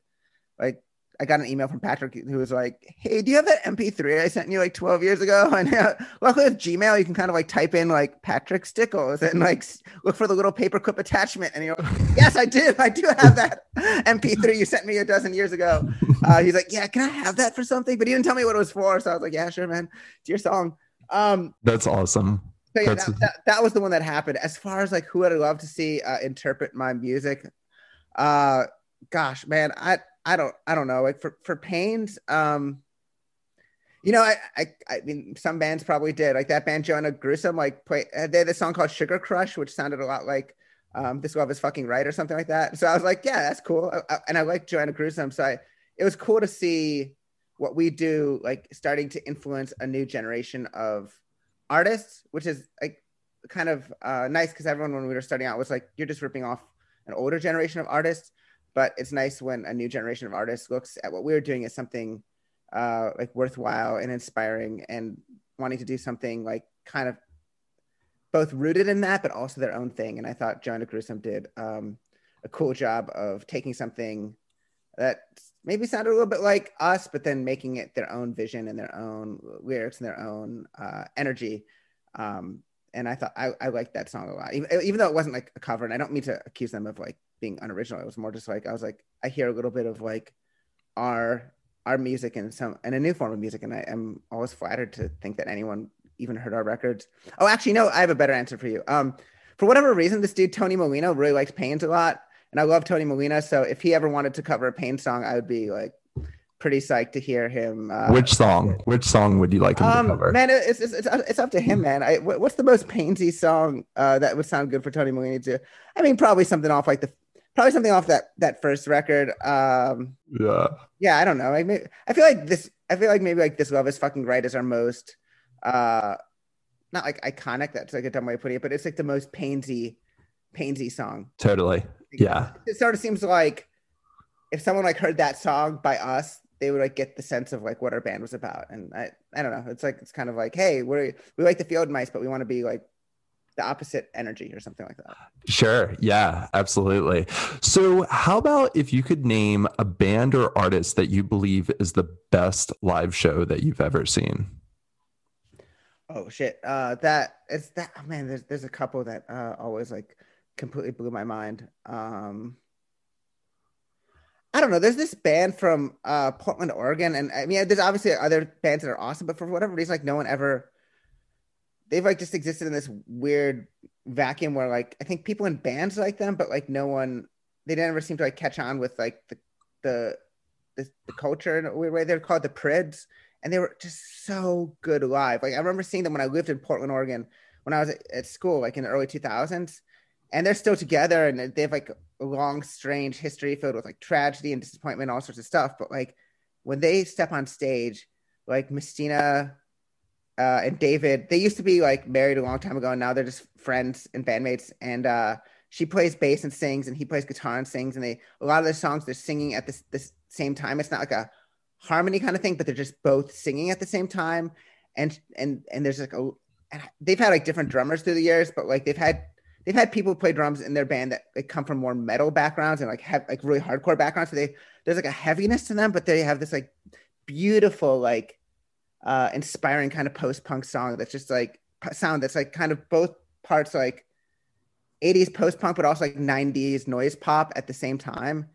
like 0.59 0.83
I 1.23 1.25
got 1.25 1.39
an 1.39 1.47
email 1.47 1.68
from 1.68 1.79
Patrick 1.79 2.14
who 2.14 2.37
was 2.37 2.51
like, 2.51 2.97
"Hey, 2.99 3.23
do 3.23 3.31
you 3.31 3.37
have 3.37 3.47
that 3.47 3.62
MP3 3.62 4.20
I 4.20 4.27
sent 4.27 4.51
you 4.51 4.59
like 4.59 4.75
12 4.75 5.05
years 5.05 5.20
ago?" 5.20 5.49
And 5.57 5.73
uh, 5.73 5.95
luckily 6.20 6.47
with 6.47 6.59
Gmail, 6.59 6.99
you 6.99 7.05
can 7.05 7.14
kind 7.14 7.31
of 7.31 7.35
like 7.35 7.47
type 7.47 7.77
in 7.77 7.89
like 7.89 8.20
Patrick 8.23 8.66
Stickles 8.66 9.23
and 9.23 9.39
like 9.39 9.64
look 10.03 10.16
for 10.16 10.27
the 10.27 10.35
little 10.35 10.51
paperclip 10.51 10.99
attachment, 10.99 11.53
and 11.55 11.64
you're 11.64 11.77
like, 11.79 12.01
"Yes, 12.16 12.35
I 12.35 12.45
do. 12.45 12.75
I 12.77 12.89
do 12.89 13.07
have 13.16 13.37
that 13.37 13.66
MP3 13.77 14.59
you 14.59 14.64
sent 14.64 14.85
me 14.85 14.97
a 14.97 15.05
dozen 15.05 15.33
years 15.33 15.53
ago." 15.53 15.89
Uh, 16.25 16.41
he's 16.41 16.55
like, 16.55 16.68
"Yeah, 16.70 16.87
can 16.87 17.03
I 17.03 17.09
have 17.09 17.35
that 17.35 17.53
for 17.53 17.64
something?" 17.64 17.99
But 17.99 18.07
he 18.07 18.14
didn't 18.14 18.25
tell 18.25 18.37
me 18.37 18.45
what 18.45 18.55
it 18.55 18.59
was 18.59 18.70
for, 18.70 19.01
so 19.01 19.11
I 19.11 19.14
was 19.14 19.23
like, 19.23 19.33
"Yeah, 19.33 19.51
sure, 19.51 19.66
man. 19.66 19.89
It's 20.20 20.29
your 20.29 20.39
song." 20.39 20.77
Um, 21.11 21.53
That's 21.64 21.89
awesome. 21.89 22.41
So 22.77 22.83
yeah, 22.83 22.95
that, 22.95 23.07
that, 23.18 23.33
that, 23.47 23.62
was 23.62 23.73
the 23.73 23.81
one 23.81 23.91
that 23.91 24.03
happened. 24.03 24.39
As 24.39 24.57
far 24.57 24.83
as 24.83 24.93
like 24.93 25.05
who 25.07 25.25
I'd 25.25 25.33
love 25.33 25.59
to 25.59 25.66
see 25.66 26.01
uh, 26.01 26.20
interpret 26.20 26.77
my 26.77 26.93
music, 26.93 27.45
uh, 28.14 28.64
gosh, 29.11 29.47
man, 29.49 29.73
I 29.77 29.99
I 30.25 30.37
don't 30.37 30.55
I 30.66 30.75
don't 30.75 30.87
know 30.87 31.03
like 31.03 31.20
for 31.20 31.37
for 31.43 31.57
Pains 31.57 32.18
um 32.29 32.83
you 34.05 34.12
know 34.12 34.23
I, 34.23 34.37
I 34.57 34.66
I 34.89 35.01
mean 35.05 35.35
some 35.37 35.59
bands 35.59 35.85
probably 35.85 36.12
did 36.12 36.35
like 36.35 36.49
that 36.49 36.66
band 36.66 36.85
Joanna 36.85 37.11
Gruesome 37.11 37.57
like 37.57 37.85
play 37.85 38.07
uh, 38.16 38.27
they 38.27 38.39
had 38.39 38.47
this 38.47 38.59
song 38.59 38.73
called 38.73 38.91
Sugar 38.91 39.18
Crush 39.18 39.57
which 39.57 39.75
sounded 39.75 40.01
a 40.01 40.07
lot 40.07 40.27
like 40.27 40.57
um 40.95 41.20
this 41.20 41.37
love 41.37 41.51
is 41.51 41.59
fucking 41.59 41.87
right 41.87 42.07
or 42.07 42.12
something 42.12 42.37
like 42.37 42.49
that. 42.49 42.79
So 42.79 42.87
I 42.87 42.95
was 42.95 43.03
like 43.03 43.23
yeah 43.25 43.49
that's 43.49 43.61
cool. 43.61 43.93
I, 43.93 44.14
I, 44.14 44.18
and 44.29 44.39
I 44.39 44.43
like 44.43 44.66
Joanna 44.66 44.93
Gruesome 44.93 45.31
so 45.31 45.45
I, 45.45 45.59
it 45.99 46.05
was 46.05 46.16
cool 46.16 46.41
to 46.41 46.47
see 46.47 47.12
what 47.59 47.77
we 47.77 47.91
do 47.91 48.41
like 48.43 48.68
starting 48.73 49.09
to 49.11 49.27
influence 49.27 49.73
a 49.81 49.87
new 49.87 50.07
generation 50.07 50.66
of 50.75 51.12
artists 51.70 52.23
which 52.31 52.47
is 52.47 52.68
like 52.81 52.99
kind 53.49 53.68
of 53.68 53.93
uh, 54.03 54.29
nice 54.31 54.51
because 54.51 54.66
everyone 54.66 54.95
when 54.95 55.09
we 55.09 55.14
were 55.14 55.20
starting 55.20 55.47
out 55.47 55.59
was 55.59 55.70
like 55.70 55.89
you're 55.97 56.07
just 56.07 56.23
ripping 56.23 56.45
off 56.45 56.61
an 57.07 57.14
older 57.14 57.39
generation 57.39 57.81
of 57.81 57.87
artists 57.89 58.31
but 58.75 58.93
it's 58.97 59.12
nice 59.12 59.43
when 59.43 59.64
a 59.64 59.75
new 59.75 59.89
generation 59.89 60.27
of 60.27 60.35
artists 60.35 60.70
looks 60.70 60.99
at 61.03 61.12
what 61.12 61.25
we're 61.25 61.41
doing 61.41 61.64
as 61.64 61.75
something 61.75 62.23
uh, 62.73 63.11
like 63.18 63.35
worthwhile 63.35 63.97
and 63.97 64.11
inspiring 64.11 64.85
and 64.89 65.20
wanting 65.59 65.79
to 65.79 65.85
do 65.85 65.99
something 65.99 66.45
like 66.45 66.64
kind 66.87 67.09
of 67.09 67.16
both 68.33 68.53
rooted 68.53 68.89
in 68.89 69.03
that, 69.03 69.23
but 69.23 69.31
also 69.31 69.61
their 69.61 69.75
own 69.75 69.91
thing. 69.91 70.18
And 70.18 70.27
I 70.27 70.33
thought 70.33 70.62
Joanna 70.62 70.87
Gruesome 70.87 71.20
did 71.20 71.49
um, 71.57 71.99
a 72.45 72.49
cool 72.49 72.73
job 72.73 73.11
of 73.14 73.47
taking 73.47 73.75
something 73.75 74.35
that 74.97 75.20
maybe 75.64 75.87
sounded 75.87 76.11
a 76.11 76.12
little 76.12 76.27
bit 76.27 76.41
like 76.41 76.73
us, 76.81 77.09
but 77.09 77.25
then 77.25 77.45
making 77.45 77.77
it 77.77 77.95
their 77.95 78.11
own 78.11 78.35
vision 78.35 78.68
and 78.68 78.79
their 78.79 78.95
own 78.95 79.39
lyrics 79.61 80.01
and 80.01 80.07
their 80.07 80.18
own 80.18 80.66
uh, 80.79 81.05
energy. 81.16 81.64
Um, 82.14 82.61
and 82.95 83.09
I 83.09 83.14
thought 83.14 83.33
I, 83.37 83.51
I 83.61 83.68
liked 83.68 83.95
that 83.95 84.11
song 84.11 84.29
a 84.29 84.35
lot, 84.35 84.55
even, 84.55 84.68
even 84.83 84.99
though 84.99 85.09
it 85.09 85.14
wasn't 85.14 85.35
like 85.35 85.51
a 85.57 85.61
cover. 85.61 85.85
And 85.85 85.95
I 85.95 85.99
don't 85.99 86.12
mean 86.12 86.23
to 86.25 86.41
accuse 86.47 86.70
them 86.70 86.87
of 86.87 86.99
like 86.99 87.16
being 87.43 87.59
unoriginal. 87.61 88.01
It 88.01 88.07
was 88.07 88.16
more 88.16 88.32
just 88.32 88.49
like 88.49 88.66
I 88.66 88.72
was 88.72 88.82
like 88.82 89.05
I 89.22 89.28
hear 89.28 89.51
a 89.51 89.53
little 89.53 89.70
bit 89.70 89.84
of 89.84 90.01
like 90.01 90.32
our 90.97 91.53
our 91.84 91.99
music 91.99 92.36
and 92.36 92.55
some 92.55 92.78
and 92.84 92.95
a 92.95 93.01
new 93.01 93.12
form 93.12 93.32
of 93.32 93.38
music, 93.38 93.62
and 93.62 93.74
I 93.74 93.84
am 93.86 94.22
always 94.30 94.55
flattered 94.55 94.95
to 94.95 95.11
think 95.20 95.36
that 95.36 95.49
anyone 95.49 95.90
even 96.18 96.36
heard 96.36 96.55
our 96.55 96.62
records. 96.62 97.09
Oh, 97.38 97.47
actually, 97.47 97.74
no, 97.74 97.88
I 97.88 98.01
have 98.01 98.11
a 98.11 98.14
better 98.14 98.32
answer 98.32 98.57
for 98.57 98.68
you. 98.68 98.82
Um, 98.88 99.14
for 99.59 99.66
whatever 99.66 99.93
reason, 99.93 100.22
this 100.22 100.32
dude 100.32 100.53
Tony 100.53 100.76
Molina 100.76 101.12
really 101.12 101.32
likes 101.32 101.51
Pains 101.51 101.82
a 101.82 101.88
lot, 101.88 102.22
and 102.53 102.61
I 102.61 102.64
love 102.64 102.84
Tony 102.84 103.05
Molina. 103.05 103.43
So 103.43 103.62
if 103.62 103.82
he 103.82 103.93
ever 103.93 104.09
wanted 104.09 104.32
to 104.34 104.43
cover 104.43 104.68
a 104.68 104.72
Pain 104.72 104.97
song, 104.97 105.24
I 105.24 105.34
would 105.34 105.49
be 105.49 105.70
like 105.70 105.93
pretty 106.61 106.78
psyched 106.78 107.11
to 107.11 107.20
hear 107.20 107.49
him. 107.49 107.90
Uh, 107.90 108.12
Which 108.12 108.32
song? 108.32 108.80
Which 108.84 109.05
song 109.05 109.40
would 109.40 109.53
you 109.53 109.59
like 109.59 109.80
him 109.80 109.86
um, 109.86 110.07
to 110.07 110.12
cover? 110.12 110.30
Man, 110.30 110.49
it's, 110.49 110.80
it's, 110.80 110.93
it's, 110.93 111.09
it's 111.28 111.38
up 111.40 111.51
to 111.51 111.61
him, 111.61 111.80
man. 111.80 112.05
I, 112.05 112.18
what's 112.18 112.55
the 112.55 112.62
most 112.62 112.86
painsy 112.86 113.32
song 113.32 113.84
uh, 113.97 114.20
that 114.20 114.36
would 114.36 114.47
sound 114.47 114.70
good 114.70 114.84
for 114.84 114.93
Tony 114.93 115.11
Molina 115.11 115.40
to? 115.40 115.61
I 115.97 116.03
mean, 116.03 116.16
probably 116.16 116.45
something 116.45 116.70
off 116.70 116.86
like 116.86 117.01
the 117.01 117.12
probably 117.55 117.72
something 117.72 117.92
off 117.92 118.07
that 118.07 118.30
that 118.38 118.62
first 118.62 118.86
record. 118.86 119.30
Um, 119.44 120.16
yeah, 120.30 120.68
yeah. 120.98 121.18
I 121.18 121.24
don't 121.24 121.38
know. 121.38 121.50
Like, 121.50 121.66
maybe, 121.66 121.84
I 122.07 122.12
feel 122.12 122.24
like 122.24 122.46
this. 122.46 122.70
I 122.90 122.96
feel 122.96 123.09
like 123.09 123.22
maybe 123.22 123.40
like 123.40 123.57
this 123.57 123.70
love 123.70 123.88
is 123.88 123.98
fucking 123.98 124.26
right 124.26 124.44
is 124.44 124.55
our 124.55 124.62
most, 124.62 125.16
uh, 125.62 126.16
not 126.92 127.05
like 127.05 127.20
iconic. 127.22 127.72
That's 127.72 127.94
like 127.94 128.05
a 128.05 128.11
dumb 128.11 128.26
way 128.26 128.34
of 128.34 128.40
putting 128.40 128.57
it, 128.57 128.62
but 128.62 128.72
it's 128.72 128.84
like 128.84 128.96
the 128.96 129.05
most 129.05 129.32
painsy, 129.32 129.96
painsy 130.55 130.92
song. 130.92 131.30
Totally. 131.38 131.84
Yeah. 132.12 132.53
It 132.66 132.76
sort 132.76 132.94
of 132.94 133.00
seems 133.00 133.22
like 133.22 133.66
if 134.53 134.61
someone 134.61 134.84
like 134.84 134.98
heard 134.98 135.16
that 135.16 135.38
song 135.38 135.80
by 135.82 135.96
us, 135.96 136.40
they 136.61 136.70
would 136.70 136.80
like 136.80 136.94
get 136.94 137.16
the 137.16 137.22
sense 137.22 137.53
of 137.53 137.62
like 137.62 137.82
what 137.82 137.92
our 137.92 138.00
band 138.00 138.22
was 138.22 138.34
about. 138.34 138.66
And 138.70 138.92
I, 138.94 139.11
I 139.34 139.42
don't 139.42 139.53
know. 139.53 139.64
It's 139.72 139.82
like 139.82 139.98
it's 140.00 140.12
kind 140.12 140.28
of 140.28 140.36
like, 140.36 140.55
hey, 140.55 140.82
we 140.82 141.14
we 141.36 141.44
like 141.44 141.59
the 141.59 141.64
field 141.64 141.88
mice, 141.88 142.11
but 142.11 142.20
we 142.20 142.28
want 142.28 142.42
to 142.42 142.46
be 142.46 142.62
like 142.62 142.82
the 143.57 143.64
opposite 143.64 144.11
energy 144.14 144.53
or 144.55 144.61
something 144.61 144.86
like 144.86 144.96
that. 144.96 145.16
Sure. 145.46 145.94
Yeah, 146.00 146.48
absolutely. 146.55 147.26
So, 147.61 148.07
how 148.11 148.38
about 148.38 148.74
if 148.74 148.92
you 148.92 149.03
could 149.03 149.26
name 149.26 149.66
a 149.78 149.84
band 149.84 150.34
or 150.34 150.57
artist 150.57 150.96
that 150.96 151.11
you 151.11 151.22
believe 151.22 151.70
is 151.80 151.92
the 151.92 152.09
best 152.30 152.72
live 152.82 153.14
show 153.14 153.44
that 153.44 153.62
you've 153.62 153.80
ever 153.80 154.07
seen? 154.07 154.46
Oh 156.09 156.28
shit. 156.28 156.59
Uh 156.64 156.96
that 156.96 157.36
it's 157.48 157.70
that 157.70 157.90
oh, 157.98 158.07
man, 158.07 158.28
there's 158.28 158.42
there's 158.44 158.64
a 158.64 158.68
couple 158.68 159.03
that 159.05 159.24
uh 159.28 159.55
always 159.59 159.90
like 159.90 160.16
completely 160.57 160.90
blew 160.90 161.11
my 161.11 161.24
mind. 161.24 161.66
Um 161.86 162.57
I 164.55 164.61
don't 164.61 164.70
know. 164.70 164.78
There's 164.78 164.96
this 164.96 165.14
band 165.14 165.59
from 165.59 165.96
uh, 166.05 166.32
Portland, 166.32 166.72
Oregon, 166.72 167.14
and 167.14 167.32
I 167.32 167.46
mean, 167.46 167.66
there's 167.66 167.80
obviously 167.80 168.12
other 168.12 168.55
bands 168.62 168.84
that 168.84 168.90
are 168.90 169.00
awesome, 169.00 169.26
but 169.26 169.38
for 169.38 169.46
whatever 169.46 169.74
reason, 169.74 169.94
like 169.94 170.05
no 170.05 170.16
one 170.16 170.26
ever. 170.26 170.70
They've 171.93 172.05
like 172.05 172.18
just 172.18 172.34
existed 172.34 172.66
in 172.66 172.72
this 172.72 172.88
weird 173.07 173.68
vacuum 174.07 174.55
where 174.55 174.70
like 174.70 174.97
I 174.99 175.05
think 175.05 175.26
people 175.26 175.45
in 175.45 175.57
bands 175.57 175.99
like 175.99 176.16
them, 176.16 176.36
but 176.36 176.49
like 176.49 176.70
no 176.70 176.86
one. 176.86 177.26
They 177.66 177.74
never 177.74 178.01
seem 178.01 178.16
to 178.16 178.24
like 178.24 178.34
catch 178.34 178.59
on 178.59 178.78
with 178.78 178.99
like 178.99 179.20
the 179.28 179.36
the 179.82 180.16
the, 180.76 180.88
the 181.07 181.12
culture 181.12 181.59
in 181.59 181.66
a 181.66 181.76
weird 181.76 181.93
way. 181.93 182.05
They're 182.05 182.18
called 182.18 182.45
the 182.45 182.49
Prids, 182.49 183.05
and 183.45 183.53
they 183.53 183.59
were 183.59 183.76
just 183.78 184.24
so 184.24 184.74
good 184.80 185.05
live. 185.05 185.43
Like 185.43 185.53
I 185.53 185.59
remember 185.59 185.82
seeing 185.82 186.03
them 186.03 186.14
when 186.14 186.22
I 186.22 186.26
lived 186.26 186.49
in 186.49 186.59
Portland, 186.59 186.90
Oregon, 186.90 187.26
when 187.64 187.74
I 187.74 187.80
was 187.80 187.90
at, 187.90 188.03
at 188.11 188.26
school, 188.26 188.62
like 188.62 188.78
in 188.78 188.84
the 188.84 188.88
early 188.90 189.07
2000s, 189.07 189.80
and 190.32 190.47
they're 190.47 190.55
still 190.55 190.76
together, 190.76 191.28
and 191.28 191.55
they 191.55 191.61
have 191.61 191.72
like 191.72 191.90
a 191.90 192.24
long, 192.24 192.62
strange 192.62 193.18
history 193.18 193.55
filled 193.55 193.74
with 193.74 193.84
like 193.84 194.01
tragedy 194.01 194.55
and 194.55 194.62
disappointment, 194.62 195.11
all 195.11 195.20
sorts 195.20 195.38
of 195.38 195.45
stuff. 195.45 195.72
But 195.78 195.90
like 195.90 196.16
when 196.62 196.80
they 196.80 197.05
step 197.05 197.32
on 197.32 197.47
stage, 197.47 198.09
like 198.47 198.70
Mistina 198.70 199.57
uh, 200.39 200.61
and 200.64 200.78
David, 200.78 201.28
they 201.28 201.37
used 201.37 201.57
to 201.59 201.62
be 201.62 201.80
like 201.80 202.09
married 202.09 202.39
a 202.39 202.43
long 202.43 202.59
time 202.59 202.76
ago, 202.76 202.91
and 202.91 203.01
now 203.01 203.12
they're 203.12 203.24
just 203.24 203.47
friends 203.59 204.09
and 204.14 204.24
bandmates. 204.24 204.72
And 204.80 205.07
uh, 205.07 205.37
she 205.68 205.85
plays 205.85 206.14
bass 206.14 206.45
and 206.45 206.53
sings, 206.53 206.89
and 206.89 206.97
he 206.97 207.05
plays 207.05 207.24
guitar 207.24 207.59
and 207.59 207.68
sings. 207.68 207.97
And 207.97 208.05
they 208.05 208.20
a 208.41 208.47
lot 208.47 208.59
of 208.59 208.64
their 208.64 208.74
songs 208.74 209.05
they're 209.05 209.14
singing 209.14 209.55
at 209.55 209.66
this 209.66 209.85
this 209.91 210.12
same 210.28 210.55
time. 210.55 210.80
It's 210.80 210.91
not 210.91 211.01
like 211.01 211.12
a 211.12 211.30
harmony 211.78 212.18
kind 212.18 212.35
of 212.35 212.43
thing, 212.43 212.55
but 212.55 212.66
they're 212.66 212.74
just 212.74 213.03
both 213.03 213.33
singing 213.33 213.70
at 213.70 213.80
the 213.80 213.87
same 213.87 214.09
time. 214.09 214.53
And 214.97 215.18
and 215.37 215.64
and 215.70 215.85
there's 215.85 216.01
like 216.01 216.14
a 216.14 216.30
they've 217.01 217.18
had 217.18 217.30
like 217.30 217.45
different 217.45 217.68
drummers 217.68 218.03
through 218.03 218.14
the 218.14 218.22
years, 218.22 218.51
but 218.55 218.66
like 218.66 218.87
they've 218.87 218.97
had 218.97 219.24
they've 219.64 219.74
had 219.74 219.93
people 219.93 220.14
play 220.14 220.33
drums 220.33 220.61
in 220.61 220.74
their 220.74 220.85
band 220.85 221.12
that 221.12 221.22
they 221.35 221.43
come 221.43 221.64
from 221.64 221.78
more 221.78 221.95
metal 221.95 222.30
backgrounds 222.30 222.80
and 222.80 222.91
like 222.91 223.01
have 223.03 223.24
like 223.28 223.45
really 223.45 223.61
hardcore 223.61 223.99
backgrounds. 223.99 224.30
So 224.30 224.37
they 224.37 224.55
there's 224.85 224.97
like 224.97 225.05
a 225.05 225.11
heaviness 225.11 225.66
to 225.68 225.74
them, 225.74 225.93
but 225.93 226.07
they 226.07 226.20
have 226.20 226.41
this 226.41 226.53
like 226.53 226.72
beautiful 227.26 228.01
like 228.01 228.39
uh 229.05 229.30
inspiring 229.34 229.90
kind 229.90 230.07
of 230.07 230.14
post 230.14 230.44
punk 230.44 230.64
song 230.64 230.96
that's 230.96 231.11
just 231.11 231.28
like 231.28 231.59
sound 231.92 232.22
that's 232.22 232.36
like 232.36 232.53
kind 232.53 232.70
of 232.70 232.88
both 232.88 233.14
parts 233.42 233.74
like 233.74 234.05
80s 235.03 235.34
post 235.34 235.59
punk, 235.59 235.76
but 235.76 235.84
also 235.84 236.05
like 236.05 236.16
90s 236.16 236.86
noise 236.86 237.16
pop 237.16 237.53
at 237.57 237.66
the 237.66 237.74
same 237.74 237.98
time. 237.98 238.48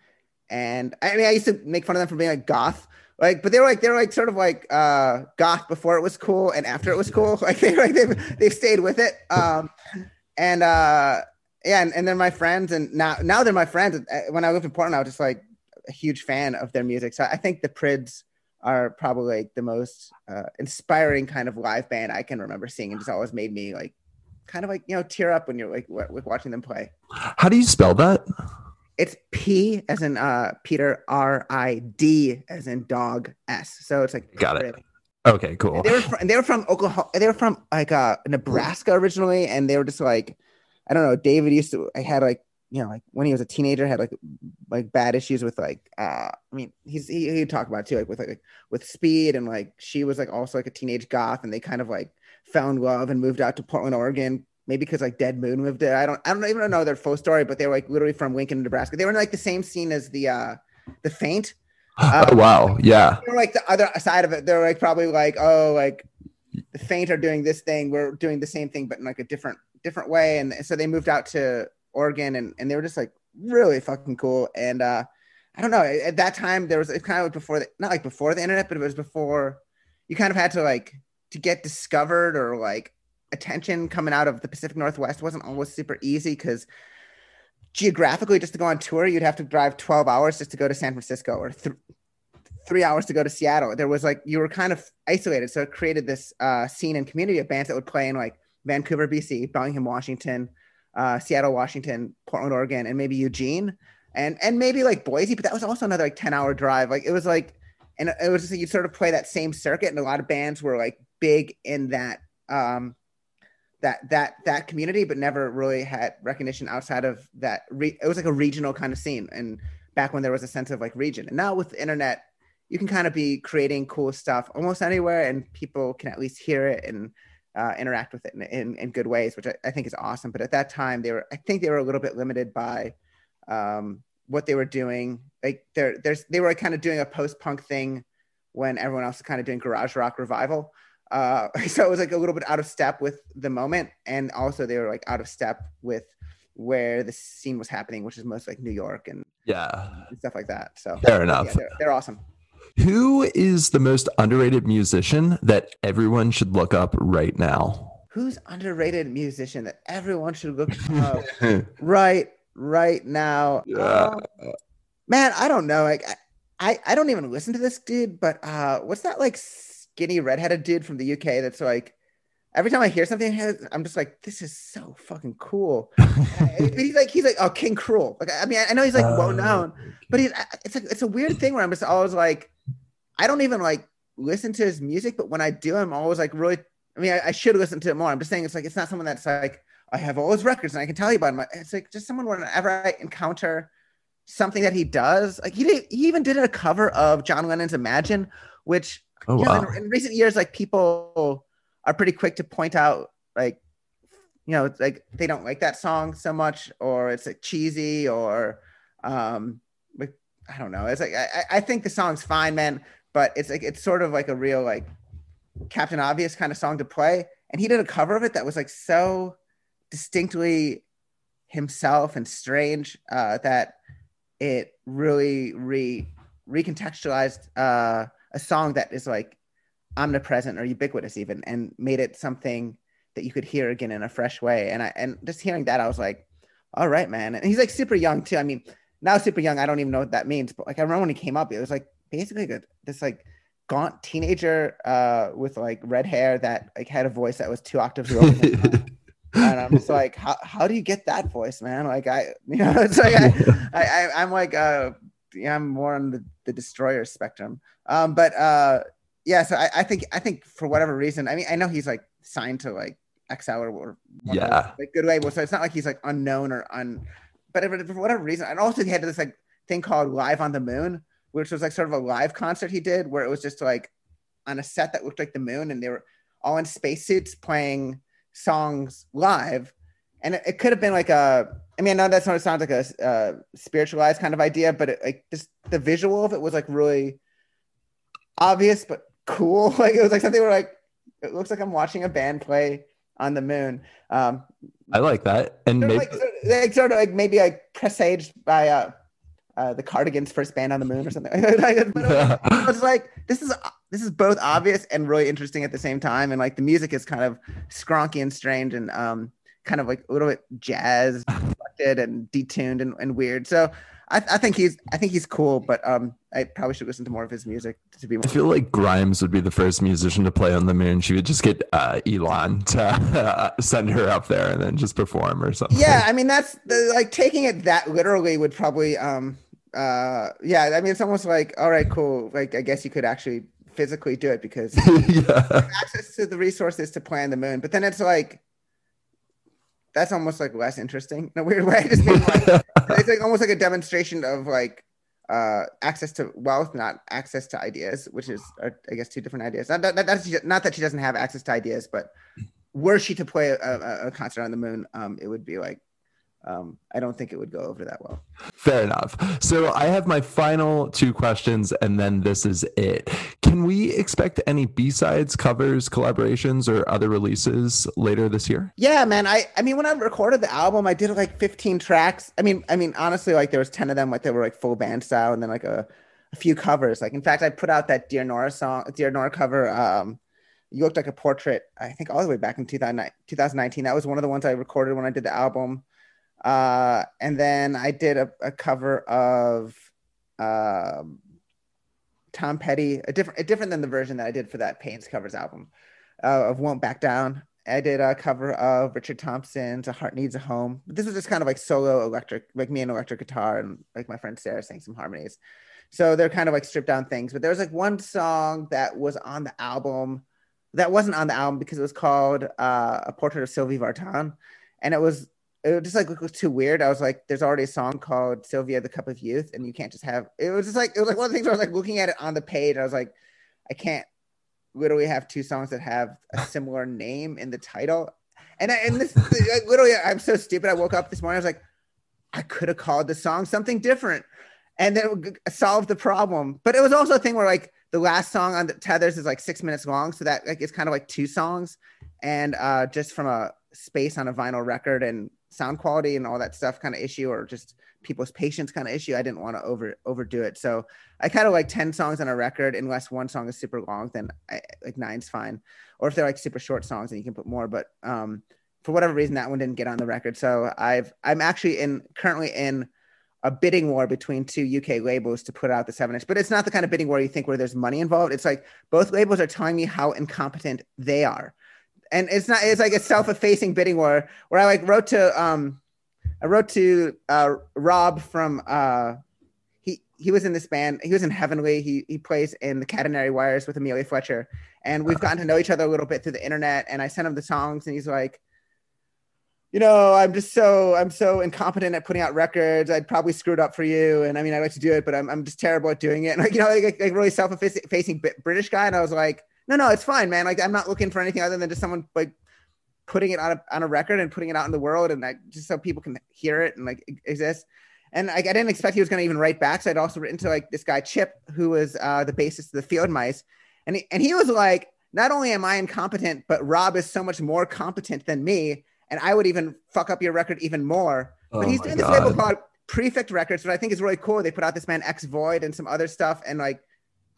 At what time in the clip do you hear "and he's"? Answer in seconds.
237.34-237.58, 487.88-488.08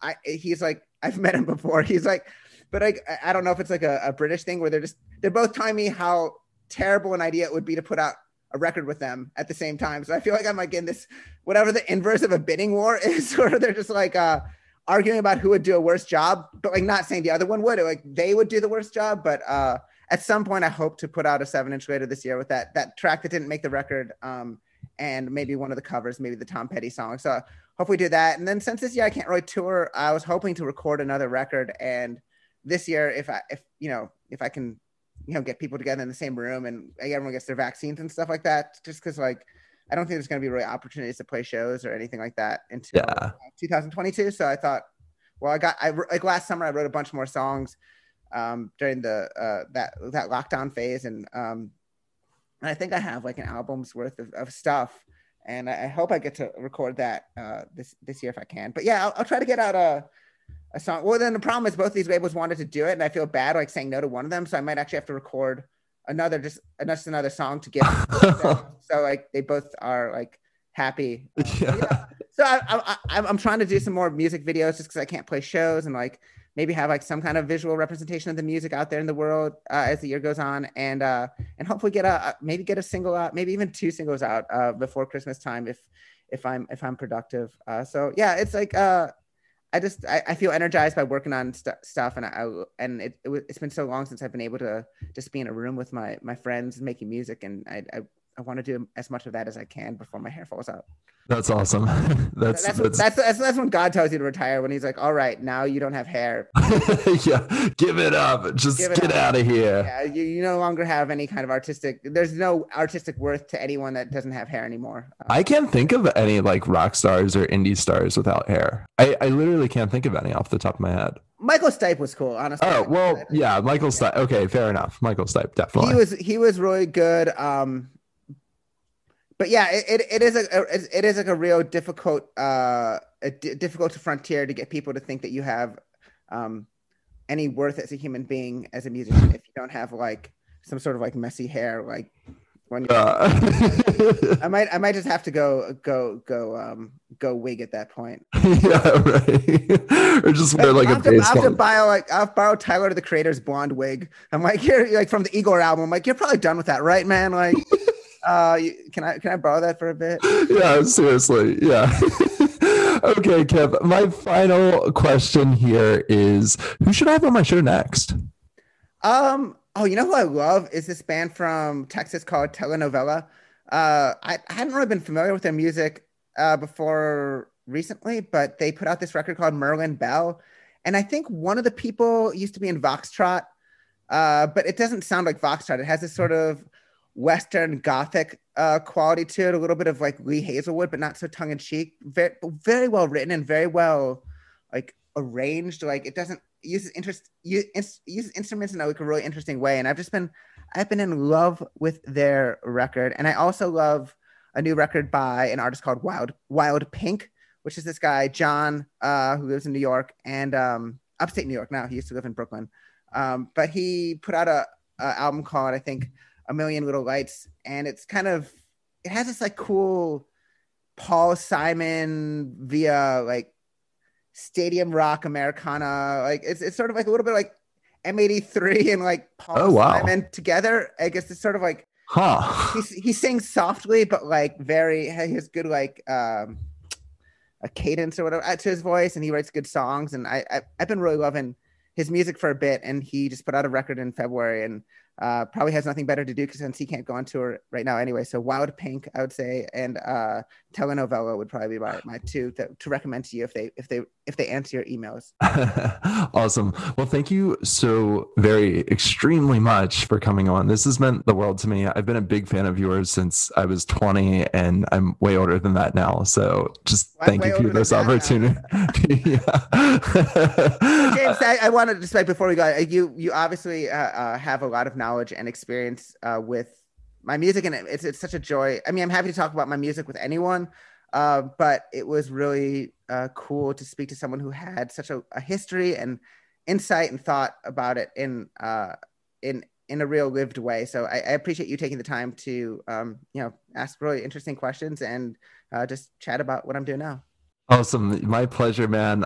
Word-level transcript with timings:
I 0.02 0.16
he's 0.24 0.62
like 0.62 0.82
I've 1.02 1.18
met 1.18 1.36
him 1.36 1.46
before. 1.46 1.82
He's 1.84 2.06
like, 2.06 2.26
but 2.72 2.84
I 2.84 2.94
I 3.24 3.34
don't 3.34 3.44
know 3.44 3.52
if 3.52 3.60
it's 3.60 3.70
like 3.70 3.84
a, 3.84 4.00
a 4.04 4.14
British 4.14 4.44
thing 4.44 4.60
where 4.60 4.70
they're 4.70 4.82
just 4.82 4.98
they're 5.22 5.32
both 5.32 5.54
telling 5.54 5.76
me 5.76 5.88
how 5.88 6.34
terrible 6.70 7.14
an 7.14 7.22
idea 7.22 7.46
it 7.46 7.54
would 7.54 7.66
be 7.66 7.76
to 7.76 7.82
put 7.82 8.00
out 8.00 8.16
a 8.54 8.58
record 8.58 8.86
with 8.86 9.00
them 9.00 9.32
at 9.38 9.48
the 9.48 9.54
same 9.54 9.78
time. 9.78 10.04
So 10.04 10.14
I 10.14 10.20
feel 10.20 10.34
like 10.34 10.46
I'm 10.46 10.58
like 10.58 10.74
in 10.74 10.86
this 10.86 11.08
whatever 11.44 11.72
the 11.72 11.92
inverse 11.92 12.22
of 12.22 12.32
a 12.32 12.40
bidding 12.40 12.74
war 12.74 12.98
is, 13.04 13.36
where 13.36 13.60
they're 13.60 13.74
just 13.74 13.90
like, 13.90 14.16
uh, 14.16 14.42
arguing 14.90 15.20
about 15.20 15.38
who 15.38 15.50
would 15.50 15.64
do 15.64 15.76
a 15.76 15.80
worse 15.80 16.04
job, 16.04 16.46
but 16.62 16.74
like 16.74 16.84
not 16.84 17.06
saying 17.06 17.22
the 17.22 17.32
other 17.32 17.46
one 17.46 17.62
would, 17.62 17.80
like 17.80 18.02
they 18.04 18.34
would 18.34 18.50
do 18.50 18.60
the 18.60 18.68
worst 18.68 18.94
job. 18.94 19.24
But 19.24 19.42
uh, 19.48 19.78
at 20.10 20.24
some 20.24 20.44
point, 20.44 20.64
I 20.64 20.70
hope 20.70 20.98
to 20.98 21.08
put 21.08 21.26
out 21.26 21.42
a 21.42 21.46
seven 21.46 21.72
inch 21.72 21.88
later 21.88 22.08
this 22.08 22.26
year 22.26 22.38
with 22.38 22.50
that 22.50 22.74
that 22.74 22.98
track 22.98 23.22
that 23.22 23.30
didn't 23.30 23.48
make 23.48 23.62
the 23.62 23.70
record, 23.70 24.12
um, 24.24 24.60
and 24.98 25.32
maybe 25.32 25.56
one 25.56 25.72
of 25.72 25.76
the 25.76 25.82
covers, 25.82 26.20
maybe 26.20 26.36
the 26.36 26.44
Tom 26.44 26.68
Petty 26.68 26.90
song. 26.90 27.20
So 27.20 27.40
hopefully 27.80 27.94
we 27.94 27.98
do 28.06 28.10
that. 28.10 28.38
And 28.38 28.48
then 28.48 28.60
since 28.60 28.82
this 28.82 28.96
year 28.96 29.06
I 29.06 29.10
can't 29.10 29.28
really 29.28 29.42
tour, 29.42 29.90
I 29.96 30.12
was 30.12 30.24
hoping 30.24 30.54
to 30.56 30.66
record 30.66 31.00
another 31.00 31.30
record. 31.30 31.72
And 31.80 32.20
this 32.66 32.88
year, 32.90 33.10
if 33.10 33.30
I 33.30 33.42
if 33.50 33.62
you 33.80 33.90
know 33.90 34.12
if 34.30 34.42
I 34.42 34.50
can, 34.50 34.80
you 35.26 35.34
know, 35.34 35.42
get 35.42 35.60
people 35.60 35.78
together 35.78 36.04
in 36.04 36.10
the 36.10 36.14
same 36.14 36.38
room 36.38 36.66
and 36.66 36.92
everyone 37.00 37.32
gets 37.32 37.46
their 37.46 37.56
vaccines 37.56 38.00
and 38.02 38.12
stuff 38.12 38.30
like 38.30 38.44
that, 38.44 38.76
just 38.86 39.02
because 39.02 39.18
like 39.18 39.42
I 39.90 39.96
don't 39.96 40.06
think 40.06 40.16
there's 40.16 40.28
going 40.28 40.42
to 40.42 40.46
be 40.46 40.50
really 40.52 40.66
opportunities 40.66 41.18
to 41.18 41.24
play 41.24 41.42
shows 41.42 41.86
or 41.86 41.94
anything 41.94 42.20
like 42.20 42.36
that 42.36 42.62
until 42.70 43.02
Yeah. 43.08 43.32
2022. 43.60 44.30
So 44.32 44.46
I 44.46 44.56
thought, 44.58 44.84
well, 45.40 45.54
I 45.54 45.58
got 45.58 45.78
I 45.82 45.92
like 46.12 46.26
last 46.26 46.48
summer 46.48 46.66
I 46.66 46.72
wrote 46.72 46.86
a 46.86 46.92
bunch 46.92 47.14
more 47.14 47.26
songs 47.26 47.78
um, 48.36 48.72
during 48.78 49.02
the 49.02 49.30
uh, 49.40 49.64
that 49.72 49.94
that 50.12 50.30
lockdown 50.30 50.76
phase, 50.76 51.06
and 51.06 51.28
um, 51.34 51.72
and 52.62 52.70
I 52.70 52.74
think 52.74 52.92
I 52.92 53.00
have 53.00 53.24
like 53.24 53.38
an 53.38 53.48
album's 53.48 53.96
worth 53.96 54.20
of, 54.20 54.34
of 54.34 54.52
stuff, 54.52 54.94
and 55.50 55.68
I, 55.68 55.88
hope 55.88 56.12
I 56.12 56.20
get 56.20 56.36
to 56.36 56.52
record 56.58 56.98
that 56.98 57.26
uh, 57.36 57.64
this 57.76 57.96
this 58.06 58.22
year 58.22 58.30
if 58.30 58.38
I 58.38 58.44
can. 58.44 58.72
But 58.72 58.84
yeah, 58.84 59.06
I'll, 59.06 59.14
I'll 59.18 59.26
try 59.26 59.40
to 59.40 59.46
get 59.46 59.58
out 59.58 59.76
a 59.76 60.06
a 60.76 60.80
song. 60.80 61.04
Well, 61.04 61.18
then 61.18 61.34
the 61.34 61.40
problem 61.40 61.66
is 61.66 61.76
both 61.76 61.94
these 61.94 62.08
labels 62.08 62.36
wanted 62.36 62.60
to 62.60 62.66
do 62.66 62.86
it, 62.86 62.94
and 62.94 63.04
I 63.04 63.10
feel 63.10 63.26
bad 63.26 63.56
like 63.56 63.70
saying 63.70 63.90
no 63.90 64.00
to 64.00 64.08
one 64.08 64.26
of 64.26 64.32
them, 64.32 64.46
so 64.46 64.58
I 64.58 64.62
might 64.62 64.78
actually 64.78 64.98
have 64.98 65.08
to 65.08 65.14
record 65.14 65.64
another 66.08 66.38
just 66.38 66.60
just 66.86 67.08
another 67.08 67.32
song 67.32 67.60
to 67.62 67.70
get. 67.72 67.84
so 68.80 69.02
like 69.02 69.32
they 69.34 69.42
both 69.42 69.68
are 69.80 70.12
like 70.14 70.40
happy. 70.74 71.30
Yeah. 71.60 71.76
yeah. 71.76 72.06
So 72.32 72.44
I, 72.46 72.62
I, 72.70 72.98
I, 73.10 73.28
I'm 73.28 73.38
trying 73.38 73.60
to 73.60 73.66
do 73.66 73.80
some 73.80 73.94
more 73.94 74.10
music 74.12 74.46
videos 74.46 74.78
just 74.78 74.84
because 74.84 75.02
I 75.02 75.06
can't 75.06 75.28
play 75.28 75.42
shows 75.42 75.88
and 75.88 75.96
like 75.96 76.20
maybe 76.56 76.74
have 76.74 76.90
like 76.90 77.04
some 77.04 77.22
kind 77.22 77.38
of 77.38 77.48
visual 77.48 77.78
representation 77.78 78.30
of 78.30 78.36
the 78.36 78.44
music 78.44 78.74
out 78.74 78.90
there 78.90 79.00
in 79.00 79.06
the 79.06 79.14
world 79.14 79.54
uh, 79.70 79.86
as 79.88 80.02
the 80.02 80.08
year 80.08 80.20
goes 80.20 80.40
on. 80.40 80.68
And 80.76 81.02
uh, 81.02 81.28
and 81.58 81.68
hopefully 81.68 81.92
get 81.92 82.06
a 82.06 82.36
maybe 82.42 82.64
get 82.64 82.78
a 82.78 82.84
single 82.84 83.16
out, 83.16 83.34
maybe 83.34 83.54
even 83.54 83.72
two 83.72 83.92
singles 83.92 84.22
out 84.22 84.46
uh, 84.52 84.74
before 84.74 85.06
Christmas 85.06 85.38
time 85.38 85.68
if 85.68 85.80
if 86.32 86.46
I'm 86.46 86.68
if 86.70 86.84
I'm 86.84 86.96
productive. 86.96 87.58
Uh, 87.68 87.84
so 87.84 88.12
yeah, 88.18 88.36
it's 88.36 88.54
like 88.54 88.76
uh, 88.76 89.10
I 89.72 89.80
just 89.80 90.06
I, 90.06 90.24
I 90.28 90.36
feel 90.36 90.52
energized 90.52 90.96
by 90.96 91.04
working 91.04 91.34
on 91.34 91.54
st- 91.54 91.76
stuff. 91.84 92.18
And 92.18 92.26
I 92.26 92.46
and 92.78 93.02
it, 93.02 93.20
it 93.24 93.46
it's 93.50 93.60
been 93.60 93.70
so 93.70 93.86
long 93.86 94.06
since 94.06 94.22
I've 94.22 94.32
been 94.32 94.42
able 94.42 94.60
to 94.60 94.86
just 95.16 95.32
be 95.32 95.40
in 95.40 95.48
a 95.48 95.54
room 95.54 95.76
with 95.76 95.94
my 95.94 96.18
my 96.22 96.36
friends 96.36 96.82
making 96.82 97.10
music. 97.10 97.44
And 97.44 97.66
I 97.68 97.84
I, 97.94 98.00
I 98.40 98.42
want 98.42 98.58
to 98.58 98.64
do 98.64 98.88
as 98.96 99.10
much 99.12 99.26
of 99.26 99.34
that 99.34 99.50
as 99.50 99.58
I 99.58 99.66
can 99.66 99.96
before 99.96 100.22
my 100.22 100.30
hair 100.30 100.46
falls 100.46 100.70
out. 100.70 100.86
That's 101.28 101.50
awesome. 101.50 101.86
That's 102.36 102.66
That's, 102.66 102.80
that's, 102.80 102.98
that's, 102.98 103.16
that's 103.18 103.38
that's 103.38 103.58
when 103.58 103.68
God 103.68 103.92
tells 103.92 104.14
you 104.14 104.18
to 104.18 104.24
retire 104.24 104.62
when 104.62 104.72
He's 104.72 104.84
like, 104.84 104.98
all 104.98 105.14
right, 105.14 105.40
now 105.44 105.66
you 105.66 105.80
don't 105.80 105.94
have 105.94 106.08
hair. 106.08 106.50
yeah. 107.26 107.46
Give 107.76 108.00
it 108.00 108.16
up. 108.16 108.56
Just 108.56 108.80
it 108.80 108.96
get 108.96 109.12
up. 109.12 109.18
out 109.18 109.36
of 109.36 109.46
here. 109.46 109.84
Yeah, 109.86 110.04
you, 110.04 110.24
you 110.24 110.42
no 110.42 110.58
longer 110.58 110.86
have 110.86 111.12
any 111.12 111.28
kind 111.28 111.44
of 111.44 111.50
artistic. 111.50 112.00
There's 112.04 112.34
no 112.34 112.66
artistic 112.76 113.18
worth 113.18 113.48
to 113.48 113.62
anyone 113.62 113.94
that 113.96 114.10
doesn't 114.10 114.32
have 114.32 114.48
hair 114.48 114.66
anymore. 114.66 115.10
Uh, 115.20 115.34
I 115.34 115.44
can't 115.44 115.70
think 115.70 115.92
of 115.92 116.10
any 116.16 116.40
like 116.40 116.66
rock 116.66 116.96
stars 116.96 117.36
or 117.36 117.46
indie 117.48 117.78
stars 117.78 118.16
without 118.16 118.48
hair. 118.48 118.86
I, 118.98 119.18
I 119.20 119.28
literally 119.28 119.68
can't 119.68 119.92
think 119.92 120.06
of 120.06 120.16
any 120.16 120.34
off 120.34 120.50
the 120.50 120.60
top 120.60 120.76
of 120.76 120.80
my 120.80 120.92
head. 120.92 121.20
Michael 121.40 121.70
Stipe 121.70 122.00
was 122.00 122.16
cool, 122.16 122.36
honestly. 122.36 122.68
Oh 122.68 122.84
well, 122.84 123.22
yeah, 123.32 123.60
Michael 123.60 123.90
Stipe. 123.90 124.16
Okay, 124.16 124.48
fair 124.48 124.70
enough. 124.70 124.98
Michael 125.02 125.26
Stipe, 125.26 125.56
definitely. 125.56 125.92
he 125.92 125.96
was 125.96 126.12
he 126.12 126.38
was 126.38 126.60
really 126.60 126.86
good. 126.86 127.30
Um, 127.38 127.90
but 129.40 129.50
yeah, 129.50 129.70
it, 129.72 129.86
it, 129.88 130.08
it 130.12 130.22
is 130.22 130.36
a 130.36 130.98
it 130.98 131.06
is 131.06 131.18
like 131.18 131.28
a 131.28 131.34
real 131.36 131.64
difficult 131.64 132.30
uh 132.38 133.00
a 133.22 133.32
di- 133.32 133.56
difficult 133.56 133.94
frontier 133.94 134.46
to 134.46 134.54
get 134.54 134.70
people 134.70 134.94
to 134.94 135.00
think 135.00 135.24
that 135.24 135.32
you 135.32 135.42
have 135.42 135.80
um 136.30 136.68
any 137.30 137.48
worth 137.48 137.80
as 137.80 137.92
a 137.92 137.96
human 137.96 138.24
being 138.24 138.68
as 138.74 138.86
a 138.86 138.90
musician 138.90 139.30
if 139.30 139.42
you 139.48 139.54
don't 139.56 139.72
have 139.72 139.94
like 139.94 140.32
some 140.62 140.78
sort 140.78 140.96
of 140.96 141.02
like 141.02 141.16
messy 141.16 141.48
hair 141.48 141.82
like 141.84 142.12
when 142.68 142.86
Uh, 142.90 144.38
I 144.44 144.48
might 144.48 144.68
I 144.72 144.78
might 144.78 144.94
just 144.94 145.08
have 145.08 145.24
to 145.24 145.32
go 145.32 145.76
go 145.82 146.22
go 146.26 146.56
um 146.56 146.92
go 147.18 147.36
wig 147.36 147.62
at 147.62 147.72
that 147.72 147.90
point. 147.90 148.26
yeah, 148.44 148.90
right. 148.90 150.24
or 150.24 150.32
just 150.32 150.54
wear 150.56 150.72
like 150.72 150.88
I'll 150.88 150.94
a 150.94 150.96
have, 150.96 151.04
to, 151.04 151.16
I'll 151.16 151.22
have 151.22 151.44
to 151.44 151.50
borrow 151.50 151.88
like 151.88 152.12
I'll 152.12 152.28
borrow 152.28 152.56
Tyler 152.56 152.94
the 152.94 153.02
Creator's 153.02 153.40
blonde 153.40 153.72
wig. 153.72 154.10
I'm 154.32 154.44
like 154.44 154.64
you're 154.64 154.92
like 154.94 155.10
from 155.10 155.24
the 155.24 155.36
Igor 155.36 155.62
album. 155.62 155.86
I'm 155.86 155.90
like 155.90 156.06
you're 156.06 156.16
probably 156.16 156.38
done 156.38 156.58
with 156.58 156.68
that, 156.68 156.84
right, 156.84 157.08
man? 157.08 157.32
Like, 157.32 157.56
uh, 158.24 158.60
can 158.92 159.04
I 159.04 159.18
can 159.18 159.32
I 159.32 159.38
borrow 159.38 159.62
that 159.62 159.80
for 159.80 159.90
a 159.90 159.96
bit? 159.96 160.20
yeah, 160.50 160.82
seriously. 160.84 161.60
Yeah. 161.62 161.86
okay, 163.04 163.46
Kev. 163.46 163.82
My 163.82 164.10
final 164.10 164.92
question 164.92 165.54
here 165.54 166.06
is 166.10 166.58
who 166.84 166.94
should 166.94 167.08
I 167.08 167.14
have 167.14 167.24
on 167.24 167.34
my 167.34 167.44
show 167.44 167.62
next? 167.62 168.14
Um. 169.04 169.56
Oh, 169.76 169.86
you 169.86 169.96
know 169.96 170.06
who 170.06 170.16
I 170.16 170.24
love 170.24 170.68
is 170.74 170.88
this 170.88 171.02
band 171.02 171.36
from 171.36 171.86
Texas 171.86 172.24
called 172.24 172.52
Telenovela. 172.52 173.28
Uh, 173.72 174.14
I, 174.24 174.40
I 174.50 174.54
hadn't 174.54 174.74
really 174.74 174.88
been 174.88 175.00
familiar 175.00 175.32
with 175.32 175.44
their 175.44 175.54
music 175.54 176.06
uh, 176.38 176.58
before 176.58 177.50
recently, 177.68 178.20
but 178.20 178.58
they 178.58 178.72
put 178.72 178.88
out 178.88 179.00
this 179.00 179.14
record 179.14 179.38
called 179.38 179.54
Merlin 179.54 179.96
Bell, 179.96 180.42
and 180.86 180.98
I 180.98 181.04
think 181.04 181.30
one 181.30 181.58
of 181.58 181.64
the 181.64 181.72
people 181.72 182.34
used 182.34 182.56
to 182.56 182.60
be 182.60 182.68
in 182.68 182.82
Voxtrot, 182.82 183.44
uh, 184.10 184.48
but 184.48 184.66
it 184.66 184.76
doesn't 184.76 185.04
sound 185.04 185.28
like 185.28 185.40
Voxtrot. 185.40 185.80
It 185.80 185.86
has 185.86 186.02
this 186.02 186.16
sort 186.16 186.32
of 186.32 186.66
Western 187.20 187.80
Gothic 187.80 188.40
uh, 188.56 188.80
quality 188.80 189.26
to 189.26 189.50
it, 189.50 189.54
a 189.54 189.58
little 189.58 189.76
bit 189.76 189.88
of 189.88 190.00
like 190.00 190.18
Lee 190.22 190.40
Hazlewood, 190.42 190.90
but 190.90 191.02
not 191.02 191.18
so 191.18 191.28
tongue 191.28 191.52
in 191.52 191.58
cheek. 191.58 191.96
Very, 192.02 192.34
very 192.64 192.88
well 192.88 193.10
written 193.10 193.32
and 193.32 193.46
very 193.46 193.68
well 193.68 194.24
like 194.72 194.96
arranged. 195.18 195.84
Like 195.84 196.06
it 196.06 196.16
doesn't 196.16 196.40
uses 196.62 196.92
interest 196.96 197.30
u- 197.44 197.66
ins- 197.76 198.00
uses 198.06 198.32
instruments 198.38 198.74
in 198.74 198.80
a, 198.80 198.88
like 198.88 199.02
a 199.02 199.06
really 199.06 199.24
interesting 199.24 199.60
way. 199.60 199.80
And 199.80 199.88
I've 199.88 199.98
just 199.98 200.14
been 200.14 200.30
I've 200.76 200.88
been 200.88 201.02
in 201.02 201.26
love 201.28 201.62
with 201.78 202.02
their 202.04 202.60
record, 202.64 203.14
and 203.18 203.28
I 203.28 203.34
also 203.34 203.70
love 203.70 204.16
a 204.56 204.62
new 204.62 204.76
record 204.76 205.12
by 205.12 205.48
an 205.48 205.60
artist 205.60 205.84
called 205.84 206.02
Wild 206.02 206.32
Wild 206.48 206.90
Pink, 206.94 207.30
which 207.64 207.78
is 207.78 207.84
this 207.84 208.00
guy 208.00 208.30
John 208.30 208.86
uh, 209.02 209.36
who 209.36 209.48
lives 209.48 209.66
in 209.66 209.74
New 209.74 209.80
York 209.80 210.14
and 210.24 210.56
um, 210.56 211.00
upstate 211.20 211.48
New 211.48 211.54
York 211.54 211.70
now. 211.70 211.86
He 211.86 211.96
used 211.98 212.08
to 212.08 212.14
live 212.14 212.24
in 212.24 212.32
Brooklyn, 212.32 212.70
um, 213.14 213.50
but 213.56 213.72
he 213.72 214.16
put 214.22 214.36
out 214.36 214.48
a, 214.48 214.66
a 215.02 215.20
album 215.20 215.44
called 215.44 215.74
I 215.74 215.80
think 215.80 216.10
A 216.50 216.54
Million 216.54 216.86
Little 216.86 217.04
Lights, 217.04 217.48
and 217.66 217.88
it's 217.88 218.06
kind 218.06 218.28
of 218.28 218.52
it 219.06 219.12
has 219.12 219.28
this 219.28 219.40
like 219.40 219.56
cool 219.56 220.28
Paul 220.98 221.36
Simon 221.38 222.56
via 222.60 223.24
like 223.26 223.54
stadium 224.34 224.92
rock 224.92 225.26
Americana. 225.26 226.22
Like 226.24 226.42
it's 226.44 226.62
it's 226.62 226.76
sort 226.76 226.90
of 226.90 226.96
like 226.96 227.08
a 227.08 227.12
little 227.12 227.24
bit 227.26 227.34
like 227.34 227.54
M83 228.06 228.94
and 228.94 229.04
like 229.04 229.30
Paul 229.38 229.56
Oh, 229.60 229.72
wow. 229.72 230.00
Simon 230.00 230.28
together. 230.32 230.90
I 231.00 231.10
guess 231.10 231.30
it's 231.32 231.42
sort 231.42 231.56
of 231.56 231.62
like 231.62 231.86
Huh. 232.08 232.42
he 232.74 233.02
he 233.02 233.14
sings 233.14 233.48
softly, 233.48 234.04
but 234.04 234.26
like 234.26 234.58
very 234.60 235.04
he 235.04 235.34
has 235.36 235.48
good 235.48 235.68
like 235.68 236.02
um 236.10 236.58
a 237.62 237.70
cadence 237.70 238.18
or 238.18 238.24
whatever 238.24 238.44
uh, 238.44 238.56
to 238.56 238.70
his 238.70 238.82
voice, 238.82 239.16
and 239.16 239.24
he 239.24 239.32
writes 239.32 239.52
good 239.52 239.68
songs. 239.68 240.14
And 240.14 240.26
I, 240.28 240.44
I 240.50 240.62
I've 240.80 240.88
been 240.88 241.02
really 241.02 241.18
loving 241.18 241.56
his 241.96 242.10
music 242.10 242.40
for 242.40 242.50
a 242.50 242.56
bit, 242.56 242.82
and 242.84 243.04
he 243.04 243.30
just 243.30 243.46
put 243.46 243.54
out 243.54 243.66
a 243.66 243.70
record 243.70 244.00
in 244.00 244.12
February, 244.14 244.64
and 244.66 244.82
uh, 245.22 245.46
probably 245.46 245.74
has 245.74 245.86
nothing 245.86 246.06
better 246.06 246.24
to 246.24 246.34
do 246.34 246.46
because 246.46 246.60
since 246.60 246.78
he 246.78 246.86
can't 246.86 247.06
go 247.06 247.14
on 247.14 247.26
tour 247.26 247.60
right 247.72 247.86
now 247.86 247.98
anyway. 247.98 248.24
So 248.24 248.40
Wild 248.40 248.76
Pink, 248.78 249.08
I 249.14 249.22
would 249.22 249.34
say, 249.34 249.68
and 249.74 249.98
uh, 249.98 250.44
Telenovela 250.74 251.38
would 251.38 251.50
probably 251.50 251.70
be 251.70 251.80
my, 251.80 252.00
my 252.06 252.20
two 252.20 252.52
to, 252.52 252.70
to 252.80 252.90
recommend 252.90 253.26
to 253.26 253.38
you 253.38 253.44
if 253.44 253.54
they 253.54 253.72
if 253.76 253.88
they 253.88 254.02
if 254.30 254.38
they 254.38 254.48
answer 254.48 254.78
your 254.78 254.86
emails. 254.86 255.34
awesome. 256.36 256.74
Well, 256.96 257.08
thank 257.08 257.32
you 257.32 257.58
so 257.64 258.30
very 258.38 258.82
extremely 258.82 259.60
much 259.60 260.06
for 260.06 260.20
coming 260.20 260.48
on. 260.48 260.68
This 260.68 260.86
has 260.86 261.00
meant 261.00 261.26
the 261.26 261.34
world 261.34 261.58
to 261.60 261.68
me. 261.68 261.88
I've 261.88 262.06
been 262.06 262.16
a 262.16 262.22
big 262.22 262.48
fan 262.48 262.68
of 262.68 262.78
yours 262.78 263.10
since 263.10 263.52
I 263.58 263.66
was 263.66 263.86
20 263.86 264.46
and 264.54 264.86
I'm 264.92 265.16
way 265.20 265.36
older 265.36 265.58
than 265.58 265.74
that 265.74 265.96
now. 265.96 266.22
So 266.24 266.72
just 266.86 267.16
Well, 267.20 267.28
thank 267.28 267.44
you 267.44 267.58
for 267.58 267.70
this 267.70 267.92
opportunity. 267.92 268.56
James, 269.10 269.42
I, 271.42 271.58
I 271.64 271.70
wanted 271.70 271.96
to 271.96 272.02
just 272.02 272.14
like 272.14 272.28
before 272.28 272.48
we 272.48 272.56
go, 272.56 272.72
uh, 272.72 272.78
you 272.78 273.12
you 273.18 273.34
obviously 273.34 273.90
uh, 273.90 273.98
uh, 273.98 274.38
have 274.38 274.62
a 274.62 274.68
lot 274.68 274.86
of 274.86 274.96
knowledge 274.96 275.34
and 275.34 275.48
experience 275.48 276.16
uh, 276.22 276.40
with 276.40 276.72
my 277.24 277.38
music, 277.38 277.66
and 277.66 277.74
it's 277.74 278.04
it's 278.04 278.20
such 278.20 278.36
a 278.36 278.40
joy. 278.40 278.80
I 278.88 278.92
mean, 278.92 279.04
I'm 279.04 279.10
happy 279.10 279.30
to 279.30 279.34
talk 279.34 279.54
about 279.54 279.68
my 279.68 279.76
music 279.76 280.08
with 280.08 280.18
anyone, 280.18 280.68
uh, 281.14 281.44
but 281.58 281.86
it 281.94 282.06
was 282.06 282.32
really 282.32 282.94
uh, 283.10 283.28
cool 283.36 283.74
to 283.74 283.86
speak 283.86 284.10
to 284.10 284.16
someone 284.16 284.40
who 284.40 284.52
had 284.52 284.92
such 284.92 285.10
a, 285.10 285.24
a 285.32 285.42
history 285.42 285.96
and 285.96 286.20
insight 286.68 287.10
and 287.10 287.24
thought 287.24 287.56
about 287.66 287.98
it 287.98 288.10
in 288.16 288.48
uh, 288.60 288.94
in 289.42 289.66
in 289.88 290.02
a 290.02 290.06
real 290.06 290.30
lived 290.30 290.58
way. 290.58 290.86
So 290.86 291.06
I, 291.06 291.16
I 291.16 291.32
appreciate 291.32 291.68
you 291.68 291.78
taking 291.78 291.98
the 291.98 292.04
time 292.04 292.34
to 292.34 292.82
um, 292.88 293.18
you 293.34 293.42
know 293.42 293.54
ask 293.76 294.00
really 294.02 294.24
interesting 294.24 294.56
questions 294.56 295.02
and 295.02 295.36
uh, 295.74 295.86
just 295.86 296.18
chat 296.20 296.42
about 296.42 296.66
what 296.66 296.76
I'm 296.76 296.86
doing 296.86 297.00
now. 297.00 297.24
Awesome. 297.70 298.28
My 298.28 298.46
pleasure, 298.46 298.88
man. 298.88 299.26